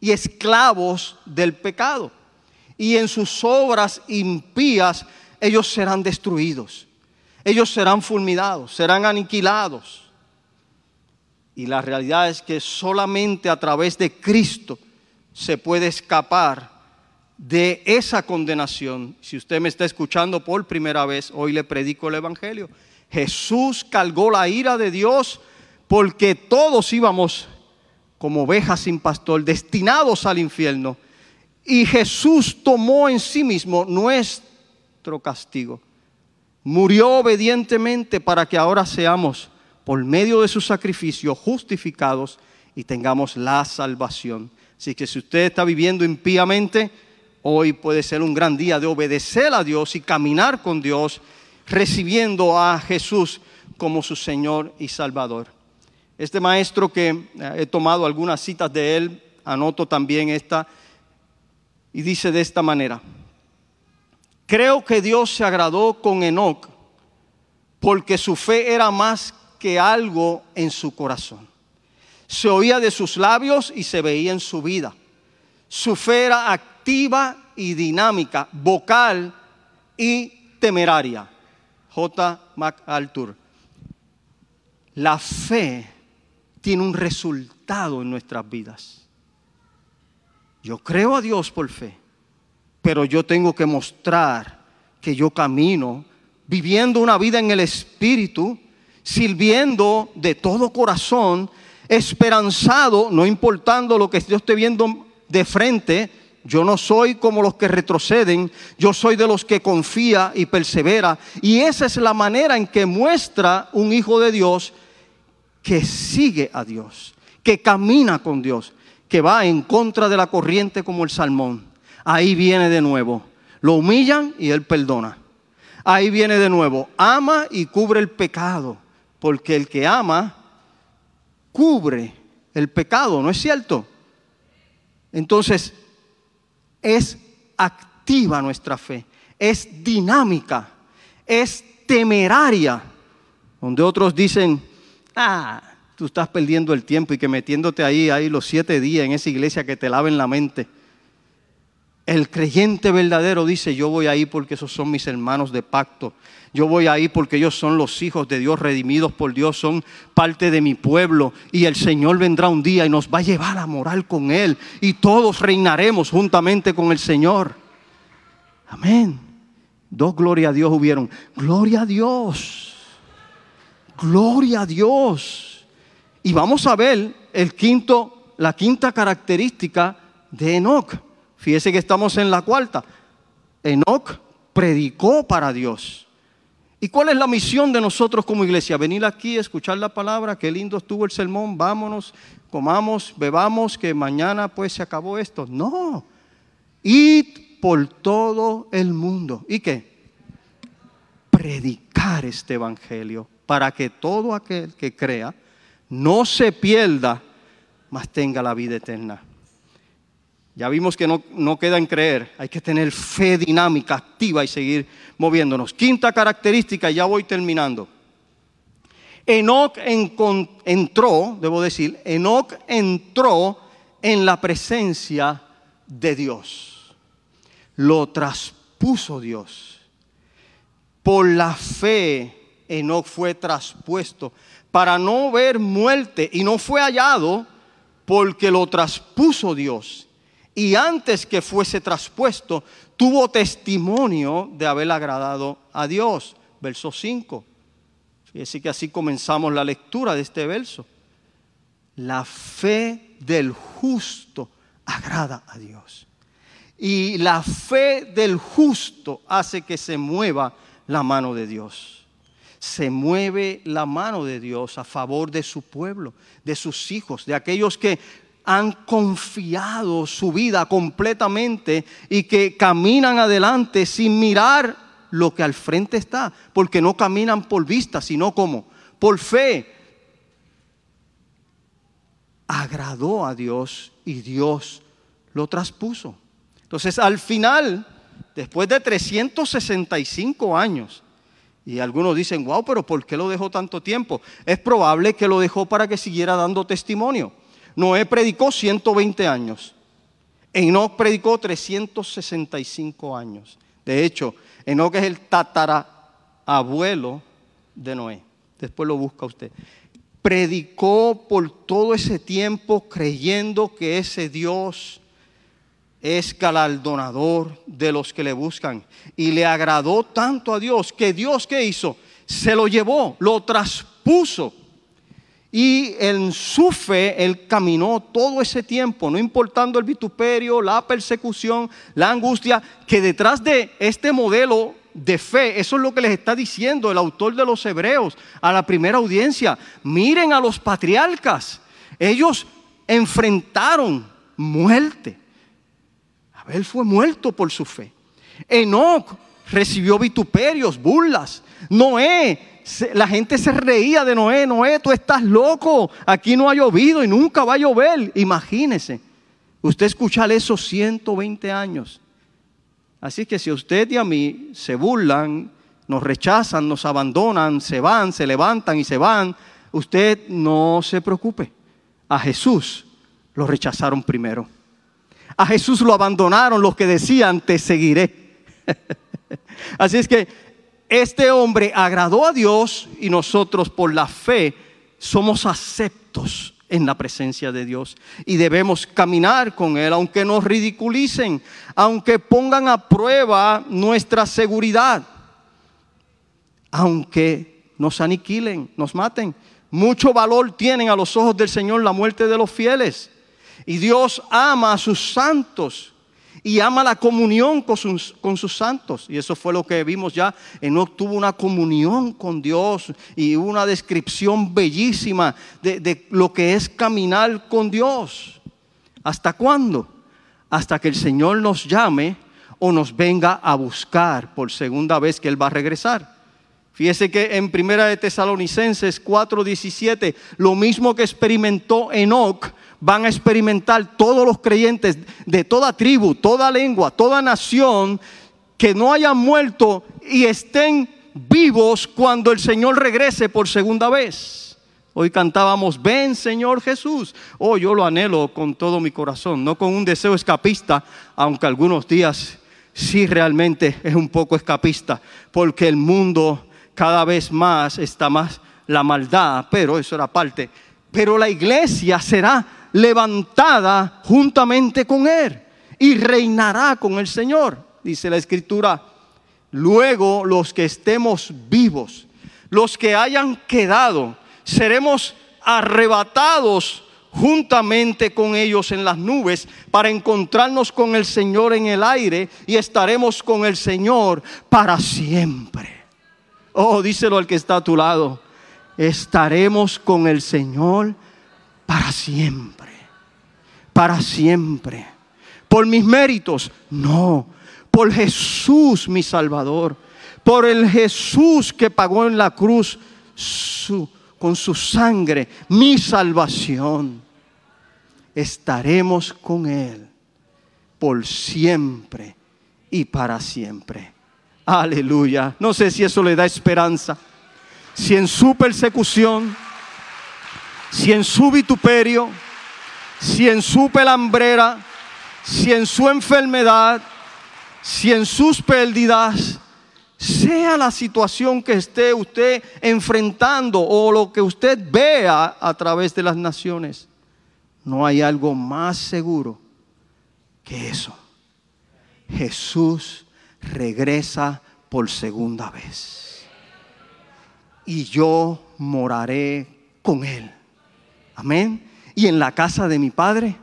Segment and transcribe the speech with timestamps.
[0.00, 2.10] y esclavos del pecado
[2.76, 5.06] y en sus obras impías
[5.40, 6.86] ellos serán destruidos.
[7.44, 10.02] Ellos serán fulminados, serán aniquilados.
[11.54, 14.78] Y la realidad es que solamente a través de Cristo
[15.32, 16.70] se puede escapar
[17.36, 19.16] de esa condenación.
[19.20, 22.68] Si usted me está escuchando por primera vez, hoy le predico el Evangelio.
[23.14, 25.40] Jesús cargó la ira de Dios
[25.86, 27.46] porque todos íbamos
[28.18, 30.96] como ovejas sin pastor, destinados al infierno.
[31.64, 35.80] Y Jesús tomó en sí mismo nuestro castigo.
[36.64, 39.48] Murió obedientemente para que ahora seamos,
[39.84, 42.40] por medio de su sacrificio, justificados
[42.74, 44.50] y tengamos la salvación.
[44.76, 46.90] Así que si usted está viviendo impíamente,
[47.42, 51.20] hoy puede ser un gran día de obedecer a Dios y caminar con Dios,
[51.66, 53.40] recibiendo a Jesús
[53.76, 55.48] como su Señor y Salvador.
[56.16, 60.66] Este maestro que eh, he tomado algunas citas de él, anoto también esta
[61.92, 63.00] y dice de esta manera,
[64.46, 66.68] creo que Dios se agradó con Enoch
[67.80, 71.48] porque su fe era más que algo en su corazón.
[72.26, 74.94] Se oía de sus labios y se veía en su vida.
[75.68, 79.34] Su fe era activa y dinámica, vocal
[79.96, 81.28] y temeraria.
[81.94, 82.40] J.
[82.56, 83.36] MacArthur.
[84.94, 85.88] La fe
[86.60, 89.02] tiene un resultado en nuestras vidas.
[90.62, 91.96] Yo creo a Dios por fe,
[92.82, 94.64] pero yo tengo que mostrar
[95.00, 96.04] que yo camino
[96.46, 98.58] viviendo una vida en el Espíritu,
[99.02, 101.50] sirviendo de todo corazón,
[101.88, 106.10] esperanzado, no importando lo que yo esté viendo de frente.
[106.44, 111.18] Yo no soy como los que retroceden, yo soy de los que confía y persevera.
[111.40, 114.74] Y esa es la manera en que muestra un hijo de Dios
[115.62, 118.74] que sigue a Dios, que camina con Dios
[119.14, 121.64] que va en contra de la corriente como el salmón.
[122.04, 123.22] Ahí viene de nuevo.
[123.60, 125.18] Lo humillan y él perdona.
[125.84, 126.88] Ahí viene de nuevo.
[126.96, 128.76] Ama y cubre el pecado.
[129.20, 130.34] Porque el que ama
[131.52, 132.12] cubre
[132.52, 133.86] el pecado, ¿no es cierto?
[135.12, 135.72] Entonces,
[136.84, 137.18] es
[137.56, 139.04] activa nuestra fe,
[139.38, 140.68] es dinámica,
[141.26, 142.82] es temeraria,
[143.60, 144.60] donde otros dicen,
[145.16, 145.62] ah,
[145.96, 149.30] tú estás perdiendo el tiempo y que metiéndote ahí, ahí los siete días en esa
[149.30, 150.68] iglesia que te laven la mente.
[152.06, 156.12] El creyente verdadero dice, yo voy ahí porque esos son mis hermanos de pacto.
[156.52, 159.82] Yo voy ahí porque ellos son los hijos de Dios, redimidos por Dios, son
[160.12, 161.32] parte de mi pueblo.
[161.50, 164.58] Y el Señor vendrá un día y nos va a llevar a morar con Él.
[164.82, 167.56] Y todos reinaremos juntamente con el Señor.
[168.68, 169.18] Amén.
[169.88, 171.08] Dos gloria a Dios hubieron.
[171.34, 172.74] Gloria a Dios.
[174.00, 175.64] Gloria a Dios.
[176.22, 179.96] Y vamos a ver el quinto, la quinta característica
[180.30, 181.03] de Enoch.
[181.44, 182.82] Fíjese que estamos en la cuarta.
[183.62, 184.18] Enoch
[184.54, 186.06] predicó para Dios.
[186.80, 188.78] ¿Y cuál es la misión de nosotros como iglesia?
[188.78, 192.14] Venir aquí, escuchar la palabra, qué lindo estuvo el sermón, vámonos,
[192.48, 195.46] comamos, bebamos, que mañana pues se acabó esto.
[195.46, 196.06] No,
[196.82, 197.26] id
[197.60, 199.44] por todo el mundo.
[199.46, 200.14] ¿Y qué?
[201.28, 205.34] Predicar este evangelio para que todo aquel que crea
[205.90, 207.20] no se pierda,
[207.90, 209.22] mas tenga la vida eterna.
[210.56, 214.86] Ya vimos que no, queda en creer, hay que tener fe dinámica, activa y seguir
[215.18, 215.74] moviéndonos.
[215.74, 217.88] Quinta característica, ya voy terminando.
[219.26, 219.76] Enoch
[220.64, 223.58] entró, debo decir, Enoch entró
[224.00, 225.42] en la presencia
[225.88, 226.94] de Dios.
[227.74, 229.80] Lo traspuso Dios.
[231.02, 234.32] Por la fe, Enoch fue traspuesto
[234.70, 237.44] para no ver muerte y no fue hallado
[238.04, 240.06] porque lo traspuso Dios
[240.54, 242.62] y antes que fuese traspuesto,
[242.96, 246.36] tuvo testimonio de haber agradado a Dios.
[246.60, 247.44] Verso 5.
[248.32, 250.86] Fíjese que así comenzamos la lectura de este verso.
[251.96, 254.48] La fe del justo
[254.84, 256.06] agrada a Dios.
[256.78, 260.54] Y la fe del justo hace que se mueva
[260.86, 262.04] la mano de Dios.
[262.58, 267.34] Se mueve la mano de Dios a favor de su pueblo, de sus hijos, de
[267.34, 267.98] aquellos que
[268.44, 274.76] han confiado su vida completamente y que caminan adelante sin mirar
[275.10, 278.66] lo que al frente está, porque no caminan por vista, sino como
[278.98, 279.72] por fe.
[282.46, 284.82] Agradó a Dios y Dios
[285.32, 286.16] lo traspuso.
[286.62, 287.86] Entonces, al final,
[288.34, 291.02] después de 365 años,
[291.64, 294.20] y algunos dicen, wow, pero ¿por qué lo dejó tanto tiempo?
[294.44, 297.32] Es probable que lo dejó para que siguiera dando testimonio.
[297.76, 299.74] Noé predicó 120 años.
[300.52, 303.58] Enoch predicó 365 años.
[303.84, 307.22] De hecho, Enoch es el tatarabuelo
[307.74, 308.22] de Noé.
[308.58, 309.50] Después lo busca usted.
[310.22, 315.00] Predicó por todo ese tiempo creyendo que ese Dios
[316.00, 318.84] es galardonador de los que le buscan.
[319.16, 321.96] Y le agradó tanto a Dios que Dios, ¿qué hizo?
[322.26, 324.54] Se lo llevó, lo traspuso
[325.56, 331.70] y en su fe él caminó todo ese tiempo, no importando el vituperio, la persecución,
[331.94, 336.34] la angustia, que detrás de este modelo de fe, eso es lo que les está
[336.34, 339.56] diciendo el autor de los Hebreos a la primera audiencia.
[339.84, 341.60] Miren a los patriarcas,
[342.00, 342.48] ellos
[342.88, 345.16] enfrentaron muerte.
[346.32, 347.92] Abel fue muerto por su fe.
[348.48, 349.06] Enoch
[349.52, 351.44] recibió vituperios, burlas.
[351.70, 352.53] Noé
[352.94, 357.08] la gente se reía de Noé, Noé, tú estás loco, aquí no ha llovido y
[357.08, 358.10] nunca va a llover.
[358.14, 359.00] Imagínese,
[359.60, 362.00] usted escuchar eso 120 años.
[363.00, 365.50] Así que si usted y a mí se burlan,
[365.86, 369.36] nos rechazan, nos abandonan, se van, se levantan y se van,
[369.72, 371.52] usted no se preocupe.
[372.08, 372.86] A Jesús
[373.34, 374.48] lo rechazaron primero.
[375.36, 378.46] A Jesús lo abandonaron los que decían, te seguiré.
[379.78, 380.28] Así es que
[381.00, 384.54] este hombre agradó a Dios y nosotros por la fe
[384.98, 387.96] somos aceptos en la presencia de Dios
[388.26, 391.42] y debemos caminar con Él, aunque nos ridiculicen,
[391.74, 395.02] aunque pongan a prueba nuestra seguridad,
[396.70, 399.34] aunque nos aniquilen, nos maten.
[399.70, 403.10] Mucho valor tienen a los ojos del Señor la muerte de los fieles.
[403.66, 405.93] Y Dios ama a sus santos
[406.42, 409.06] y ama la comunión con sus, con sus santos.
[409.08, 410.34] Y eso fue lo que vimos ya.
[410.60, 416.68] Enoch tuvo una comunión con Dios y una descripción bellísima de, de lo que es
[416.68, 418.40] caminar con Dios.
[419.02, 419.88] ¿Hasta cuándo?
[420.50, 422.16] Hasta que el Señor nos llame
[422.58, 426.14] o nos venga a buscar por segunda vez que Él va a regresar.
[426.74, 432.52] Fíjese que en Primera de Tesalonicenses 4:17, lo mismo que experimentó Enoch,
[432.84, 437.98] van a experimentar todos los creyentes de toda tribu, toda lengua, toda nación
[438.58, 444.58] que no hayan muerto y estén vivos cuando el Señor regrese por segunda vez.
[444.92, 447.14] Hoy cantábamos, ven Señor Jesús.
[447.38, 450.84] Oh, yo lo anhelo con todo mi corazón, no con un deseo escapista,
[451.16, 452.36] aunque algunos días
[452.74, 455.00] sí realmente es un poco escapista,
[455.32, 460.50] porque el mundo cada vez más está más la maldad, pero eso era parte.
[460.90, 465.40] Pero la iglesia será levantada juntamente con Él
[465.78, 468.82] y reinará con el Señor, dice la Escritura.
[469.52, 472.08] Luego los que estemos vivos,
[472.50, 475.14] los que hayan quedado, seremos
[475.44, 476.82] arrebatados
[477.12, 482.56] juntamente con ellos en las nubes para encontrarnos con el Señor en el aire y
[482.56, 485.84] estaremos con el Señor para siempre.
[486.52, 488.20] Oh, díselo al que está a tu lado.
[488.76, 490.96] Estaremos con el Señor
[491.66, 492.70] para siempre.
[493.72, 494.86] Para siempre.
[495.48, 497.26] Por mis méritos, no.
[497.70, 499.76] Por Jesús mi Salvador.
[500.22, 502.78] Por el Jesús que pagó en la cruz
[504.18, 507.02] con su sangre mi salvación.
[508.14, 509.88] Estaremos con Él
[510.84, 512.14] por siempre
[512.70, 513.92] y para siempre.
[514.44, 515.34] Aleluya.
[515.38, 516.98] No sé si eso le da esperanza.
[517.72, 519.34] Si en su persecución,
[520.74, 522.08] si en su vituperio,
[523.00, 524.58] si en su pelambrera,
[525.22, 526.82] si en su enfermedad,
[527.62, 529.38] si en sus pérdidas,
[529.96, 536.02] sea la situación que esté usted enfrentando o lo que usted vea a través de
[536.02, 536.88] las naciones,
[537.64, 539.38] no hay algo más seguro
[540.42, 540.92] que eso.
[542.10, 543.06] Jesús
[543.40, 546.26] regresa por segunda vez.
[547.64, 549.46] Y yo moraré
[549.80, 550.34] con él.
[551.14, 551.68] Amén.
[551.94, 553.36] Y en la casa de mi padre,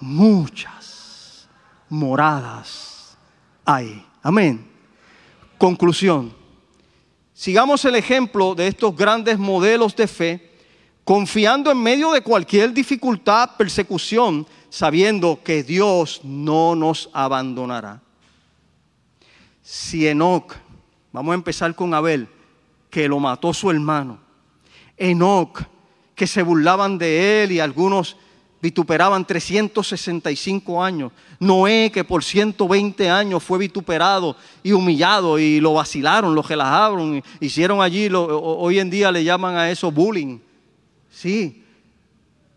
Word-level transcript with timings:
muchas 0.00 1.48
moradas 1.88 3.16
hay. 3.64 4.04
Amén. 4.22 4.66
Conclusión. 5.58 6.32
Sigamos 7.34 7.84
el 7.84 7.96
ejemplo 7.96 8.54
de 8.54 8.68
estos 8.68 8.94
grandes 8.96 9.38
modelos 9.38 9.96
de 9.96 10.06
fe, 10.06 10.50
confiando 11.04 11.70
en 11.70 11.82
medio 11.82 12.12
de 12.12 12.20
cualquier 12.20 12.72
dificultad, 12.72 13.56
persecución, 13.56 14.46
sabiendo 14.70 15.40
que 15.42 15.62
Dios 15.62 16.20
no 16.22 16.76
nos 16.76 17.10
abandonará 17.12 18.00
si 19.62 20.08
Enoch, 20.08 20.54
vamos 21.12 21.32
a 21.32 21.36
empezar 21.36 21.74
con 21.74 21.94
Abel, 21.94 22.28
que 22.90 23.08
lo 23.08 23.20
mató 23.20 23.54
su 23.54 23.70
hermano, 23.70 24.18
Enoch, 24.96 25.62
que 26.22 26.28
se 26.28 26.42
burlaban 26.44 26.98
de 26.98 27.42
él 27.42 27.50
y 27.50 27.58
algunos 27.58 28.16
vituperaban 28.60 29.26
365 29.26 30.80
años, 30.80 31.10
Noé, 31.40 31.90
que 31.92 32.04
por 32.04 32.22
120 32.22 33.10
años 33.10 33.42
fue 33.42 33.58
vituperado 33.58 34.36
y 34.62 34.70
humillado 34.70 35.36
y 35.40 35.58
lo 35.58 35.74
vacilaron, 35.74 36.32
lo 36.32 36.42
relajaron, 36.42 37.24
hicieron 37.40 37.82
allí, 37.82 38.08
hoy 38.14 38.78
en 38.78 38.88
día 38.88 39.10
le 39.10 39.24
llaman 39.24 39.56
a 39.56 39.68
eso 39.68 39.90
bullying. 39.90 40.38
Sí, 41.10 41.64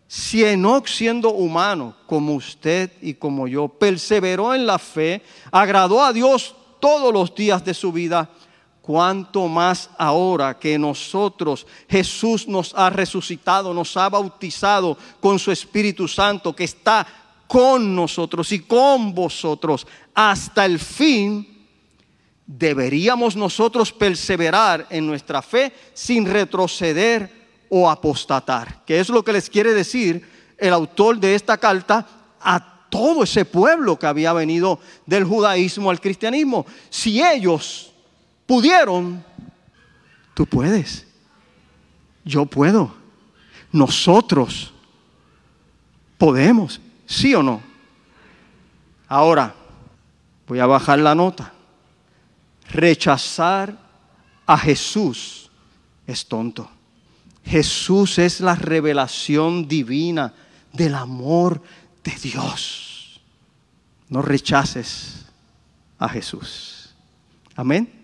si 0.06 0.44
Enoch 0.44 0.86
siendo 0.86 1.30
humano 1.30 1.96
como 2.06 2.34
usted 2.34 2.92
y 3.02 3.14
como 3.14 3.48
yo, 3.48 3.66
perseveró 3.66 4.54
en 4.54 4.64
la 4.64 4.78
fe, 4.78 5.22
agradó 5.50 6.04
a 6.04 6.12
Dios 6.12 6.54
todos 6.78 7.12
los 7.12 7.34
días 7.34 7.64
de 7.64 7.74
su 7.74 7.90
vida, 7.90 8.30
cuanto 8.86 9.48
más 9.48 9.90
ahora 9.98 10.56
que 10.56 10.78
nosotros, 10.78 11.66
Jesús 11.88 12.46
nos 12.46 12.72
ha 12.72 12.88
resucitado, 12.88 13.74
nos 13.74 13.96
ha 13.96 14.08
bautizado 14.08 14.96
con 15.20 15.40
su 15.40 15.50
Espíritu 15.50 16.06
Santo 16.06 16.54
que 16.54 16.62
está 16.62 17.04
con 17.48 17.96
nosotros 17.96 18.52
y 18.52 18.60
con 18.60 19.12
vosotros 19.12 19.88
hasta 20.14 20.64
el 20.64 20.78
fin, 20.78 21.66
deberíamos 22.46 23.34
nosotros 23.34 23.92
perseverar 23.92 24.86
en 24.88 25.04
nuestra 25.04 25.42
fe 25.42 25.72
sin 25.92 26.24
retroceder 26.24 27.28
o 27.68 27.90
apostatar, 27.90 28.84
que 28.84 29.00
es 29.00 29.08
lo 29.08 29.24
que 29.24 29.32
les 29.32 29.50
quiere 29.50 29.74
decir 29.74 30.54
el 30.58 30.72
autor 30.72 31.18
de 31.18 31.34
esta 31.34 31.58
carta 31.58 32.06
a 32.40 32.88
todo 32.88 33.24
ese 33.24 33.44
pueblo 33.44 33.98
que 33.98 34.06
había 34.06 34.32
venido 34.32 34.78
del 35.06 35.24
judaísmo 35.24 35.90
al 35.90 36.00
cristianismo. 36.00 36.64
Si 36.88 37.20
ellos 37.20 37.92
pudieron, 38.46 39.24
tú 40.34 40.46
puedes. 40.46 41.06
Yo 42.24 42.46
puedo. 42.46 42.94
Nosotros 43.72 44.72
podemos, 46.18 46.80
¿sí 47.06 47.34
o 47.34 47.42
no? 47.42 47.60
Ahora, 49.08 49.54
voy 50.46 50.58
a 50.58 50.66
bajar 50.66 50.98
la 50.98 51.14
nota. 51.14 51.52
Rechazar 52.70 53.78
a 54.46 54.58
Jesús 54.58 55.50
es 56.06 56.26
tonto. 56.26 56.70
Jesús 57.44 58.18
es 58.18 58.40
la 58.40 58.56
revelación 58.56 59.68
divina 59.68 60.34
del 60.72 60.94
amor 60.94 61.62
de 62.02 62.12
Dios. 62.12 63.20
No 64.08 64.22
rechaces 64.22 65.26
a 65.98 66.08
Jesús. 66.08 66.94
Amén. 67.54 67.95